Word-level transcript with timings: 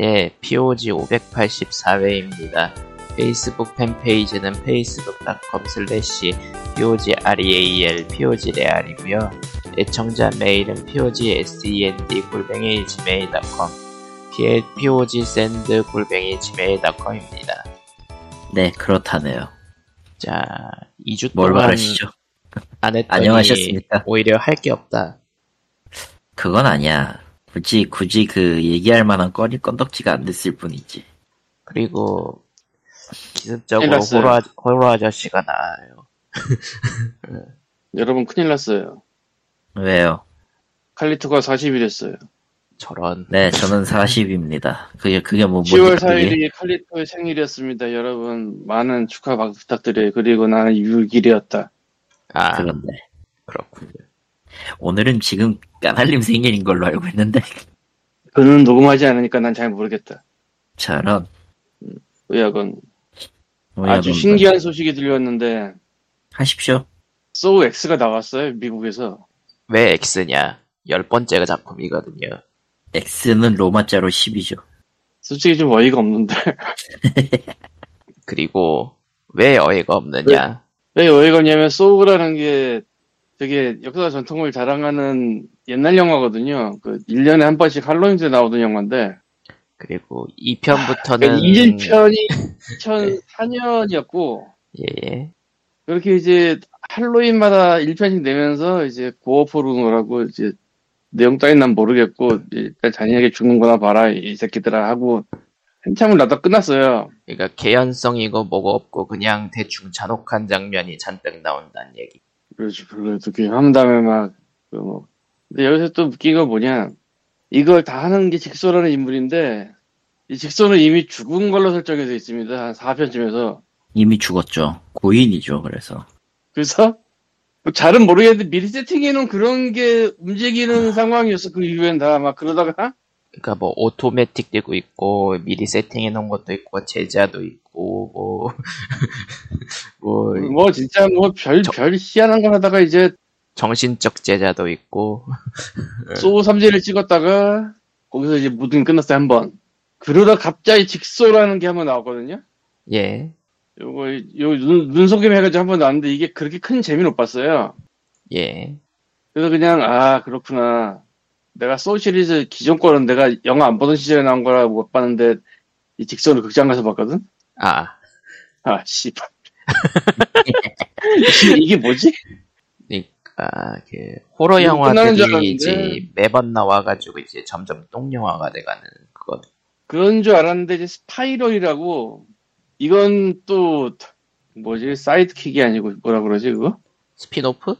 예, 0.00 0.30
POG 0.40 0.92
584회입니다. 0.92 2.72
페이스북 3.16 3.74
팬페이지는 3.76 4.52
facebook.com 4.54 5.64
slash 5.66 6.30
POGREAL, 6.76 8.06
POGREAL이고요 8.06 9.30
애청자 9.78 10.30
메일은 10.38 10.84
POGSEND 10.86 12.20
골뱅이 12.30 12.86
gmail.com, 12.86 13.70
POGSEND 14.76 15.82
골뱅이 15.90 16.38
gmail.com입니다. 16.38 17.64
네, 18.54 18.70
그렇다네요. 18.72 19.48
자, 20.18 20.44
2주 21.06 21.30
뭘 21.34 21.48
동안 21.50 21.66
바라시죠? 21.66 22.10
안 22.80 22.94
했더니 22.96 23.18
안녕하셨습니까? 23.20 24.02
오히려 24.06 24.36
할 24.38 24.54
게 24.56 24.70
없다. 24.70 25.18
그건 26.36 26.66
아니야. 26.66 27.20
굳이, 27.52 27.86
굳이 27.86 28.26
그 28.26 28.62
얘기할 28.62 29.04
만한 29.04 29.32
꺼리 29.32 29.58
건덕지가 29.58 30.12
안 30.12 30.24
됐을 30.24 30.52
뿐이지. 30.56 31.04
그리고 31.64 32.42
기습적으로 33.34 34.30
아- 34.30 34.40
호러 34.62 34.90
아저씨가 34.90 35.42
나와요. 35.42 36.06
여러분 37.96 38.24
큰일 38.26 38.48
났어요. 38.48 39.02
왜요? 39.74 40.22
칼리토가 40.94 41.40
40이 41.40 41.78
됐어요. 41.78 42.14
저런. 42.76 43.26
네, 43.28 43.50
저는 43.50 43.84
40입니다. 43.84 44.86
그게, 44.98 45.20
그게 45.20 45.44
뭐, 45.46 45.62
10월 45.62 45.78
뭔지 45.80 46.04
그게? 46.06 46.28
4일이 46.28 46.50
칼리토의 46.54 47.06
생일이었습니다. 47.06 47.92
여러분 47.92 48.66
많은 48.66 49.08
축하 49.08 49.36
막 49.36 49.52
부탁드려요. 49.52 50.12
그리고 50.12 50.46
나는 50.46 50.74
6일이었다. 50.74 51.70
아, 52.34 52.56
그런데. 52.56 52.88
그렇군요. 53.46 53.90
오늘은 54.78 55.20
지금 55.20 55.58
까날림 55.82 56.20
생일인 56.22 56.64
걸로 56.64 56.86
알고 56.86 57.06
있는데. 57.08 57.40
그는 58.34 58.64
녹음하지 58.64 59.06
않으니까 59.06 59.40
난 59.40 59.54
잘 59.54 59.70
모르겠다. 59.70 60.22
저런. 60.76 61.26
의학은 62.28 62.76
뭐 63.74 63.88
아주 63.88 64.12
신기한 64.12 64.58
소식이 64.58 64.94
들려왔는데 64.94 65.72
하십시오. 66.32 66.84
소우 67.32 67.64
X가 67.64 67.96
나왔어요. 67.96 68.52
미국에서. 68.54 69.26
왜 69.68 69.96
X냐? 70.16 70.60
열 70.88 71.02
번째가 71.08 71.44
작품이거든요. 71.46 72.28
X는 72.94 73.54
로마자로 73.54 74.08
10이죠. 74.08 74.60
솔직히 75.20 75.56
좀 75.58 75.70
어이가 75.72 75.98
없는데 75.98 76.34
그리고 78.24 78.94
왜 79.34 79.56
어이가 79.58 79.94
없느냐? 79.94 80.62
왜 80.94 81.08
어이가 81.08 81.38
없냐면 81.38 81.68
소우라는 81.68 82.34
게 82.36 82.80
되게 83.38 83.78
역사 83.84 84.10
전통을 84.10 84.50
자랑하는 84.50 85.44
옛날 85.68 85.96
영화거든요. 85.96 86.78
그 86.82 86.98
1년에 87.08 87.42
한 87.42 87.56
번씩 87.56 87.88
할로윈 87.88 88.16
때 88.16 88.28
나오던 88.28 88.60
영화인데 88.60 89.16
그리고 89.76 90.26
2편부터는 90.36 91.20
그러니까 91.20 91.76
1편이 91.76 92.14
2004년이었고 92.80 94.44
예, 94.80 95.32
그렇게 95.86 96.16
이제 96.16 96.58
할로윈마다 96.90 97.76
1편씩 97.76 98.22
내면서 98.22 98.84
이제 98.84 99.12
고어포로 99.20 99.74
노라고 99.74 100.24
이제 100.24 100.52
내용 101.10 101.38
따윈 101.38 101.60
난 101.60 101.70
모르겠고 101.70 102.40
일단 102.50 102.92
잔인하게 102.92 103.30
죽는거나 103.30 103.78
봐라 103.78 104.08
이 104.08 104.34
새끼들아 104.34 104.88
하고 104.88 105.24
한참을 105.82 106.18
나다 106.18 106.40
끝났어요. 106.40 107.08
그러니까 107.24 107.48
개연성이고 107.54 108.44
뭐가 108.44 108.70
없고 108.70 109.06
그냥 109.06 109.50
대충 109.54 109.92
잔혹한 109.92 110.48
장면이 110.48 110.98
잔뜩 110.98 111.40
나온다는 111.42 111.96
얘기. 111.96 112.20
그렇지 112.58 112.86
그래도 112.88 113.30
그한 113.32 113.70
다음에 113.72 114.00
막그 114.02 114.76
뭐. 114.76 115.06
근데 115.48 115.64
여기서 115.64 115.90
또 115.90 116.04
웃긴 116.06 116.34
건 116.36 116.48
뭐냐 116.48 116.90
이걸 117.50 117.84
다 117.84 118.02
하는 118.02 118.30
게 118.30 118.36
직소라는 118.36 118.90
인물인데 118.90 119.70
이 120.28 120.36
직소는 120.36 120.78
이미 120.78 121.06
죽은 121.06 121.50
걸로 121.52 121.70
설정이 121.70 122.04
되어 122.04 122.14
있습니다. 122.14 122.62
한 122.62 122.74
4편쯤에서 122.74 123.60
이미 123.94 124.18
죽었죠. 124.18 124.80
고인이죠, 124.92 125.62
그래서. 125.62 126.04
그래서 126.52 126.98
뭐 127.62 127.72
잘은 127.72 128.04
모르겠는데 128.06 128.50
미리 128.50 128.66
세팅해놓은 128.66 129.28
그런 129.28 129.72
게 129.72 130.10
움직이는 130.18 130.92
상황이었어 130.92 131.52
그 131.52 131.64
이후엔 131.64 131.98
다 131.98 132.18
막 132.18 132.34
그러다가 132.34 132.92
그러니까 133.40 133.54
뭐 133.54 133.72
오토매틱 133.76 134.50
되고 134.50 134.74
있고 134.74 135.38
미리 135.44 135.66
세팅해 135.66 136.10
놓은 136.10 136.28
것도 136.28 136.52
있고 136.52 136.84
제자도 136.84 137.42
있고 137.44 138.10
뭐. 138.12 138.52
뭐뭐 140.00 140.72
진짜 140.72 141.08
뭐별 141.08 141.62
저- 141.62 141.70
별 141.72 141.94
희한한 141.98 142.42
걸 142.42 142.54
하다가 142.54 142.80
이제 142.80 143.12
정신적 143.54 144.22
제자도 144.22 144.68
있고. 144.68 145.24
소우 146.16 146.40
3제를 146.40 146.82
찍었다가 146.82 147.72
거기서 148.10 148.36
이제 148.38 148.48
게 148.48 148.84
끝났어요 148.84 149.16
한번. 149.16 149.52
그러다 149.98 150.36
갑자기 150.36 150.86
직소라는 150.86 151.58
게 151.58 151.66
한번 151.66 151.86
나왔거든요. 151.86 152.40
예, 152.92 153.32
요거 153.80 154.14
요 154.14 154.56
눈, 154.56 154.88
눈속임 154.88 155.32
해가지고 155.32 155.60
한번 155.60 155.78
나왔는데 155.80 156.12
이게 156.12 156.32
그렇게 156.32 156.58
큰 156.58 156.82
재미는 156.82 157.10
못 157.10 157.16
봤어요. 157.16 157.74
예, 158.32 158.76
그래서 159.32 159.50
그냥 159.50 159.82
아 159.82 160.22
그렇구나 160.22 161.02
내가 161.58 161.76
소우 161.76 161.98
시리즈 161.98 162.46
기존 162.48 162.78
거는 162.78 163.06
내가 163.06 163.30
영화 163.44 163.66
안 163.66 163.78
보던 163.78 163.96
시절에 163.96 164.22
나온 164.22 164.44
거라 164.44 164.66
못 164.68 164.92
봤는데 164.92 165.36
이 165.98 166.06
직소를 166.06 166.42
극장 166.42 166.68
가서 166.68 166.82
봤거든 166.82 167.20
아 167.56 167.98
아 168.68 168.82
씨발 168.84 169.28
이게 171.60 171.76
뭐지? 171.76 172.12
아, 173.36 173.76
그 173.88 173.96
호러 174.38 174.62
영화들이. 174.62 175.50
이제 175.52 176.08
매번 176.14 176.52
나와가지고 176.52 177.20
이제 177.20 177.44
점점 177.44 177.86
똥 177.90 178.12
영화가 178.12 178.50
돼가는 178.50 178.82
그거. 179.12 179.40
그런 179.86 180.22
줄 180.24 180.34
알았는데 180.34 180.74
이제 180.74 180.86
스파이럴이라고 180.86 182.26
이건 182.78 183.42
또 183.46 183.92
뭐지 184.54 184.96
sidekick이 184.96 185.62
아니고 185.62 185.94
뭐라 186.02 186.20
그러지 186.20 186.52
그거 186.52 186.78
spin-off? 187.16 187.76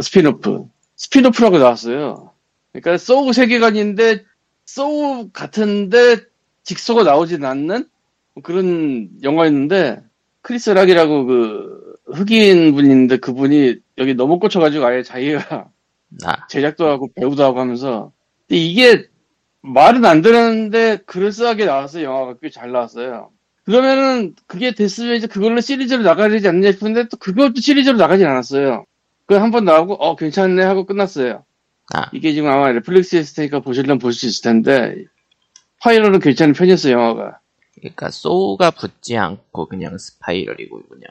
spin-off 0.00 0.64
spin-off라고 0.96 1.58
나왔어요 1.58 2.32
그러니까 2.80 2.98
소우 2.98 3.32
세계관인데 3.32 4.24
소우 4.66 5.30
같은데 5.32 6.18
직소가 6.64 7.04
나오진 7.04 7.44
않는 7.44 7.88
뭐 8.34 8.42
그런 8.42 9.08
영화였는데 9.22 10.02
크리스 10.42 10.70
락이라고 10.70 11.24
그 11.26 11.94
흑인 12.06 12.74
분인데 12.74 13.18
그분이 13.18 13.76
여기 13.98 14.14
너무 14.14 14.38
꽂혀가지고 14.38 14.84
아예 14.86 15.02
자기가 15.02 15.70
아, 16.24 16.46
제작도 16.48 16.86
하고 16.88 17.08
배우도 17.14 17.42
하고 17.44 17.60
하면서 17.60 18.12
근데 18.48 18.60
이게 18.60 19.06
말은 19.62 20.04
안 20.04 20.22
되는데 20.22 20.98
그럴싸하게 21.06 21.66
나왔어요 21.66 22.04
영화가 22.04 22.34
꽤 22.40 22.50
잘 22.50 22.72
나왔어요. 22.72 23.30
그러면은 23.64 24.34
그게 24.46 24.72
됐으면 24.74 25.16
이제 25.16 25.26
그걸로 25.26 25.60
시리즈로 25.60 26.02
나가야 26.04 26.28
되지 26.28 26.48
않느냐 26.48 26.72
싶은데 26.72 27.08
또 27.08 27.16
그것도 27.18 27.60
시리즈로 27.60 27.96
나가진 27.98 28.26
않았어요. 28.26 28.84
그 29.26 29.34
한 29.36 29.50
번 29.50 29.64
나오고 29.64 29.94
어 29.94 30.16
괜찮네 30.16 30.62
하고 30.64 30.86
끝났어요 30.86 31.44
아. 31.94 32.10
이게 32.12 32.32
지금 32.32 32.50
아마 32.50 32.72
넷플릭스에 32.72 33.20
있을 33.20 33.36
테니까 33.36 33.60
보시려면 33.60 33.98
볼 33.98 34.12
수 34.12 34.26
있을 34.26 34.42
텐데 34.42 35.04
파이럴은 35.82 36.20
괜찮은 36.20 36.54
편이었어요 36.54 36.92
영화가 36.94 37.38
그러니까 37.76 38.10
소우가 38.10 38.70
붙지 38.72 39.16
않고 39.16 39.66
그냥 39.68 39.98
스파이럴이군요. 39.98 41.06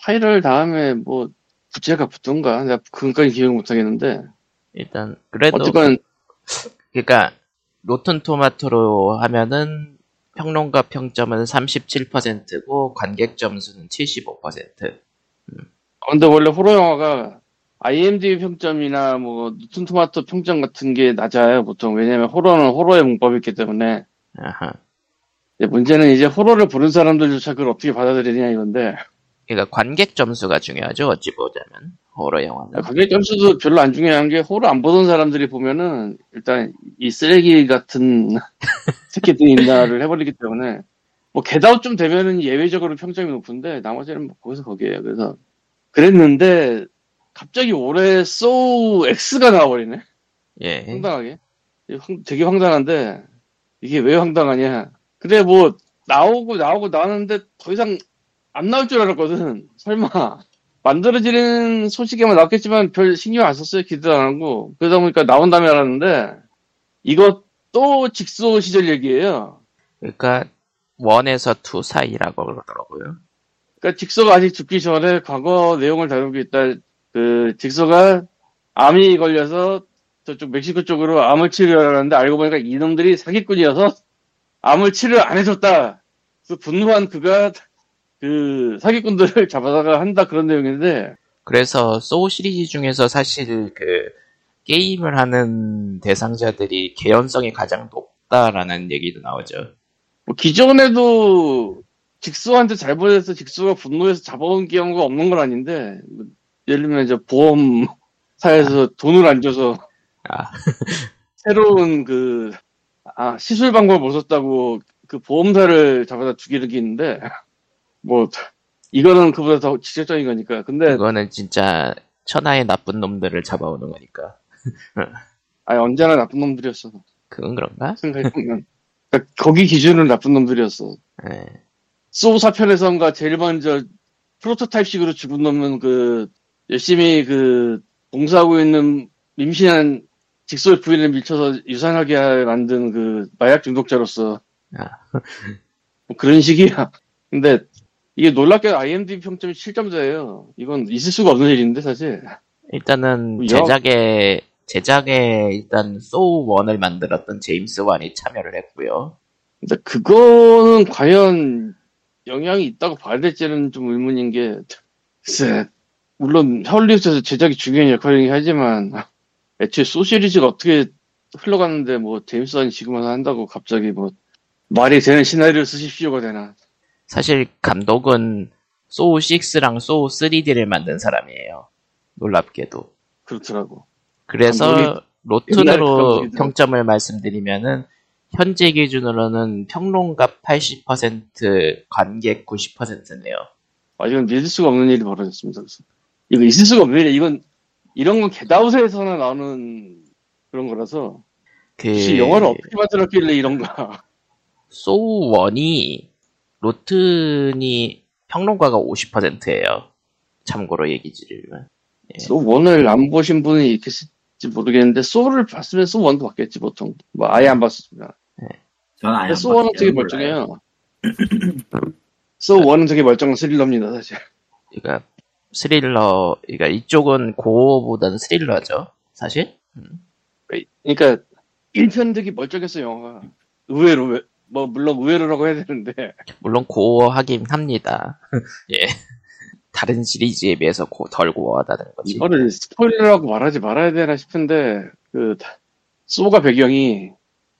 파이럴 0.00 0.40
다음에 0.42 0.94
뭐 0.94 1.30
부채가 1.74 2.06
붙던가 2.06 2.62
내가 2.64 2.78
그건까지 2.92 3.30
기억 3.30 3.52
못 3.54 3.70
하겠는데 3.70 4.24
일단 4.74 5.16
그래도 5.30 5.56
어쨌건 5.60 5.98
그러니까 6.92 7.32
로튼 7.82 8.20
토마토로 8.20 9.18
하면은 9.18 9.98
평론가 10.36 10.82
평점은 10.82 11.44
37%고 11.44 12.94
관객 12.94 13.36
점수는 13.36 13.88
75%. 13.88 14.94
어, 16.00 16.10
근데 16.12 16.26
원래 16.26 16.48
호러 16.50 16.74
영화가 16.74 17.40
IMDb 17.80 18.38
평점이나 18.38 19.18
뭐 19.18 19.54
누튼 19.58 19.84
토마토 19.84 20.24
평점 20.24 20.60
같은 20.60 20.94
게 20.94 21.12
낮아요 21.12 21.64
보통 21.64 21.94
왜냐면 21.94 22.28
호러는 22.28 22.70
호러의 22.70 23.04
문법이 23.04 23.36
있기 23.36 23.54
때문에 23.54 24.04
아하. 24.38 24.72
문제는 25.58 26.12
이제 26.12 26.24
호러를 26.24 26.68
보는 26.68 26.90
사람들조차 26.90 27.54
그걸 27.54 27.70
어떻게 27.70 27.92
받아들이냐 27.92 28.50
이건데 28.50 28.96
그러니까 29.48 29.70
관객 29.70 30.14
점수가 30.14 30.58
중요하죠. 30.58 31.08
어찌 31.08 31.34
보자면 31.34 31.92
호러 32.16 32.44
영화는. 32.44 32.82
가격 32.82 33.08
점수도 33.08 33.58
별로 33.58 33.80
안 33.80 33.92
중요한 33.92 34.28
게 34.28 34.40
호러 34.40 34.68
안 34.68 34.82
보던 34.82 35.06
사람들이 35.06 35.48
보면은 35.48 36.18
일단 36.32 36.72
이 36.98 37.10
쓰레기 37.10 37.66
같은 37.66 38.28
새끼들이 39.08 39.52
있나를 39.52 40.02
해버리기 40.02 40.32
때문에 40.40 40.82
뭐 41.32 41.42
겟아웃 41.42 41.82
좀 41.82 41.96
되면은 41.96 42.42
예외적으로 42.42 42.94
평점이 42.96 43.30
높은데 43.30 43.80
나머지는 43.80 44.26
뭐 44.26 44.36
거기서 44.40 44.64
거기에요 44.64 45.02
그래서 45.02 45.36
그랬는데 45.92 46.84
갑자기 47.38 47.70
올해 47.70 48.24
소우 48.24 49.06
X가 49.06 49.52
나와버리네 49.52 50.02
예. 50.62 50.84
황당하게. 50.88 51.38
되게 52.26 52.42
황당한데, 52.42 53.22
이게 53.80 54.00
왜 54.00 54.16
황당하냐. 54.16 54.90
그래, 55.20 55.44
뭐, 55.44 55.76
나오고, 56.08 56.56
나오고, 56.56 56.88
나왔는데, 56.88 57.38
더 57.56 57.72
이상 57.72 57.96
안 58.52 58.70
나올 58.70 58.88
줄 58.88 59.00
알았거든. 59.00 59.68
설마. 59.76 60.40
만들어지는 60.82 61.88
소식에만 61.88 62.34
나왔겠지만, 62.34 62.90
별 62.90 63.16
신경 63.16 63.46
안 63.46 63.54
썼어요. 63.54 63.82
기대도 63.82 64.12
안 64.12 64.34
하고. 64.34 64.74
그러다 64.80 64.98
보니까 64.98 65.22
나온 65.22 65.48
다음에 65.48 65.68
알았는데, 65.68 66.34
또 67.70 68.08
직소 68.08 68.58
시절 68.58 68.88
얘기예요. 68.88 69.60
그러니까 70.00 70.44
one에서 70.96 71.54
two 71.62 71.82
사이라고 71.82 72.44
그러더라고요. 72.44 73.16
그러니까 73.80 73.96
직소가 73.96 74.34
아직 74.34 74.52
죽기 74.52 74.80
전에 74.80 75.20
과거 75.20 75.76
내용을 75.78 76.08
다루고 76.08 76.38
있다. 76.38 76.74
그 77.12 77.54
직소가 77.58 78.22
암이 78.74 79.16
걸려서 79.16 79.82
저쪽 80.24 80.50
멕시코 80.50 80.84
쪽으로 80.84 81.22
암을 81.22 81.50
치료하려는데 81.50 82.14
알고 82.14 82.36
보니까 82.36 82.58
이놈들이 82.58 83.16
사기꾼이어서 83.16 83.94
암을 84.60 84.92
치료 84.92 85.20
안 85.20 85.38
해줬다. 85.38 86.02
그래서 86.46 86.60
분노한 86.60 87.08
그가 87.08 87.52
그 88.20 88.78
사기꾼들을 88.80 89.48
잡아다가 89.48 90.00
한다 90.00 90.26
그런 90.26 90.46
내용인데 90.46 91.14
그래서 91.44 91.98
소울 92.00 92.30
시리즈 92.30 92.70
중에서 92.70 93.08
사실 93.08 93.72
그 93.74 94.10
게임을 94.64 95.16
하는 95.16 96.00
대상자들이 96.00 96.94
개연성이 96.94 97.52
가장 97.52 97.88
높다라는 97.90 98.90
얘기도 98.92 99.20
나오죠. 99.20 99.72
뭐 100.26 100.34
기존에도 100.36 101.82
직소한테 102.20 102.74
잘못해서 102.74 103.32
직소가 103.32 103.74
분노해서 103.74 104.22
잡아온 104.22 104.68
경우가 104.68 105.02
없는 105.04 105.30
건 105.30 105.38
아닌데 105.38 105.98
뭐 106.10 106.26
예를 106.68 106.82
들면 106.82 107.04
이제 107.04 107.16
보험사에서 107.26 108.90
돈을 108.96 109.26
안 109.26 109.40
줘서 109.40 109.78
아, 110.28 110.50
새로운 111.36 112.04
그, 112.04 112.52
아, 113.16 113.38
시술 113.38 113.72
방법을 113.72 114.00
못 114.00 114.12
썼다고 114.12 114.80
그 115.06 115.18
보험사를 115.18 116.06
잡아다 116.06 116.36
죽이는 116.36 116.68
게 116.68 116.76
있는데, 116.78 117.20
뭐, 118.02 118.28
이거는 118.92 119.32
그보다 119.32 119.58
더 119.58 119.78
직접적인 119.78 120.26
거니까. 120.26 120.62
근데, 120.62 120.90
그거는 120.92 121.30
진짜 121.30 121.94
천하의 122.26 122.66
나쁜 122.66 123.00
놈들을 123.00 123.42
잡아오는 123.42 123.90
거니까. 123.90 124.36
아니, 125.64 125.80
언제나 125.80 126.16
나쁜 126.16 126.40
놈들이었어. 126.40 126.92
그건 127.28 127.54
그런가? 127.54 127.94
생각해보면. 127.96 128.66
그러니까 129.10 129.32
거기 129.38 129.66
기준으로 129.66 130.04
나쁜 130.04 130.34
놈들이었어. 130.34 130.96
예. 131.30 131.46
소우 132.10 132.36
4편에선가 132.36 133.14
제일 133.14 133.38
먼저 133.38 133.82
프로토타입식으로 134.40 135.14
죽은 135.14 135.42
놈은 135.42 135.78
그, 135.78 136.28
열심히 136.70 137.24
그, 137.24 137.80
봉사하고 138.10 138.60
있는 138.60 139.08
임신한 139.36 140.02
직소의 140.46 140.80
부인을 140.80 141.10
밀쳐서 141.10 141.66
유산하게 141.66 142.44
만든 142.44 142.90
그 142.90 143.28
마약 143.38 143.62
중독자로서 143.62 144.40
아, 144.78 144.88
뭐 146.06 146.16
그런 146.16 146.40
식이야. 146.40 146.90
근데 147.30 147.60
이게 148.16 148.30
놀랍게 148.30 148.70
IMDb 148.70 149.20
평점이 149.20 149.52
7점자예요. 149.52 150.46
이건 150.56 150.86
있을 150.88 151.12
수가 151.12 151.30
없는 151.30 151.48
일인데 151.50 151.80
사실. 151.82 152.22
일단은 152.72 153.42
여- 153.44 153.46
제작에 153.46 154.40
제작에 154.66 155.50
일단 155.52 155.98
소우 156.00 156.46
1을 156.46 156.78
만들었던 156.78 157.40
제임스 157.40 157.82
완이 157.82 158.14
참여를 158.14 158.54
했고요. 158.56 159.16
근데 159.60 159.76
그거는 159.82 160.84
과연 160.86 161.74
영향이 162.26 162.64
있다고 162.66 162.96
봐야 162.96 163.20
될지는 163.20 163.72
좀 163.72 163.90
의문인 163.90 164.30
게 164.30 164.58
글쎄 165.24 165.68
물론 166.18 166.66
헐리우드에서 166.66 167.20
제작이 167.20 167.54
중요한 167.54 167.90
역할이긴 167.90 168.32
하지만 168.32 168.92
애초에 169.60 169.84
소 169.84 170.04
시리즈가 170.04 170.46
어떻게 170.46 170.86
흘러갔는데 171.36 171.98
뭐 171.98 172.24
제임스 172.24 172.56
완이 172.56 172.70
지금 172.70 172.94
와서 172.94 173.08
한다고 173.08 173.46
갑자기 173.46 173.92
뭐 173.92 174.10
말이 174.68 175.00
되는 175.00 175.24
시나리오를 175.24 175.64
쓰십시오가 175.66 176.20
되나 176.20 176.54
사실 177.06 177.46
감독은 177.62 178.50
소우 178.88 179.18
6랑 179.18 179.80
소우 179.80 180.08
3D를 180.08 180.66
만든 180.66 180.98
사람이에요. 180.98 181.68
놀랍게도. 182.14 182.92
그렇더라고. 183.24 183.86
그래서 184.26 185.02
로튼으로. 185.24 186.30
평점을 186.36 186.82
말씀드리면은 186.84 187.84
현재 188.30 188.70
기준으로는 188.72 189.66
평론가 189.68 190.38
80%, 190.42 191.84
관객 191.88 192.44
90%네요. 192.46 193.36
아 193.98 194.06
이건 194.06 194.26
믿을 194.26 194.46
수가 194.46 194.68
없는 194.68 194.90
일이 194.90 195.02
벌어졌습니다. 195.02 195.60
그래서 195.62 195.82
이거 196.30 196.44
있을 196.44 196.66
수가 196.66 196.82
없는 196.82 197.00
일이야. 197.00 197.12
이건 197.12 197.42
이런 197.94 198.20
건 198.20 198.30
겟아웃에서나 198.30 199.16
나오는 199.16 200.04
그런 200.50 200.68
거라서 200.68 201.22
그 201.76 201.88
혹시 201.88 202.18
영화를 202.18 202.48
어떻게 202.48 202.76
만들었길래 202.76 203.34
이런가 203.34 204.02
소우 204.68 205.32
1이 205.32 206.08
로튼이 206.60 208.04
평론가가 208.28 208.78
50%예요. 208.78 209.88
참고로 210.44 210.90
얘기지만. 210.90 211.68
소 212.18 212.44
원을 212.44 212.88
안 212.88 213.10
보신 213.10 213.42
분이 213.42 213.72
있겠을지 213.74 214.48
모르겠는데 214.54 215.02
소를 215.02 215.44
봤으면 215.44 215.84
소 215.86 216.00
원도 216.00 216.26
봤겠지 216.28 216.58
보통 216.58 216.94
뭐 217.12 217.28
아예 217.30 217.48
안 217.48 217.60
봤습니다. 217.60 218.16
저는 218.96 219.14
아예 219.14 219.28
근데 219.28 219.40
소 219.40 219.54
원은 219.54 219.72
되게 219.78 219.92
멀쩡해요. 219.92 220.60
소 222.38 222.64
원은 222.64 222.86
되게 222.86 223.02
멀쩡한 223.02 223.36
스릴러입니다 223.36 223.92
사실. 223.92 224.16
그러니까 224.70 225.06
스릴러, 225.52 226.36
그러니까 226.42 226.66
이쪽은 226.68 227.34
고어보다는 227.34 228.18
스릴러죠. 228.18 228.88
사실. 229.14 229.54
그러니까 230.46 231.22
1편 231.74 232.14
되게 232.14 232.30
멀쩡했어 232.30 232.80
영화가 232.80 233.22
의외로 233.68 234.06
왜- 234.06 234.22
뭐 234.46 234.66
물론 234.66 234.98
의외로라고 234.98 235.46
해야 235.46 235.62
되는데 235.64 236.14
물론 236.38 236.64
고어하긴 236.66 237.46
합니다. 237.50 238.18
예. 238.72 238.86
다른 239.72 240.02
시리즈에 240.02 240.54
비해서 240.56 240.86
고, 240.86 241.06
덜 241.10 241.32
고어하다는 241.32 241.84
거지. 241.96 242.14
이거를 242.14 242.50
스포일러라고 242.50 243.28
말하지 243.28 243.60
말아야 243.60 243.92
되나 243.92 244.16
싶은데 244.16 244.88
그 245.12 245.36
쏘우가 246.06 246.40
배경이 246.40 247.10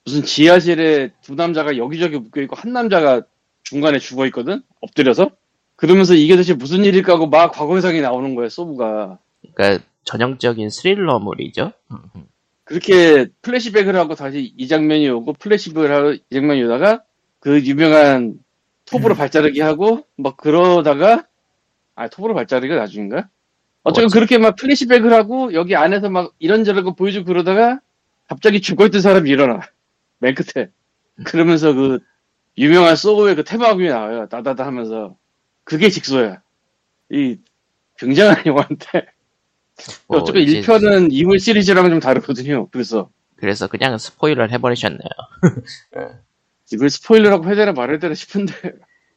무슨 0.03 0.23
지하실에 0.23 1.11
두 1.21 1.35
남자가 1.35 1.77
여기저기 1.77 2.17
묶여 2.17 2.41
있고 2.41 2.55
한 2.55 2.73
남자가 2.73 3.21
중간에 3.63 3.99
죽어 3.99 4.25
있거든 4.27 4.63
엎드려서 4.81 5.29
그러면서 5.79 6.13
이게 6.13 6.35
도대체 6.35 6.53
무슨 6.53 6.83
일일까 6.83 7.13
하고 7.13 7.27
막 7.27 7.53
과거회상이 7.53 8.01
나오는 8.01 8.35
거야 8.35 8.49
쏘우가 8.49 9.17
그러니까 9.55 9.85
전형적인 10.03 10.69
스릴러물이죠. 10.69 11.71
음, 11.91 12.27
그렇게 12.65 13.27
플래시백을 13.41 13.95
하고 13.95 14.13
다시 14.13 14.53
이 14.57 14.67
장면이 14.67 15.07
오고 15.07 15.33
플래시백을 15.33 15.93
하고 15.93 16.11
이 16.11 16.21
장면이 16.33 16.63
오다가 16.63 17.03
그 17.39 17.61
유명한 17.61 18.39
톱으로 18.87 19.15
발자르기 19.15 19.61
하고 19.61 20.05
막 20.17 20.35
그러다가 20.35 21.25
아 21.95 22.09
톱으로 22.09 22.33
발자르기가 22.33 22.77
나중인가? 22.77 23.29
어쨌든 23.83 24.03
뭐지? 24.07 24.13
그렇게 24.15 24.37
막 24.37 24.57
플래시백을 24.57 25.13
하고 25.13 25.53
여기 25.53 25.77
안에서 25.77 26.09
막 26.09 26.33
이런저런 26.39 26.83
거 26.83 26.93
보여주고 26.93 27.25
그러다가 27.25 27.79
갑자기 28.27 28.59
죽어있던 28.59 28.99
사람이 28.99 29.29
일어나 29.29 29.61
맨 30.17 30.35
끝에 30.35 30.71
그러면서 31.23 31.73
그 31.73 31.99
유명한 32.57 32.97
소우의 32.97 33.35
그 33.35 33.45
테마음이 33.45 33.87
나와요 33.87 34.27
따다다 34.27 34.65
하면서 34.65 35.15
그게 35.69 35.89
직소야. 35.91 36.41
이 37.11 37.37
굉장한 37.99 38.43
영화인데. 38.47 39.05
뭐 40.07 40.17
어쨌든 40.19 40.41
이제- 40.41 40.61
1편은 40.61 41.09
이물 41.11 41.39
시리즈랑은 41.39 41.91
좀 41.91 41.99
다르거든요. 41.99 42.67
그래서. 42.69 43.11
그래서 43.35 43.67
그냥 43.67 43.97
스포일러를 43.99 44.51
해버리셨네요. 44.51 44.99
이걸 46.73 46.89
스포일러라고 46.89 47.45
해야 47.45 47.55
되나 47.55 47.71
말아야 47.71 47.99
되나 47.99 48.15
싶은데. 48.15 48.53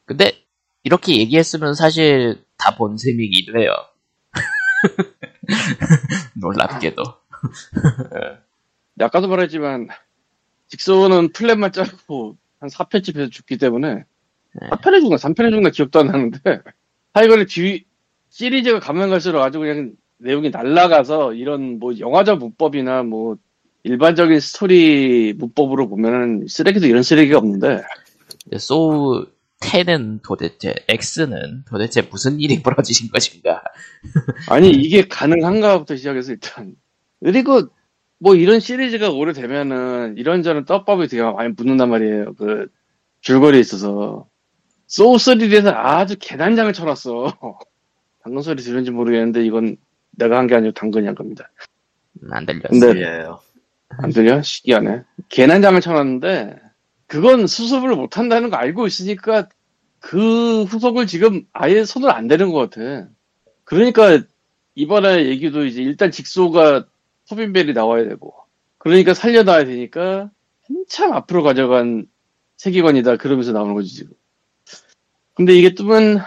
근데 0.05 0.45
이렇게 0.83 1.17
얘기했으면 1.17 1.73
사실 1.73 2.43
다 2.57 2.75
본 2.77 2.97
셈이기도 2.97 3.59
해요. 3.59 3.71
놀랍게도. 6.39 7.03
아까도 9.01 9.27
말했지만 9.27 9.87
직소는 10.67 11.33
플랜만 11.33 11.71
짜고 11.71 12.37
한 12.59 12.69
4편쯤 12.69 13.17
해서 13.17 13.29
죽기 13.29 13.57
때문에 13.57 14.03
네. 14.61 14.67
4편에 14.69 15.01
죽나 15.01 15.15
3편에 15.15 15.51
죽나 15.51 15.69
기억도 15.69 15.99
안 15.99 16.07
나는데 16.07 16.61
하여간에 17.13 17.45
뒤 17.45 17.85
시리즈가 18.29 18.79
가면 18.79 19.09
갈수록 19.09 19.41
아주 19.41 19.59
그냥 19.59 19.93
내용이 20.17 20.49
날라가서 20.49 21.33
이런 21.33 21.79
뭐 21.79 21.97
영화적 21.97 22.39
문법이나 22.39 23.03
뭐 23.03 23.37
일반적인 23.83 24.39
스토리 24.39 25.33
문법으로 25.33 25.89
보면은 25.89 26.45
쓰레기도 26.47 26.87
이런 26.87 27.03
쓰레기가 27.03 27.37
없는데 27.37 27.83
소우 28.57 29.25
10은 29.59 30.21
도대체, 30.23 30.75
X는 30.89 31.63
도대체 31.65 32.01
무슨 32.01 32.39
일이 32.39 32.61
벌어지신 32.61 33.09
것인가. 33.11 33.63
아니 34.49 34.69
이게 34.69 35.07
가능한가부터 35.07 35.95
시작해서 35.95 36.33
일단 36.33 36.75
그리고 37.23 37.61
뭐 38.19 38.35
이런 38.35 38.59
시리즈가 38.59 39.09
오래되면은 39.09 40.15
이런저런 40.17 40.65
떡밥이 40.65 41.07
되게 41.07 41.23
많이 41.23 41.55
붙는단 41.55 41.89
말이에요 41.89 42.33
그 42.35 42.67
줄거리에 43.21 43.59
있어서 43.59 44.27
소우 44.93 45.15
3D에서 45.15 45.73
아주 45.75 46.15
개단장을 46.19 46.71
쳐놨어 46.71 47.33
당근 48.21 48.43
소리 48.43 48.61
들은지 48.61 48.91
모르겠는데 48.91 49.43
이건 49.43 49.75
내가 50.11 50.37
한 50.37 50.45
게 50.45 50.53
아니고 50.53 50.73
당근이 50.73 51.07
한 51.07 51.15
겁니다 51.15 51.49
음, 52.21 52.31
안 52.31 52.45
들렸어. 52.45 52.67
근데- 52.69 52.93
들려요. 52.93 53.39
안 53.89 54.11
들려? 54.11 54.39
신기하네 54.43 55.01
개난장을 55.29 55.81
쳐놨는데 55.81 56.57
그건 57.07 57.47
수습을 57.47 57.95
못 57.95 58.19
한다는 58.19 58.51
거 58.51 58.57
알고 58.57 58.85
있으니까 58.85 59.49
그 59.99 60.61
후속을 60.65 61.07
지금 61.07 61.43
아예 61.53 61.83
손을 61.85 62.11
안 62.11 62.27
대는 62.27 62.51
것 62.51 62.69
같아 62.69 63.07
그러니까 63.63 64.21
이번에 64.75 65.25
얘기도 65.25 65.65
이제 65.65 65.81
일단 65.81 66.11
직소가 66.11 66.85
토빈벨이 67.29 67.73
나와야 67.73 68.03
되고 68.07 68.35
그러니까 68.77 69.15
살려놔야 69.15 69.65
되니까 69.65 70.29
한참 70.67 71.13
앞으로 71.13 71.41
가져간 71.41 72.05
세계관이다 72.57 73.17
그러면서 73.17 73.53
나오는 73.53 73.73
거지 73.73 73.91
지금. 73.95 74.13
근데 75.35 75.53
이게 75.55 75.73
뜨면 75.73 76.19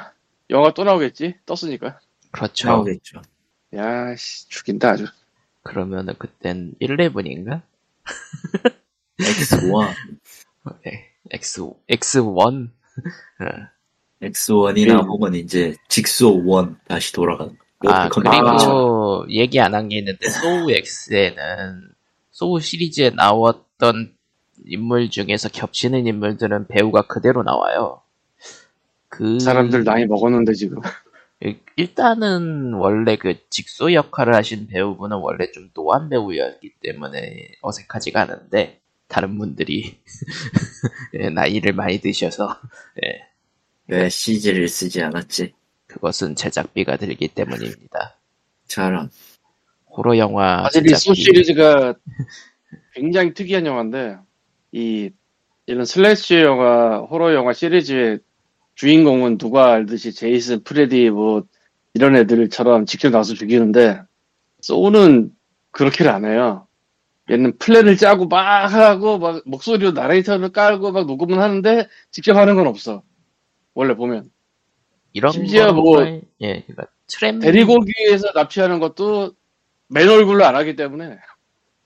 영화 0.50 0.72
또 0.74 0.84
나오겠지? 0.84 1.34
떴으니까. 1.46 1.98
그렇죠. 2.30 2.68
나오겠죠. 2.68 3.22
야, 3.74 4.14
씨, 4.16 4.48
죽인다 4.48 4.90
아주. 4.90 5.06
그러면은 5.62 6.14
그땐 6.18 6.74
11인가? 6.80 7.62
X1, 9.18 9.94
네. 10.84 11.10
X, 11.30 11.62
X1? 11.88 12.70
X1이나 14.22 15.00
음. 15.02 15.08
혹은 15.08 15.34
이제 15.34 15.74
직소 15.88 16.42
1 16.68 16.76
다시 16.86 17.12
돌아가는 17.12 17.56
거. 17.56 17.90
아, 17.90 18.08
그 18.08 18.20
그리고 18.20 19.26
컨텐츠. 19.28 19.34
얘기 19.34 19.60
안 19.60 19.74
한 19.74 19.88
게 19.88 19.98
있는데, 19.98 20.28
소우 20.30 20.70
X에는, 20.70 21.90
소우 22.30 22.60
시리즈에 22.60 23.10
나왔던 23.10 24.14
인물 24.66 25.10
중에서 25.10 25.48
겹치는 25.50 26.06
인물들은 26.06 26.68
배우가 26.68 27.02
그대로 27.02 27.42
나와요. 27.42 28.02
그, 29.08 29.38
사람들 29.40 29.84
나이 29.84 30.06
먹었는데 30.06 30.54
지금. 30.54 30.78
일- 31.40 31.60
일단은 31.76 32.74
원래 32.74 33.16
그 33.16 33.36
직소 33.50 33.92
역할을 33.92 34.34
하신 34.34 34.68
배우분은 34.68 35.18
원래 35.18 35.50
좀 35.52 35.70
노안 35.74 36.08
배우였기 36.08 36.74
때문에 36.80 37.52
어색하지가 37.62 38.22
않은데, 38.22 38.80
다른 39.08 39.38
분들이 39.38 39.98
예, 41.14 41.30
나이를 41.30 41.72
많이 41.74 42.00
드셔서, 42.00 42.60
예, 43.04 43.20
왜 43.88 44.08
CG를 44.08 44.68
쓰지 44.68 45.02
않았지? 45.02 45.54
그것은 45.86 46.34
제작비가 46.36 46.96
들기 46.96 47.28
때문입니다. 47.28 48.18
저런. 48.68 49.10
호러 49.88 50.18
영화 50.18 50.64
사실 50.64 50.86
이소 50.90 51.14
제작비 51.14 51.22
시리즈가 51.22 51.94
굉장히 52.94 53.34
특이한 53.34 53.66
영화인데 53.66 54.18
이 54.72 55.10
이런 55.66 55.84
slasher 55.84 56.36
영화, 56.40 56.98
호러 57.00 57.34
영화 57.34 57.52
시리즈의 57.52 58.20
주인공은 58.76 59.38
누가 59.38 59.72
알듯이 59.72 60.12
제이슨, 60.12 60.62
프레디 60.62 61.10
뭐 61.10 61.42
이런 61.94 62.14
애들처럼 62.14 62.86
직접 62.86 63.10
나서 63.10 63.34
죽이는데 63.34 64.00
소우는 64.60 65.32
그렇게를 65.72 66.12
안 66.12 66.24
해요. 66.24 66.66
얘는 67.30 67.58
플랜을 67.58 67.96
짜고 67.96 68.28
막 68.28 68.66
하고 68.72 69.18
막 69.18 69.42
목소리로 69.46 69.92
나레이터를 69.92 70.50
깔고 70.50 70.92
막 70.92 71.06
녹음은 71.06 71.40
하는데 71.40 71.88
직접 72.10 72.36
하는 72.36 72.54
건 72.54 72.66
없어. 72.68 73.02
원래 73.74 73.94
보면 73.94 74.30
이런 75.12 75.32
심지어 75.32 75.72
뭐 75.72 75.96
거의- 75.96 76.22
예, 76.42 76.62
그러니까 76.66 76.86
트랩 77.08 77.40
데리고 77.40 77.74
오기 77.74 77.92
위해서 78.00 78.28
납치하는 78.34 78.78
것도 78.78 79.32
맨 79.88 80.08
얼굴로 80.08 80.44
안 80.44 80.54
하기 80.54 80.76
때문에 80.76 81.18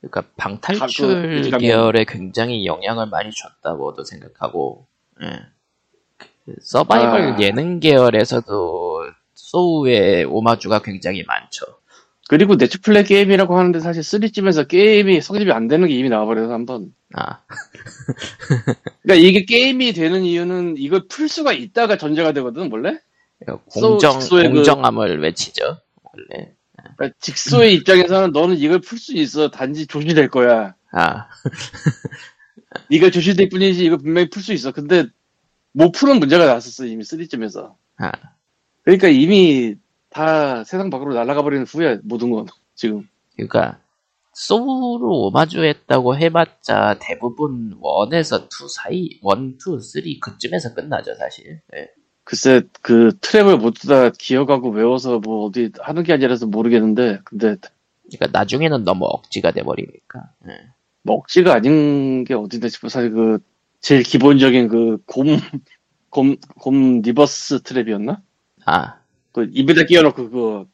그러니까 0.01 0.21
가- 0.23 0.29
방탈출 0.37 1.07
그 1.07 1.49
일감이- 1.51 1.61
계열에 1.61 2.05
굉장히 2.07 2.67
영향을 2.67 3.07
많이 3.07 3.31
줬다고도 3.31 4.05
생각하고 4.05 4.87
예. 5.23 5.41
그 6.45 6.55
서바이벌 6.63 7.23
아. 7.35 7.41
예능 7.41 7.81
계열에서도 7.81 9.03
소우의 9.35 10.25
오마주가 10.25 10.81
굉장히 10.83 11.23
많죠. 11.27 11.65
그리고 12.29 12.55
네츠플레이 12.55 13.05
게임이라고 13.05 13.59
하는데 13.59 13.81
사실 13.81 14.03
3쯤에서 14.03 14.69
게임이 14.69 15.21
성립이 15.21 15.51
안 15.51 15.67
되는 15.67 15.89
게 15.89 15.95
이미 15.95 16.09
나와버려서 16.09 16.53
한번. 16.53 16.93
아, 17.15 17.41
그러니까 19.03 19.27
이게 19.27 19.45
게임이 19.45 19.93
되는 19.93 20.23
이유는 20.23 20.77
이걸 20.79 21.09
풀 21.09 21.29
수가 21.29 21.53
있다가 21.53 21.97
전제가 21.99 22.33
되거든, 22.33 22.71
원래? 22.71 22.99
공정 23.67 24.21
직소의 24.21 24.49
그- 24.51 24.55
공정함을 24.57 25.21
외치죠. 25.23 25.65
원래 26.03 26.53
그러니까 26.97 27.17
직소의 27.21 27.75
입장에서는 27.75 28.31
너는 28.33 28.57
이걸 28.59 28.81
풀 28.81 28.99
수 28.99 29.17
있어. 29.17 29.51
단지 29.51 29.87
좆이 29.87 30.08
될 30.08 30.29
거야. 30.29 30.75
아 30.93 31.27
네가 32.91 33.11
좆이 33.11 33.30
될 33.30 33.49
뿐이지 33.49 33.85
이거 33.85 33.97
분명히 33.97 34.29
풀 34.31 34.43
수 34.43 34.53
있어. 34.53 34.71
근데 34.73 35.07
못 35.73 35.93
푸는 35.93 36.19
문제가 36.19 36.47
나왔었어, 36.47 36.87
이미 36.87 37.05
3쯤에서. 37.05 37.75
아. 37.99 38.13
그러니까 38.83 39.09
이미 39.09 39.77
다 40.09 40.65
세상 40.65 40.91
밖으로 40.91 41.15
날아가 41.15 41.43
버린 41.43 41.65
후야, 41.65 41.99
모든 42.03 42.31
건. 42.31 42.47
지금. 42.75 43.07
그러니까 43.37 43.79
소우로 44.33 45.27
오마주했다고 45.27 46.17
해봤자 46.17 46.99
대부분 47.01 47.79
1에서 47.81 48.45
2 48.45 48.69
사이 48.69 48.97
1, 49.03 49.19
2, 49.21 49.81
3 49.81 50.21
그쯤에서 50.21 50.75
끝나죠 50.75 51.15
사실. 51.15 51.61
예. 51.75 51.89
글쎄, 52.25 52.63
그 52.81 53.11
트랩을 53.21 53.59
모두 53.59 53.89
다 53.89 54.11
기억하고 54.11 54.71
외워서 54.71 55.19
뭐 55.19 55.47
어디 55.47 55.73
하는 55.81 56.05
게 56.05 56.13
아니라서 56.13 56.47
모르겠는데, 56.47 57.21
근데 57.25 57.57
그러니까 58.09 58.39
나중에는 58.39 58.85
너무 58.85 59.05
억지가 59.07 59.51
돼버리니까. 59.51 60.31
예. 60.49 60.53
뭐 61.03 61.17
억지가 61.17 61.55
아닌 61.55 62.25
게 62.25 62.35
어딨나 62.35 62.69
싶어 62.69 62.89
사실 62.89 63.11
그 63.11 63.39
제일 63.81 64.03
기본적인 64.03 64.69
그 64.69 64.99
곰 65.07 65.39
곰 66.11 66.37
곰 66.59 67.03
reverse 67.03 67.61
trap이었나? 67.63 68.23
아 68.67 69.01
그 69.33 69.49
입에다 69.53 69.85
끼워놓고 69.85 70.31
그거 70.31 70.67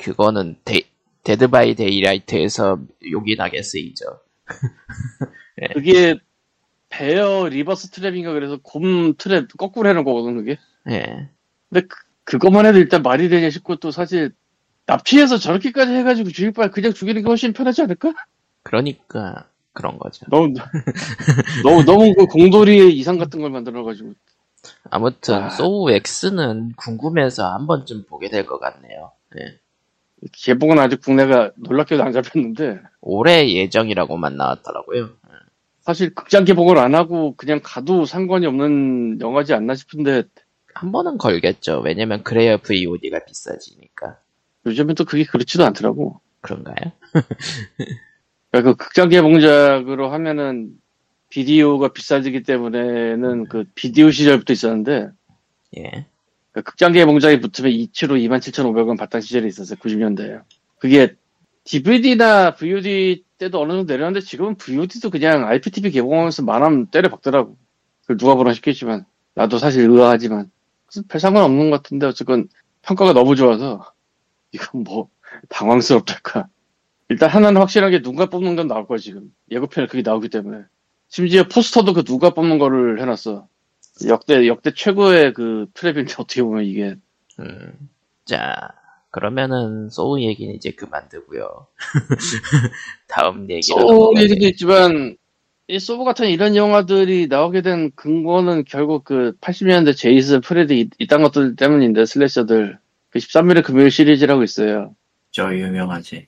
그거는 0.00 0.56
데, 0.64 0.82
데드 1.24 1.48
바이 1.48 1.74
데이라이트에서 1.74 2.80
요긴하게 3.10 3.62
쓰이죠. 3.62 4.04
그게 5.74 6.16
bear 6.90 7.48
reverse 7.48 7.90
trap인가 7.90 8.32
그래서 8.34 8.58
곰 8.62 9.14
트랩 9.16 9.56
거꾸로 9.58 9.88
해놓은 9.90 10.04
거거든 10.04 10.36
그게. 10.36 10.58
예. 10.90 11.30
근데 11.70 11.86
그, 11.88 11.96
그것만 12.24 12.66
해도 12.66 12.78
일단 12.78 13.02
말이 13.02 13.28
되냐 13.28 13.50
싶고 13.50 13.76
또 13.76 13.90
사실 13.90 14.32
납치해서 14.86 15.38
저렇게까지 15.38 15.92
해가지고 15.92 16.30
죽일 16.30 16.52
바에 16.52 16.68
그냥 16.70 16.92
죽이는 16.92 17.22
게 17.22 17.28
훨씬 17.28 17.52
편하지 17.52 17.82
않을까? 17.82 18.14
그러니까 18.62 19.48
그런 19.76 19.98
거죠. 19.98 20.26
너무 20.30 20.54
너무 21.62 21.84
너무 21.84 22.14
그 22.14 22.26
공돌이의 22.26 22.96
이상 22.98 23.18
같은 23.18 23.40
걸 23.40 23.50
만들어가지고 23.50 24.14
아무튼 24.90 25.34
아. 25.44 25.50
소우 25.50 25.90
X는 25.92 26.72
궁금해서 26.76 27.52
한 27.52 27.66
번쯤 27.68 28.06
보게 28.06 28.28
될 28.30 28.46
것 28.46 28.58
같네요. 28.58 29.12
예. 29.38 29.58
개봉은 30.32 30.78
아직 30.78 31.00
국내가 31.02 31.52
놀랍게도 31.56 32.02
안 32.02 32.12
잡혔는데 32.12 32.80
올해 33.02 33.48
예정이라고만 33.54 34.36
나왔더라고요. 34.36 35.10
사실 35.82 36.14
극장 36.14 36.44
개봉을 36.44 36.78
안 36.78 36.94
하고 36.96 37.34
그냥 37.36 37.60
가도 37.62 38.06
상관이 38.06 38.46
없는 38.46 39.20
영화지 39.20 39.54
않나 39.54 39.74
싶은데 39.76 40.24
한 40.74 40.90
번은 40.90 41.18
걸겠죠. 41.18 41.80
왜냐면 41.84 42.24
그래야 42.24 42.56
VOD가 42.56 43.24
비싸지니까. 43.26 44.16
요즘엔 44.66 44.96
또 44.96 45.04
그게 45.04 45.24
그렇지도 45.24 45.64
않더라고. 45.64 46.20
그런가요? 46.40 46.92
그러니까 48.50 48.72
그 48.72 48.76
극장 48.76 49.08
개봉작으로 49.08 50.10
하면은 50.10 50.70
비디오가 51.28 51.88
비싸지기 51.88 52.42
때문에는 52.44 53.48
그 53.48 53.64
비디오 53.74 54.10
시절부터 54.10 54.52
있었는데 54.52 55.10
예. 55.78 56.06
그러니까 56.52 56.70
극장 56.70 56.92
개봉작이 56.92 57.40
붙으면 57.40 57.72
2치로 57.72 58.18
27,500원 58.18 58.98
바탕 58.98 59.20
시절이 59.20 59.46
있었어요. 59.48 59.76
90년대에. 59.78 60.42
그게 60.78 61.14
DVD나 61.64 62.54
VOD 62.54 63.24
때도 63.38 63.60
어느 63.60 63.72
정도 63.72 63.92
내렸는데 63.92 64.20
지금은 64.20 64.54
VOD도 64.54 65.10
그냥 65.10 65.46
IPTV 65.46 65.90
개봉하면서 65.90 66.42
만원 66.44 66.86
때려 66.86 67.10
박더라고. 67.10 67.56
그걸 68.02 68.16
누가 68.16 68.36
보나 68.36 68.54
싶겠지만 68.54 69.04
나도 69.34 69.58
사실 69.58 69.90
의아하지만 69.90 70.50
별 71.08 71.20
상관없는 71.20 71.70
것 71.70 71.82
같은데 71.82 72.06
어쨌건 72.06 72.48
평가가 72.82 73.12
너무 73.12 73.34
좋아서 73.36 73.92
이건 74.52 74.84
뭐 74.84 75.10
당황스럽달까. 75.48 76.48
일단 77.08 77.28
하나는 77.30 77.60
확실한 77.60 77.90
게 77.90 78.02
누가 78.02 78.26
뽑는 78.26 78.56
건 78.56 78.66
나올 78.66 78.86
거야 78.86 78.98
지금. 78.98 79.32
예고편에 79.50 79.86
그게 79.86 80.02
나오기 80.02 80.28
때문에. 80.28 80.64
심지어 81.08 81.44
포스터도 81.44 81.92
그 81.94 82.04
누가 82.04 82.30
뽑는 82.30 82.58
거를 82.58 83.00
해놨어. 83.00 83.46
역대 84.08 84.46
역대 84.46 84.72
최고의 84.74 85.32
그 85.32 85.66
트랩인데 85.74 86.14
어떻게 86.20 86.42
보면 86.42 86.64
이게 86.64 86.96
음. 87.38 87.72
자, 88.24 88.54
그러면은 89.10 89.88
소우 89.88 90.20
얘기는 90.20 90.52
이제 90.54 90.72
그만두고요. 90.72 91.66
다음 93.08 93.48
얘기로 93.48 93.78
소우 93.80 94.18
얘기도 94.18 94.40
돼. 94.40 94.48
있지만 94.48 95.16
이 95.68 95.78
소우 95.78 96.04
같은 96.04 96.28
이런 96.28 96.54
영화들이 96.56 97.28
나오게 97.28 97.62
된 97.62 97.90
근거는 97.94 98.64
결국 98.64 99.04
그 99.04 99.32
80년대 99.40 99.96
제이슨 99.96 100.40
프레드 100.40 100.72
이- 100.72 100.90
이딴 100.98 101.22
것들 101.22 101.56
때문인데 101.56 102.04
slasher들 102.04 102.78
그 103.10 103.18
13일의 103.18 103.64
금요일 103.64 103.90
시리즈라고 103.90 104.42
있어요. 104.42 104.94
저 105.30 105.54
유명하지. 105.54 106.26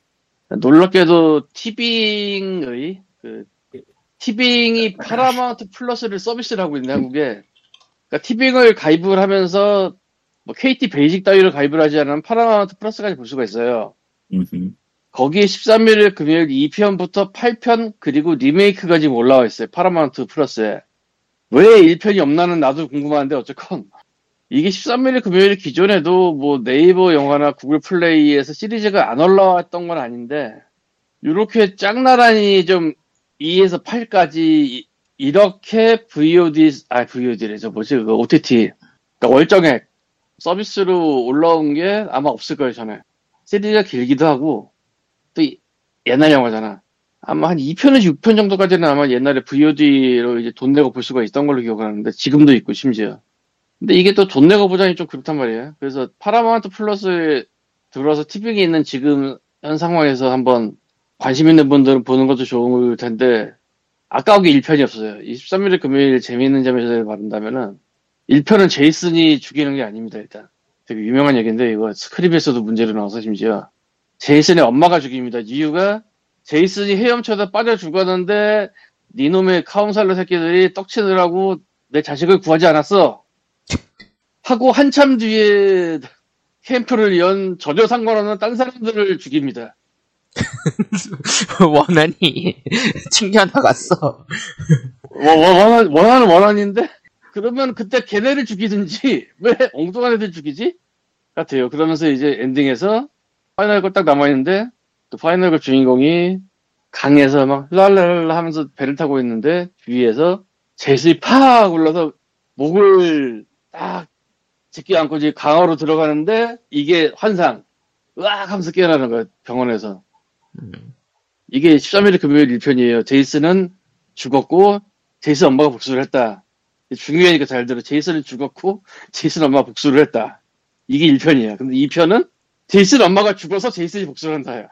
놀랍게도 0.49 1.49
티빙의 1.52 3.02
그 3.21 3.45
티빙이 4.19 4.97
파라마운트 4.97 5.71
플러스를 5.71 6.19
서비스를 6.19 6.62
하고 6.64 6.76
있네 6.76 6.93
한국에. 6.93 7.43
그러니까 8.09 8.23
티빙을 8.23 8.75
가입을 8.75 9.19
하면서 9.19 9.95
뭐 10.45 10.55
KT 10.57 10.88
베이직 10.88 11.25
따위를 11.25 11.50
가입을 11.50 11.81
하지 11.81 11.99
않으면 12.00 12.23
파라마운트 12.23 12.78
플러스까지 12.78 13.17
볼 13.17 13.26
수가 13.26 13.45
있어요. 13.45 13.95
음흠. 14.33 14.73
거기에 15.11 15.43
13일 15.43 16.14
금요일 16.14 16.49
2편부터 16.49 17.33
8편 17.33 17.95
그리고 17.99 18.35
리메이크가 18.35 18.99
지금 18.99 19.14
올라와 19.17 19.47
있어요. 19.47 19.69
파라마운트 19.71 20.26
플러스에. 20.26 20.81
왜 21.50 21.64
1편이 21.64 22.19
없나는 22.19 22.61
나도 22.61 22.88
궁금한데 22.88 23.35
어쨌건 23.35 23.85
이게 24.50 24.69
13일 24.71 25.23
금요일 25.23 25.57
기존에도 25.57 26.33
뭐 26.33 26.62
네이버 26.62 27.12
영화나 27.12 27.52
구글 27.52 27.81
플레이에서 27.81 28.52
시리즈가 28.52 29.11
안 29.11 29.21
올라왔던 29.21 29.88
건 29.88 29.99
아닌데 29.99 30.55
이렇게 31.21 31.76
쫙 31.76 32.13
나란히 32.13 32.64
좀 32.64 32.95
2에서 33.40 33.85
8까지 33.85 34.85
이렇게 35.19 36.07
VOD, 36.07 36.71
아, 36.90 37.05
VOD래죠. 37.05 37.73
뭐지, 37.73 37.97
그 37.97 38.14
OTT. 38.14 38.71
그러니까 39.19 39.37
월정액 39.37 39.87
서비스로 40.38 41.25
올라온 41.25 41.75
게 41.75 42.07
아마 42.11 42.31
없을 42.31 42.55
거예요, 42.57 42.73
전에. 42.73 43.00
시리즈가 43.45 43.83
길기도 43.83 44.26
하고, 44.26 44.71
또 45.35 45.43
이- 45.43 45.59
옛날 46.07 46.31
영화잖아. 46.31 46.83
아마 47.21 47.49
한 47.49 47.57
2편에서 47.59 48.05
6편 48.21 48.37
정도까지는 48.37 48.88
아마 48.88 49.09
옛날에 49.09 49.43
VOD로 49.43 50.38
이제 50.38 50.52
돈 50.55 50.71
내고 50.73 50.93
볼 50.93 51.02
수가 51.02 51.25
있던 51.25 51.49
걸로 51.49 51.62
기억하는데, 51.62 52.12
지금도 52.12 52.52
있고, 52.55 52.73
심지어. 52.73 53.21
근데 53.78 53.94
이게 53.94 54.12
또돈 54.14 54.49
내고 54.49 54.68
보자니 54.68 54.97
좀 54.97 55.06
그렇단 55.06 55.37
말이에요. 55.37 55.75
그래서 55.78 56.08
파라마운트 56.18 56.68
플러스에 56.68 57.44
들어와서 57.90 58.25
TV에 58.26 58.62
있는 58.62 58.82
지금 58.85 59.38
현 59.62 59.78
상황에서 59.78 60.30
한번 60.30 60.76
관심 61.18 61.49
있는 61.49 61.68
분들은 61.68 62.04
보는 62.04 62.26
것도 62.26 62.44
좋을 62.44 62.97
텐데, 62.97 63.52
아까운 64.08 64.42
게 64.42 64.50
1편이 64.52 64.82
없어요. 64.82 65.18
23일 65.20 65.80
금요일 65.80 66.20
재미있는 66.20 66.62
점에서 66.62 67.04
말한다면은, 67.04 67.78
1편은 68.28 68.70
제이슨이 68.70 69.40
죽이는 69.40 69.76
게 69.76 69.82
아닙니다, 69.82 70.18
일단. 70.18 70.49
되게 70.87 71.00
유명한 71.00 71.37
얘기인데, 71.37 71.73
이거 71.73 71.92
스크립에서도 71.92 72.62
문제로 72.62 72.92
나와서 72.92 73.20
심지어. 73.20 73.68
제이슨의 74.18 74.62
엄마가 74.64 75.00
죽입니다. 75.00 75.40
이유가, 75.40 76.02
제이슨이 76.44 76.97
헤엄쳐서 76.97 77.50
빠져 77.50 77.76
죽었는데, 77.76 78.70
니놈의 79.14 79.64
카운살러 79.64 80.14
새끼들이 80.14 80.73
떡치느라고 80.73 81.56
내 81.88 82.02
자식을 82.02 82.40
구하지 82.40 82.66
않았어. 82.66 83.25
하고 84.49 84.73
한참 84.73 85.19
뒤에 85.19 86.00
캠프를 86.64 87.19
연 87.19 87.59
전혀 87.59 87.87
상관없는 87.87 88.38
딴 88.38 88.57
사람들을 88.57 89.19
죽입니다. 89.19 89.76
원한이 91.61 92.62
튕겨 93.12 93.45
나갔어. 93.45 94.25
원, 95.11 95.38
원, 95.38 95.57
원한, 95.57 95.87
원하는 95.88 96.28
원한인데? 96.28 96.88
그러면 97.33 97.75
그때 97.75 98.00
걔네를 98.00 98.47
죽이든지, 98.47 99.28
왜 99.40 99.55
엉뚱한 99.75 100.14
애들 100.14 100.33
죽이지? 100.33 100.76
같아요. 101.35 101.69
그러면서 101.69 102.09
이제 102.11 102.38
엔딩에서 102.40 103.07
final 103.54 103.82
girl 103.82 103.94
딱 103.94 104.06
남아 104.07 104.28
있는데, 104.28 104.67
또 105.11 105.19
final 105.18 105.50
girl 105.50 105.61
주인공이 105.61 106.38
강에서 106.90 107.45
막 107.45 107.69
랄랄라 107.71 108.35
하면서 108.35 108.69
배를 108.76 108.97
타고 108.97 109.21
있는데, 109.21 109.69
뒤에서 109.85 110.45
제이슨이 110.75 111.20
팍 111.21 111.71
올라서 111.71 112.12
목을 112.55 113.45
딱 113.71 114.09
제끼 114.78 114.97
안고 114.97 115.16
이제 115.16 115.32
강화로 115.32 115.75
들어가는데, 115.75 116.56
이게 116.70 117.11
환상. 117.16 117.64
으악 118.16 118.49
하면서 118.49 118.70
깨어나는 118.70 119.08
거야, 119.08 119.25
병원에서. 119.42 120.04
음. 120.62 120.94
이게 121.50 121.75
13일 121.75 122.20
금요일 122.20 122.56
1편이에요. 122.58 123.04
제이슨은 123.04 123.70
죽었고, 124.14 124.78
제이슨 125.20 125.49
엄마가 125.49 125.70
복수를 125.70 126.00
했다. 126.02 126.44
중요하니까 126.97 127.44
잘 127.44 127.66
들어. 127.66 127.80
제이슨은 127.80 128.23
죽었고, 128.23 128.85
제이슨 129.11 129.42
엄마가 129.42 129.64
복수를 129.64 130.00
했다. 130.00 130.42
이게 130.87 131.12
1편이야. 131.12 131.58
근데 131.58 131.75
2편은 131.75 132.30
제이슨 132.68 133.02
엄마가 133.02 133.35
죽어서 133.35 133.70
제이슨이 133.70 134.06
복수를 134.06 134.37
한다야. 134.37 134.68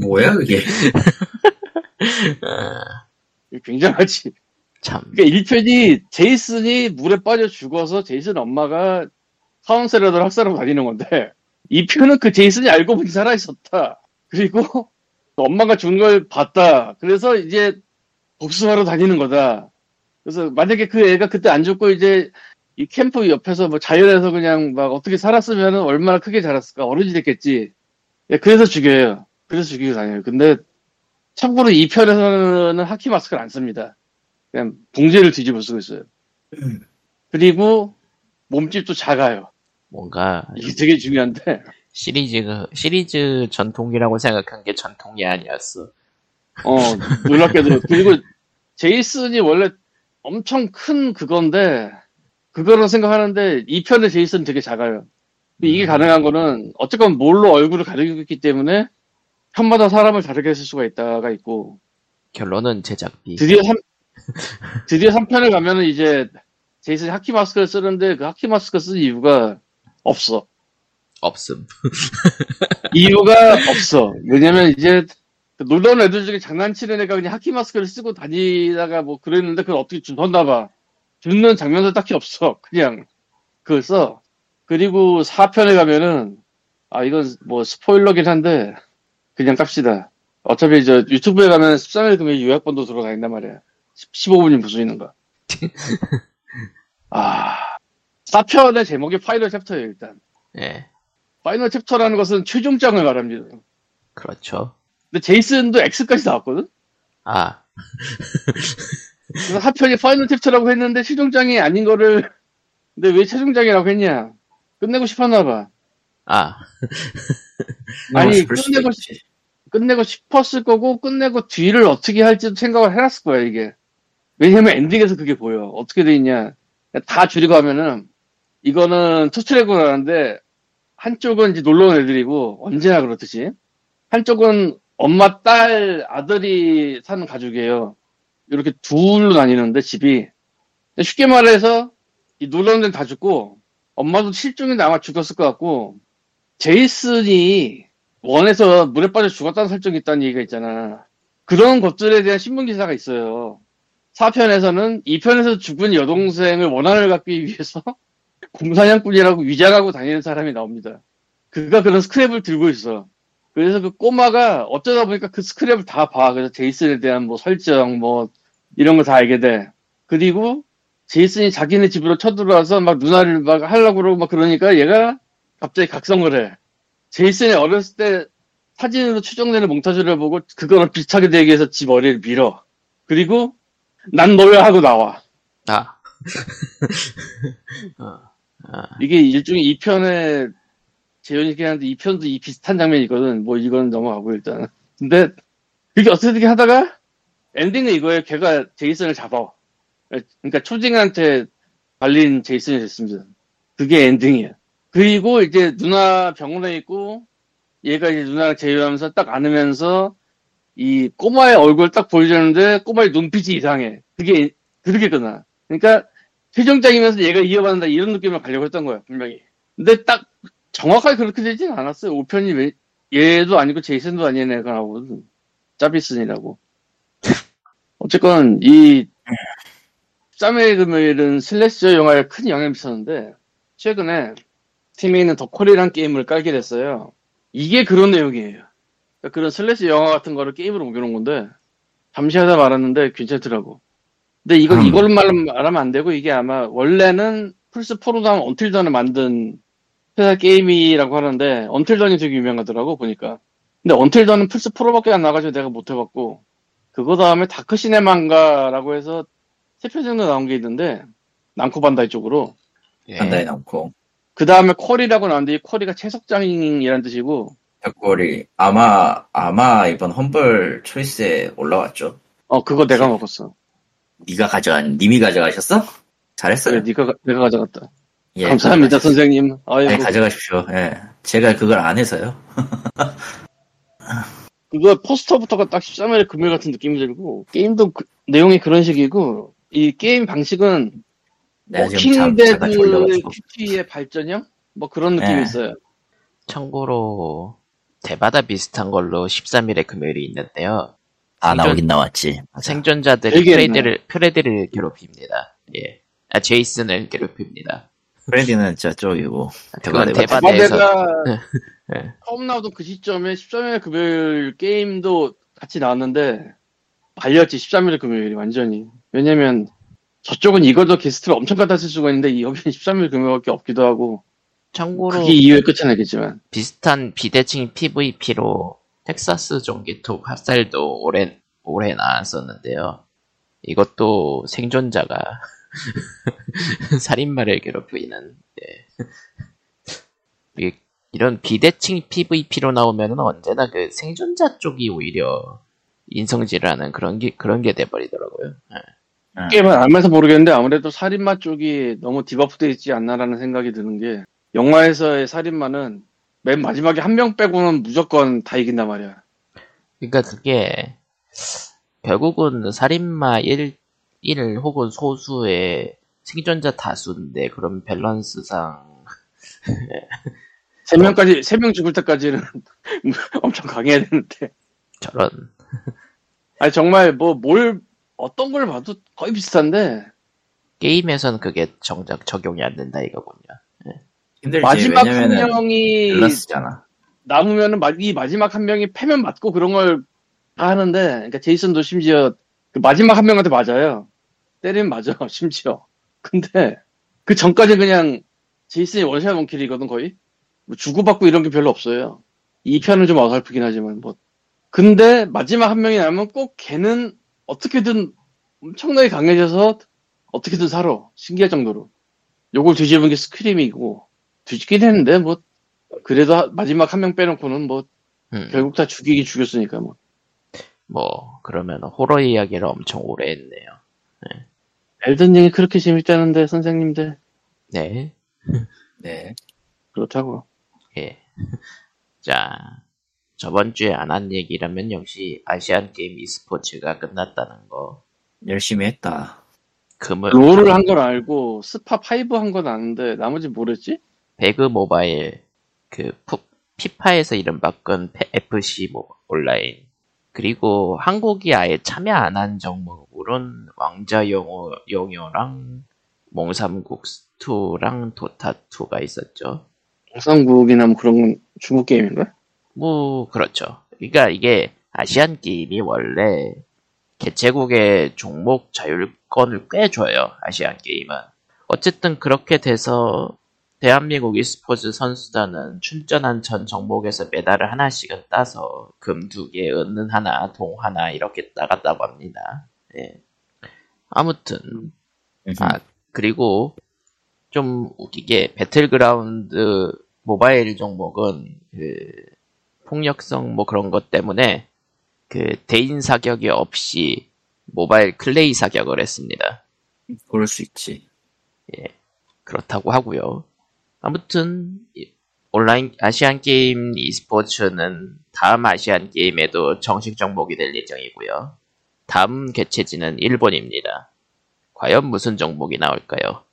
뭐야 0.00 0.34
그게? 0.34 0.60
아, 2.42 3.06
이거 3.50 3.60
굉장하지. 3.64 4.32
참. 4.80 5.02
그러니까 5.14 5.38
1편이 5.38 6.02
제이슨이 6.10 6.90
물에 6.90 7.18
빠져 7.24 7.48
죽어서 7.48 8.02
제이슨 8.02 8.36
엄마가 8.38 9.06
카운셀러들 9.66 10.22
학살하고 10.22 10.56
다니는 10.56 10.84
건데, 10.84 11.32
2편은 11.70 12.20
그 12.20 12.32
제이슨이 12.32 12.68
알고 12.68 12.96
보니 12.96 13.10
살아있었다. 13.10 14.00
그리고 14.28 14.88
엄마가 15.36 15.76
죽은 15.76 15.98
걸 15.98 16.28
봤다. 16.28 16.96
그래서 17.00 17.36
이제 17.36 17.74
복수하러 18.38 18.84
다니는 18.84 19.18
거다. 19.18 19.70
그래서 20.22 20.50
만약에 20.50 20.88
그 20.88 21.08
애가 21.08 21.28
그때 21.28 21.48
안 21.48 21.62
죽고 21.62 21.90
이제 21.90 22.30
이 22.76 22.86
캠프 22.86 23.28
옆에서 23.28 23.68
뭐 23.68 23.78
자연에서 23.78 24.30
그냥 24.30 24.72
막 24.74 24.92
어떻게 24.92 25.16
살았으면 25.16 25.74
얼마나 25.76 26.18
크게 26.18 26.40
자랐을까. 26.40 26.84
어른이 26.84 27.12
됐겠지. 27.12 27.72
예, 28.30 28.38
그래서 28.38 28.64
죽여요. 28.64 29.26
그래서 29.46 29.68
죽이고 29.68 29.94
다녀요. 29.94 30.22
근데 30.22 30.56
참고로 31.34 31.70
2편에서는 31.70 32.84
하키 32.84 33.10
마스크를 33.10 33.42
안 33.42 33.48
씁니다. 33.48 33.96
그냥 34.50 34.74
봉제를 34.92 35.30
뒤집어 35.32 35.60
쓰고 35.60 35.78
있어요. 35.78 36.02
그리고 37.30 37.94
몸집도 38.48 38.94
작아요. 38.94 39.50
뭔가 39.88 40.46
이게 40.56 40.72
되게 40.74 40.96
중요한데. 40.98 41.62
시리즈 41.92 42.44
시리즈 42.72 43.48
전통이라고 43.50 44.18
생각한 44.18 44.64
게 44.64 44.74
전통이 44.74 45.24
아니었어. 45.24 45.90
어, 46.64 46.76
놀랍게도. 47.28 47.80
그리고 47.88 48.22
제이슨이 48.76 49.40
원래 49.40 49.70
엄청 50.22 50.70
큰 50.72 51.12
그건데, 51.12 51.90
그거로 52.52 52.88
생각하는데, 52.88 53.64
2편의 53.64 54.12
제이슨 54.12 54.44
되게 54.44 54.60
작아요. 54.60 55.04
근데 55.56 55.72
이게 55.72 55.86
가능한 55.86 56.22
거는, 56.22 56.72
어쨌건 56.78 57.16
뭘로 57.16 57.52
얼굴을 57.52 57.84
가리고 57.84 58.20
있기 58.20 58.40
때문에, 58.40 58.88
편마다 59.52 59.88
사람을 59.88 60.22
다르게 60.22 60.54
쓸 60.54 60.64
수가 60.64 60.84
있다가 60.84 61.30
있고, 61.30 61.78
결론은 62.32 62.82
제작비. 62.82 63.36
드디어 63.36 63.62
3, 63.62 63.76
드디어 64.88 65.10
3편을 65.10 65.50
가면은 65.50 65.84
이제, 65.84 66.28
제이슨이 66.80 67.10
하키 67.10 67.32
마스크를 67.32 67.66
쓰는데, 67.66 68.16
그 68.16 68.24
하키 68.24 68.48
마스크 68.48 68.78
쓴 68.78 68.96
이유가 68.96 69.58
없어. 70.02 70.46
없음. 71.20 71.66
이유가 72.94 73.54
없어. 73.68 74.14
왜냐면 74.28 74.70
이제 74.70 75.04
그온 75.58 76.00
애들 76.00 76.24
중에 76.24 76.38
장난치는 76.38 77.00
애가 77.02 77.16
그냥 77.16 77.32
하키 77.34 77.52
마스크를 77.52 77.86
쓰고 77.86 78.14
다니다가 78.14 79.02
뭐 79.02 79.18
그랬는데 79.18 79.62
그걸 79.62 79.80
어떻게 79.80 80.00
주웠나 80.00 80.44
봐. 80.44 80.68
죽는 81.20 81.56
장면도 81.56 81.92
딱히 81.92 82.14
없어. 82.14 82.60
그냥 82.62 83.04
그걸 83.62 83.82
써. 83.82 84.22
그리고 84.64 85.22
4편에 85.22 85.74
가면은 85.76 86.38
아 86.88 87.04
이건 87.04 87.36
뭐 87.44 87.62
스포일러긴 87.62 88.26
한데 88.26 88.74
그냥 89.34 89.54
깝시다. 89.54 90.10
어차피 90.42 90.84
저 90.84 91.00
유튜브에 91.00 91.48
가면 91.48 91.76
13일 91.76 92.16
금요일 92.16 92.48
요약본도 92.48 92.86
돌아다닌단 92.86 93.30
말이야. 93.30 93.60
15분이 94.12 94.58
무슨 94.60 94.80
있는 94.80 94.98
거. 94.98 95.12
아 97.10 97.56
4편의 98.26 98.86
제목이 98.86 99.18
Final 99.18 99.50
Chapter예요 99.50 99.86
일단. 99.86 100.20
예. 100.58 100.88
Final 101.44 101.70
Chapter라는 101.70 102.16
것은 102.16 102.44
최종장을 102.44 103.02
말합니다. 103.02 103.56
그렇죠. 104.14 104.74
근데 105.10 105.20
제이슨도 105.20 105.80
X까지 105.80 106.24
나왔거든? 106.26 106.68
아, 107.24 107.62
그래서 109.46 109.58
4편이 109.58 109.96
Final 109.96 110.28
Chapter라고 110.28 110.70
했는데 110.70 111.02
최종장이 111.02 111.60
아닌 111.60 111.84
거를 111.84 112.30
근데 112.94 113.10
왜 113.10 113.24
최종장이라고 113.24 113.88
했냐? 113.90 114.32
끝내고 114.80 115.06
싶었나 115.06 115.44
봐. 115.44 115.68
아, 116.26 116.56
아니, 118.14 118.44
끝내고. 118.46 118.90
끝내고 119.70 120.02
싶었을 120.04 120.64
거고 120.64 121.00
끝내고 121.00 121.48
뒤를 121.48 121.84
어떻게 121.84 122.22
할지도 122.22 122.54
생각을 122.56 122.92
해놨을 122.92 123.10
거야 123.24 123.42
이게. 123.42 123.74
왜냐면 124.40 124.74
엔딩에서 124.74 125.16
그게 125.16 125.34
보여. 125.34 125.66
어떻게 125.66 126.02
돼 126.02 126.16
있냐? 126.16 126.54
다 127.06 127.28
줄이고 127.28 127.54
하면은 127.54 128.08
이거는 128.62 129.30
투트랙으로 129.30 129.86
하는데 129.86 130.38
한쪽은 130.96 131.52
이제 131.52 131.60
놀러 131.60 131.88
온 131.88 131.96
애들이고 131.96 132.66
언제나 132.66 133.02
그렇듯이 133.02 133.50
한쪽은 134.08 134.78
엄마, 134.96 135.42
딸, 135.42 136.06
아들이 136.08 137.00
사는 137.04 137.24
가족이에요. 137.26 137.96
이렇게 138.48 138.72
둘로 138.80 139.34
나뉘는데 139.34 139.82
집이 139.82 140.28
쉽게 141.00 141.26
말해서 141.26 141.90
이 142.38 142.48
놀러 142.48 142.72
온 142.72 142.78
애는 142.78 142.92
다 142.92 143.04
죽고 143.04 143.58
엄마도 143.94 144.32
실종인데 144.32 144.82
아마 144.82 145.00
죽었을 145.00 145.36
것 145.36 145.44
같고 145.44 145.96
제이슨이 146.56 147.84
원에서 148.22 148.86
물에 148.86 149.12
빠져 149.12 149.28
죽었다는 149.28 149.68
설정이 149.68 149.98
있다는 149.98 150.22
얘기가 150.22 150.40
있잖아. 150.40 151.04
그런 151.44 151.82
것들에 151.82 152.22
대한 152.22 152.38
신문 152.38 152.64
기사가 152.64 152.92
있어요. 152.94 153.60
4편에서는 154.20 155.04
2편에서 155.06 155.58
죽은 155.58 155.94
여동생을 155.94 156.66
원한을 156.66 157.08
갖기 157.08 157.46
위해서 157.46 157.82
공사냥꾼이라고 158.52 159.42
위장하고 159.42 159.92
다니는 159.92 160.20
사람이 160.22 160.52
나옵니다. 160.52 161.00
그가 161.48 161.82
그런 161.82 162.00
스크랩을 162.00 162.42
들고 162.44 162.68
있어. 162.68 163.06
그래서 163.54 163.80
그 163.80 163.90
꼬마가 163.90 164.64
어쩌다 164.64 165.06
보니까 165.06 165.28
그 165.28 165.40
스크랩을 165.42 165.86
다 165.86 166.06
봐. 166.10 166.32
그래서 166.34 166.52
제이슨에 166.52 167.00
대한 167.00 167.24
뭐 167.26 167.36
설정, 167.36 167.98
뭐 167.98 168.28
이런 168.76 168.96
거 168.96 169.02
다 169.02 169.14
알게 169.14 169.40
돼. 169.40 169.70
그리고 170.06 170.64
제이슨이 171.06 171.50
자기네 171.50 171.88
집으로 171.88 172.18
쳐들어와서 172.18 172.80
막 172.80 172.98
누나를 172.98 173.40
막 173.40 173.62
하려고 173.62 173.96
그러고 174.02 174.16
막 174.18 174.28
그러니까 174.28 174.78
얘가 174.78 175.18
갑자기 175.58 175.88
각성을 175.88 176.32
해. 176.34 176.56
제이슨이 177.10 177.52
어렸을 177.54 177.96
때 177.96 178.26
사진으로 178.74 179.20
추정되는 179.20 179.66
몽타주를 179.68 180.16
보고 180.18 180.40
그거랑 180.56 180.92
비슷하게 180.92 181.28
되기 181.30 181.46
위해서 181.48 181.68
지 181.70 181.86
머리를 181.86 182.20
밀어. 182.20 182.62
그리고 183.06 183.54
난 184.12 184.36
너야 184.36 184.64
하고 184.64 184.80
나와. 184.80 185.22
아. 185.68 185.96
어, 187.98 188.20
아, 188.64 188.88
이게 189.00 189.20
일종의 189.20 189.76
2편의 189.76 190.52
재현이긴 191.22 191.66
한데 191.66 191.86
2편도 191.86 192.24
이 192.24 192.38
비슷한 192.38 192.78
장면이 192.78 193.04
있거든. 193.04 193.44
뭐 193.44 193.56
이건 193.56 193.90
넘어가고 193.90 194.32
일단. 194.32 194.68
근데 194.98 195.30
그게 195.94 196.10
어떻게 196.10 196.46
하다가 196.46 196.98
엔딩은 197.54 197.92
이거예요. 197.94 198.22
걔가 198.22 198.66
제이슨을 198.76 199.14
잡아. 199.14 199.50
그러니까 200.08 200.60
초딩한테 200.62 201.46
발린 201.98 202.42
제이슨이 202.42 202.78
됐습니다. 202.80 203.24
그게 203.76 204.06
엔딩이에요. 204.06 204.52
그리고 204.90 205.42
이제 205.42 205.76
누나 205.76 206.34
병원에 206.34 206.76
있고 206.76 207.26
얘가 207.84 208.08
이제 208.08 208.24
누나랑 208.24 208.56
제휴하면서 208.56 209.12
딱 209.12 209.28
안으면서 209.28 210.14
이 210.82 211.10
꼬마의 211.14 211.56
얼굴 211.56 211.90
딱 211.90 212.08
보여주는데 212.08 212.78
꼬마의 212.84 213.10
눈빛이 213.10 213.54
이상해. 213.54 214.00
그게 214.16 214.52
그렇게 214.80 215.10
끝나. 215.10 215.44
그러니까 215.68 216.08
최종장이면서 216.52 217.20
얘가 217.20 217.40
이어받는다 217.40 217.84
이런 217.84 218.14
느낌을 218.14 218.40
가려고 218.40 218.64
했던 218.64 218.86
거야 218.86 219.02
분명히. 219.06 219.42
근데 219.76 220.04
딱 220.04 220.24
정확하게 220.72 221.16
그렇게 221.16 221.42
되진 221.42 221.72
않았어요. 221.72 222.12
5편이 222.12 222.56
왜, 222.56 222.72
얘도 223.12 223.58
아니고 223.58 223.82
제이슨도 223.82 224.24
아닌 224.24 224.50
애가 224.50 224.72
나오거든. 224.72 225.22
짜비슨이라고. 225.76 226.58
어쨌건 227.98 228.60
이 228.62 229.06
13일 230.38 230.78
금요일은 230.78 231.40
slasher 231.40 231.92
영화에 231.92 232.22
큰 232.28 232.48
영향을 232.48 232.70
미쳤는데 232.70 233.34
최근에 233.76 234.34
스팀에 234.96 235.20
있는 235.20 235.36
더 235.36 235.50
쿼리란 235.50 235.92
게임을 235.92 236.24
깔게 236.24 236.52
됐어요. 236.52 237.12
이게 237.52 237.84
그런 237.84 238.12
내용이에요. 238.12 238.69
그러니까 239.20 239.34
그런 239.34 239.50
slasher 239.50 239.86
영화 239.88 240.10
같은 240.10 240.34
거를 240.34 240.54
게임으로 240.54 240.84
옮겨놓은 240.86 241.12
건데 241.12 241.48
잠시 242.14 242.38
하다 242.38 242.56
말았는데 242.56 243.12
괜찮더라고. 243.12 243.80
근데 244.42 244.56
이거 244.58 244.74
음. 244.74 244.86
이걸 244.86 245.08
말, 245.08 245.32
말하면 245.32 245.76
안 245.80 245.92
되고 245.92 246.12
이게 246.12 246.32
아마 246.32 246.66
원래는 246.66 247.52
플스 247.70 247.96
4로 247.96 248.22
나온 248.22 248.40
언틸던을 248.42 248.90
만든 248.90 249.58
회사 250.18 250.34
게임이라고 250.34 251.16
하는데 251.16 251.66
언틸던이 251.70 252.18
되게 252.18 252.34
유명하더라고 252.36 252.96
보니까. 252.96 253.38
근데 253.82 253.94
언틸던은 253.94 254.48
플스 254.48 254.70
4로밖에 254.70 255.10
안 255.12 255.22
나가지고 255.22 255.52
내가 255.52 255.68
못 255.68 255.90
해봤고 255.90 256.42
그거 256.92 257.16
다음에 257.16 257.46
다크 257.46 257.76
시네마인가라고 257.76 258.94
해서 258.94 259.24
세 259.78 259.88
편 259.88 260.02
정도 260.04 260.26
나온 260.26 260.46
게 260.46 260.54
있는데 260.56 261.02
남코 261.54 261.80
반다이 261.80 262.08
쪽으로 262.08 262.54
예. 263.08 263.16
한다에 263.16 263.44
넣고 263.44 263.92
그 264.34 264.46
다음에 264.46 264.74
쿼리라고 264.76 265.28
나왔는데 265.28 265.54
이 265.54 265.58
쿼리가 265.62 265.94
채석장이라는 265.94 267.02
뜻이고 267.02 267.56
벽골이 267.82 268.46
아마 268.56 269.24
아마 269.32 269.86
이번 269.86 270.10
험벌 270.10 270.82
초이스에 270.84 271.52
올라왔죠. 271.56 272.18
어 272.48 272.64
그거 272.64 272.86
내가 272.86 273.08
먹었어. 273.08 273.54
네가 274.28 274.48
가져간 274.48 274.98
님이 274.98 275.18
가져가셨어? 275.18 275.82
잘했어요. 276.36 276.82
그래, 276.82 276.94
네가 276.96 277.14
내가 277.22 277.40
가져갔다. 277.40 277.90
예, 278.36 278.48
감사합니다 278.48 278.96
가져가십시오. 278.98 279.10
선생님. 279.10 279.56
아이고 279.66 279.90
네, 279.90 279.98
가져가십시오. 279.98 280.66
예. 280.70 281.00
제가 281.22 281.56
그걸 281.56 281.78
안 281.78 281.98
해서요. 281.98 282.36
그거 284.70 285.00
포스터부터가 285.00 285.68
딱 285.68 285.80
13일 285.82 286.28
금요일 286.28 286.52
같은 286.52 286.70
느낌이 286.70 286.98
들고 286.98 287.46
게임도 287.50 287.90
그- 287.90 288.04
내용이 288.28 288.60
그런 288.60 288.82
식이고 288.84 289.52
이 289.70 289.92
게임 289.92 290.26
방식은 290.26 291.02
내가 291.64 291.88
지금 291.88 292.14
잠, 292.14 292.36
자다 292.36 292.66
워킹데드 292.66 292.72
졸려가지고. 292.72 293.30
QT의 293.30 293.86
발전형? 293.86 294.44
뭐 294.74 294.88
그런 294.88 295.16
느낌이 295.16 295.34
네. 295.34 295.42
있어요. 295.42 295.74
참고로 296.46 297.56
대바다 298.02 298.42
비슷한 298.42 298.90
걸로 298.90 299.26
13일에 299.26 299.86
금요일이 299.86 300.24
있는데요. 300.26 300.94
아, 301.40 301.50
생존- 301.54 301.56
나오긴 301.56 301.86
나왔지. 301.86 302.42
생존자들이 302.62 303.34
되게 303.34 303.52
프레디를 303.54 303.98
프레디를 304.08 304.70
괴롭힙니다. 304.72 305.56
예. 305.76 306.00
아 306.30 306.40
제이슨을 306.40 307.08
괴롭힙니다. 307.08 307.88
프레디는 308.26 308.76
저쪽이고. 308.76 309.50
그건 309.82 310.12
대바다 310.12 310.40
대바다에서 310.40 311.06
네. 311.88 312.12
처음 312.26 312.46
나오던 312.46 312.72
그 312.74 312.84
시점에 312.84 313.34
13일 313.34 313.80
금요일 313.80 314.54
게임도 314.56 315.34
같이 315.58 315.78
나왔는데 315.80 316.52
발렸지 317.16 317.56
13일 317.56 317.98
금요일이 317.98 318.34
완전히. 318.34 318.86
왜냐면 319.12 319.66
저쪽은 320.22 320.64
이걸도 320.64 320.98
게스트를 320.98 321.34
엄청 321.36 321.56
갖다 321.56 321.76
쓸 321.76 321.88
수가 321.88 322.10
있는데 322.10 322.28
이 322.30 322.42
여기는 322.42 322.62
13일 322.64 323.10
금요일밖에 323.10 323.50
없기도 323.50 323.84
하고 323.84 324.22
참고로 324.72 325.20
그게 325.20 325.32
이유의 325.32 325.62
끝은 325.62 325.90
알겠지만 325.90 326.40
비슷한 326.50 327.12
비대칭 327.14 327.72
PVP로 327.74 328.78
텍사스 329.04 329.62
종기톡 329.62 330.28
합살도 330.28 331.02
오래 331.02 331.38
오래 331.62 331.94
나왔었는데요. 331.94 333.04
이것도 333.62 334.46
생존자가 334.46 335.16
살인마를 337.00 337.60
괴롭히는 337.60 338.36
예. 338.62 338.86
이게 340.56 340.78
이런 341.12 341.40
비대칭 341.40 342.02
PVP로 342.08 342.72
나오면은 342.72 343.18
언제나 343.18 343.70
그 343.70 343.90
생존자 343.90 344.58
쪽이 344.58 344.88
오히려 344.88 345.60
인성질을 346.08 346.68
하는 346.68 346.92
그런 346.92 347.18
게 347.18 347.30
그런 347.30 347.62
게 347.62 347.72
돼버리더라고요. 347.72 348.54
예. 348.72 349.48
게임은 349.50 349.70
알면서 349.70 350.08
모르겠는데 350.08 350.52
아무래도 350.52 350.90
살인마 350.90 351.38
쪽이 351.38 351.98
너무 352.00 352.24
디버프되어 352.24 352.68
있지 352.70 352.92
않나라는 352.92 353.38
생각이 353.38 353.72
드는 353.72 353.98
게 353.98 354.24
영화에서의 354.54 355.26
살인마는 355.28 356.02
맨 356.42 356.60
마지막에 356.62 357.00
한 357.00 357.14
명 357.14 357.36
빼고는 357.36 357.82
무조건 357.82 358.42
다 358.42 358.56
이긴단 358.56 358.88
말이야. 358.88 359.22
그러니까 359.98 360.22
그게 360.22 360.96
결국은 362.02 362.72
살인마 362.72 363.40
1, 363.40 363.76
1 364.22 364.58
혹은 364.58 364.90
소수의 364.90 365.96
생존자 366.24 366.70
다수인데 366.72 367.48
그런 367.48 367.84
밸런스상 367.84 369.04
세 370.84 370.96
명까지 370.96 371.42
세명 371.42 371.72
죽을 371.72 371.92
때까지는 371.92 372.40
엄청 373.42 373.66
강해야 373.66 374.04
되는데 374.04 374.50
저런 375.00 375.30
아니 376.58 376.72
정말 376.72 377.12
뭐 377.14 377.34
뭘 377.34 377.80
어떤 378.16 378.52
걸 378.52 378.66
봐도 378.66 378.94
거의 379.16 379.32
비슷한데 379.32 380.06
게임에서는 380.80 381.40
그게 381.40 381.72
정작 381.80 382.26
적용이 382.26 382.62
안 382.62 382.76
된다 382.76 383.00
이거군요. 383.02 383.58
힘들지. 384.42 384.62
마지막 384.62 385.06
한 385.06 385.28
명이 385.28 386.08
밸런스잖아. 386.14 386.84
남으면은 387.24 387.78
마- 387.80 387.92
이 387.98 388.12
마지막 388.12 388.54
한 388.54 388.64
명이 388.64 388.92
패면 388.92 389.22
맞고 389.22 389.52
그런 389.52 389.72
걸 389.72 390.04
다 390.56 390.68
하는데 390.68 390.98
그러니까 391.00 391.38
제이슨도 391.40 391.80
심지어 391.80 392.34
그 392.72 392.80
마지막 392.80 393.16
한 393.16 393.24
명한테 393.24 393.48
맞아요. 393.48 394.08
때리면 394.60 394.88
맞아 394.90 395.16
심지어. 395.28 395.86
근데 396.20 396.76
그 397.24 397.34
전까지 397.34 397.76
그냥 397.78 398.20
제이슨이 398.68 399.04
원샷 399.04 399.34
원킬이거든 399.36 399.86
거의. 399.86 400.16
뭐 400.66 400.76
주고받고 400.76 401.26
이런 401.26 401.42
게 401.42 401.48
별로 401.50 401.70
없어요. 401.70 402.22
이 402.64 402.78
편은 402.80 403.06
좀 403.06 403.16
어설프긴 403.18 403.62
하지만 403.62 404.00
뭐. 404.00 404.16
근데 404.70 405.24
마지막 405.24 405.70
한 405.70 405.80
명이 405.80 405.96
남으면 405.96 406.28
꼭 406.28 406.54
걔는 406.58 407.16
어떻게든 407.46 408.12
엄청나게 408.62 409.08
강해져서 409.08 409.78
어떻게든 410.32 410.68
살아. 410.68 411.00
신기할 411.14 411.48
정도로. 411.48 411.90
요걸 412.54 412.74
뒤집은 412.74 413.08
게 413.08 413.16
스크림이고 413.16 414.06
뒤집긴 414.44 414.82
했는데 414.82 415.18
뭐 415.18 415.42
그래도 416.04 416.34
하- 416.36 416.48
마지막 416.52 416.92
한 416.92 417.00
명 417.00 417.14
빼놓고는 417.16 417.66
뭐 417.66 417.84
음, 418.34 418.48
결국 418.52 418.74
다 418.76 418.86
죽이긴 418.86 419.24
죽였으니까 419.24 419.80
뭐. 419.80 419.96
뭐 420.86 421.40
그러면 421.42 421.82
호러 421.84 422.20
이야기를 422.20 422.66
엄청 422.66 423.02
오래 423.04 423.30
했네요. 423.30 423.78
엘든 425.06 425.32
링이 425.32 425.50
그렇게 425.50 425.78
재밌다는데 425.78 426.46
선생님들 426.46 427.18
네, 427.72 428.14
네. 428.98 429.34
그렇다고. 429.92 430.46
예. 430.98 431.18
자 432.20 432.82
저번 433.36 433.74
주에 433.74 433.92
안 433.94 434.10
한 434.10 434.32
얘기라면 434.32 434.92
역시 434.92 435.42
아시안 435.46 435.92
게임 435.92 436.18
e스포츠가 436.18 436.98
끝났다는 436.98 437.68
거. 437.68 438.04
열심히 438.46 438.86
했다. 438.86 439.42
금을 439.98 440.30
롤을 440.32 440.72
한 440.72 440.84
건 440.86 440.98
알고 440.98 441.62
스파 441.62 441.96
5 442.00 442.38
한 442.38 442.52
건 442.52 442.66
아는데 442.66 443.16
나머지 443.16 443.48
뭐랬지? 443.48 443.98
배그 444.40 444.62
모바일 444.62 445.42
그 445.90 446.12
푸- 446.24 446.38
피파에서 446.78 447.34
이름 447.36 447.60
바꾼 447.60 448.10
페- 448.12 448.30
FC 448.32 448.88
모 448.90 449.06
온라인 449.28 449.76
그리고 450.32 450.96
한국이 450.98 451.54
아예 451.54 451.76
참여 451.82 452.14
안 452.14 452.36
한 452.36 452.58
종목으로는 452.58 453.66
왕자 453.76 454.30
용어 454.30 454.70
용어랑 454.90 455.84
몽삼국 456.30 457.02
2랑 457.38 458.14
도타 458.14 458.54
2가 458.70 459.02
있었죠. 459.02 459.66
영상국이나 460.14 460.86
뭐 460.86 460.96
그런 460.96 461.20
건 461.20 461.40
중국 461.60 461.86
게임인가? 461.86 462.32
뭐 462.74 463.28
그렇죠. 463.28 463.82
그러니까 463.98 464.28
이게 464.30 464.72
아시안 464.92 465.38
게임이 465.40 465.80
원래 465.82 466.54
개최국의 467.18 468.16
종목 468.16 468.72
자율권을 468.72 469.66
꽤 469.70 469.90
줘요. 469.90 470.30
아시안 470.40 470.78
게임은. 470.78 471.14
어쨌든 471.68 472.18
그렇게 472.18 472.58
돼서 472.58 473.36
대한민국 473.80 474.36
e스포츠 474.36 474.92
선수단은 474.92 475.80
출전한 475.80 476.42
전 476.42 476.66
종목에서 476.66 477.28
메달을 477.32 477.72
하나씩은 477.72 478.24
따서 478.28 478.90
금 478.98 479.28
두 479.30 479.50
개, 479.50 479.70
은은 479.70 480.10
하나, 480.10 480.52
동 480.52 480.76
하나 480.78 481.10
이렇게 481.10 481.50
따갔다고 481.54 482.04
합니다. 482.04 482.68
예. 482.98 483.22
아무튼 484.10 484.92
아, 485.60 485.80
그리고 486.12 486.76
좀 487.48 487.90
웃기게 487.96 488.54
배틀그라운드 488.54 489.92
모바일 490.22 490.76
종목은 490.76 491.58
그 491.70 492.12
폭력성 492.86 493.54
뭐 493.54 493.64
그런 493.64 493.90
것 493.90 494.10
때문에 494.10 494.68
그 495.28 495.56
대인 495.66 496.02
사격이 496.02 496.48
없이 496.50 497.30
모바일 497.64 498.16
클레이 498.18 498.52
사격을 498.52 499.00
했습니다. 499.00 499.64
그럴 500.28 500.46
수 500.46 500.62
있지. 500.62 501.08
그렇다고 502.44 502.92
하고요. 502.92 503.44
아무튼 504.00 504.78
이- 504.94 505.12
온라인 505.52 505.92
아시안 506.00 506.40
게임 506.40 506.92
e스포츠는 506.96 508.14
다음 508.32 508.64
아시안 508.66 509.10
게임에도 509.10 509.80
정식 509.80 510.16
종목이 510.16 510.56
될 510.56 510.74
예정이고요. 510.74 511.56
다음 512.06 512.52
개최지는 512.52 513.18
일본입니다. 513.18 514.10
과연 514.74 515.06
무슨 515.06 515.36
종목이 515.36 515.78
나올까요? 515.78 516.44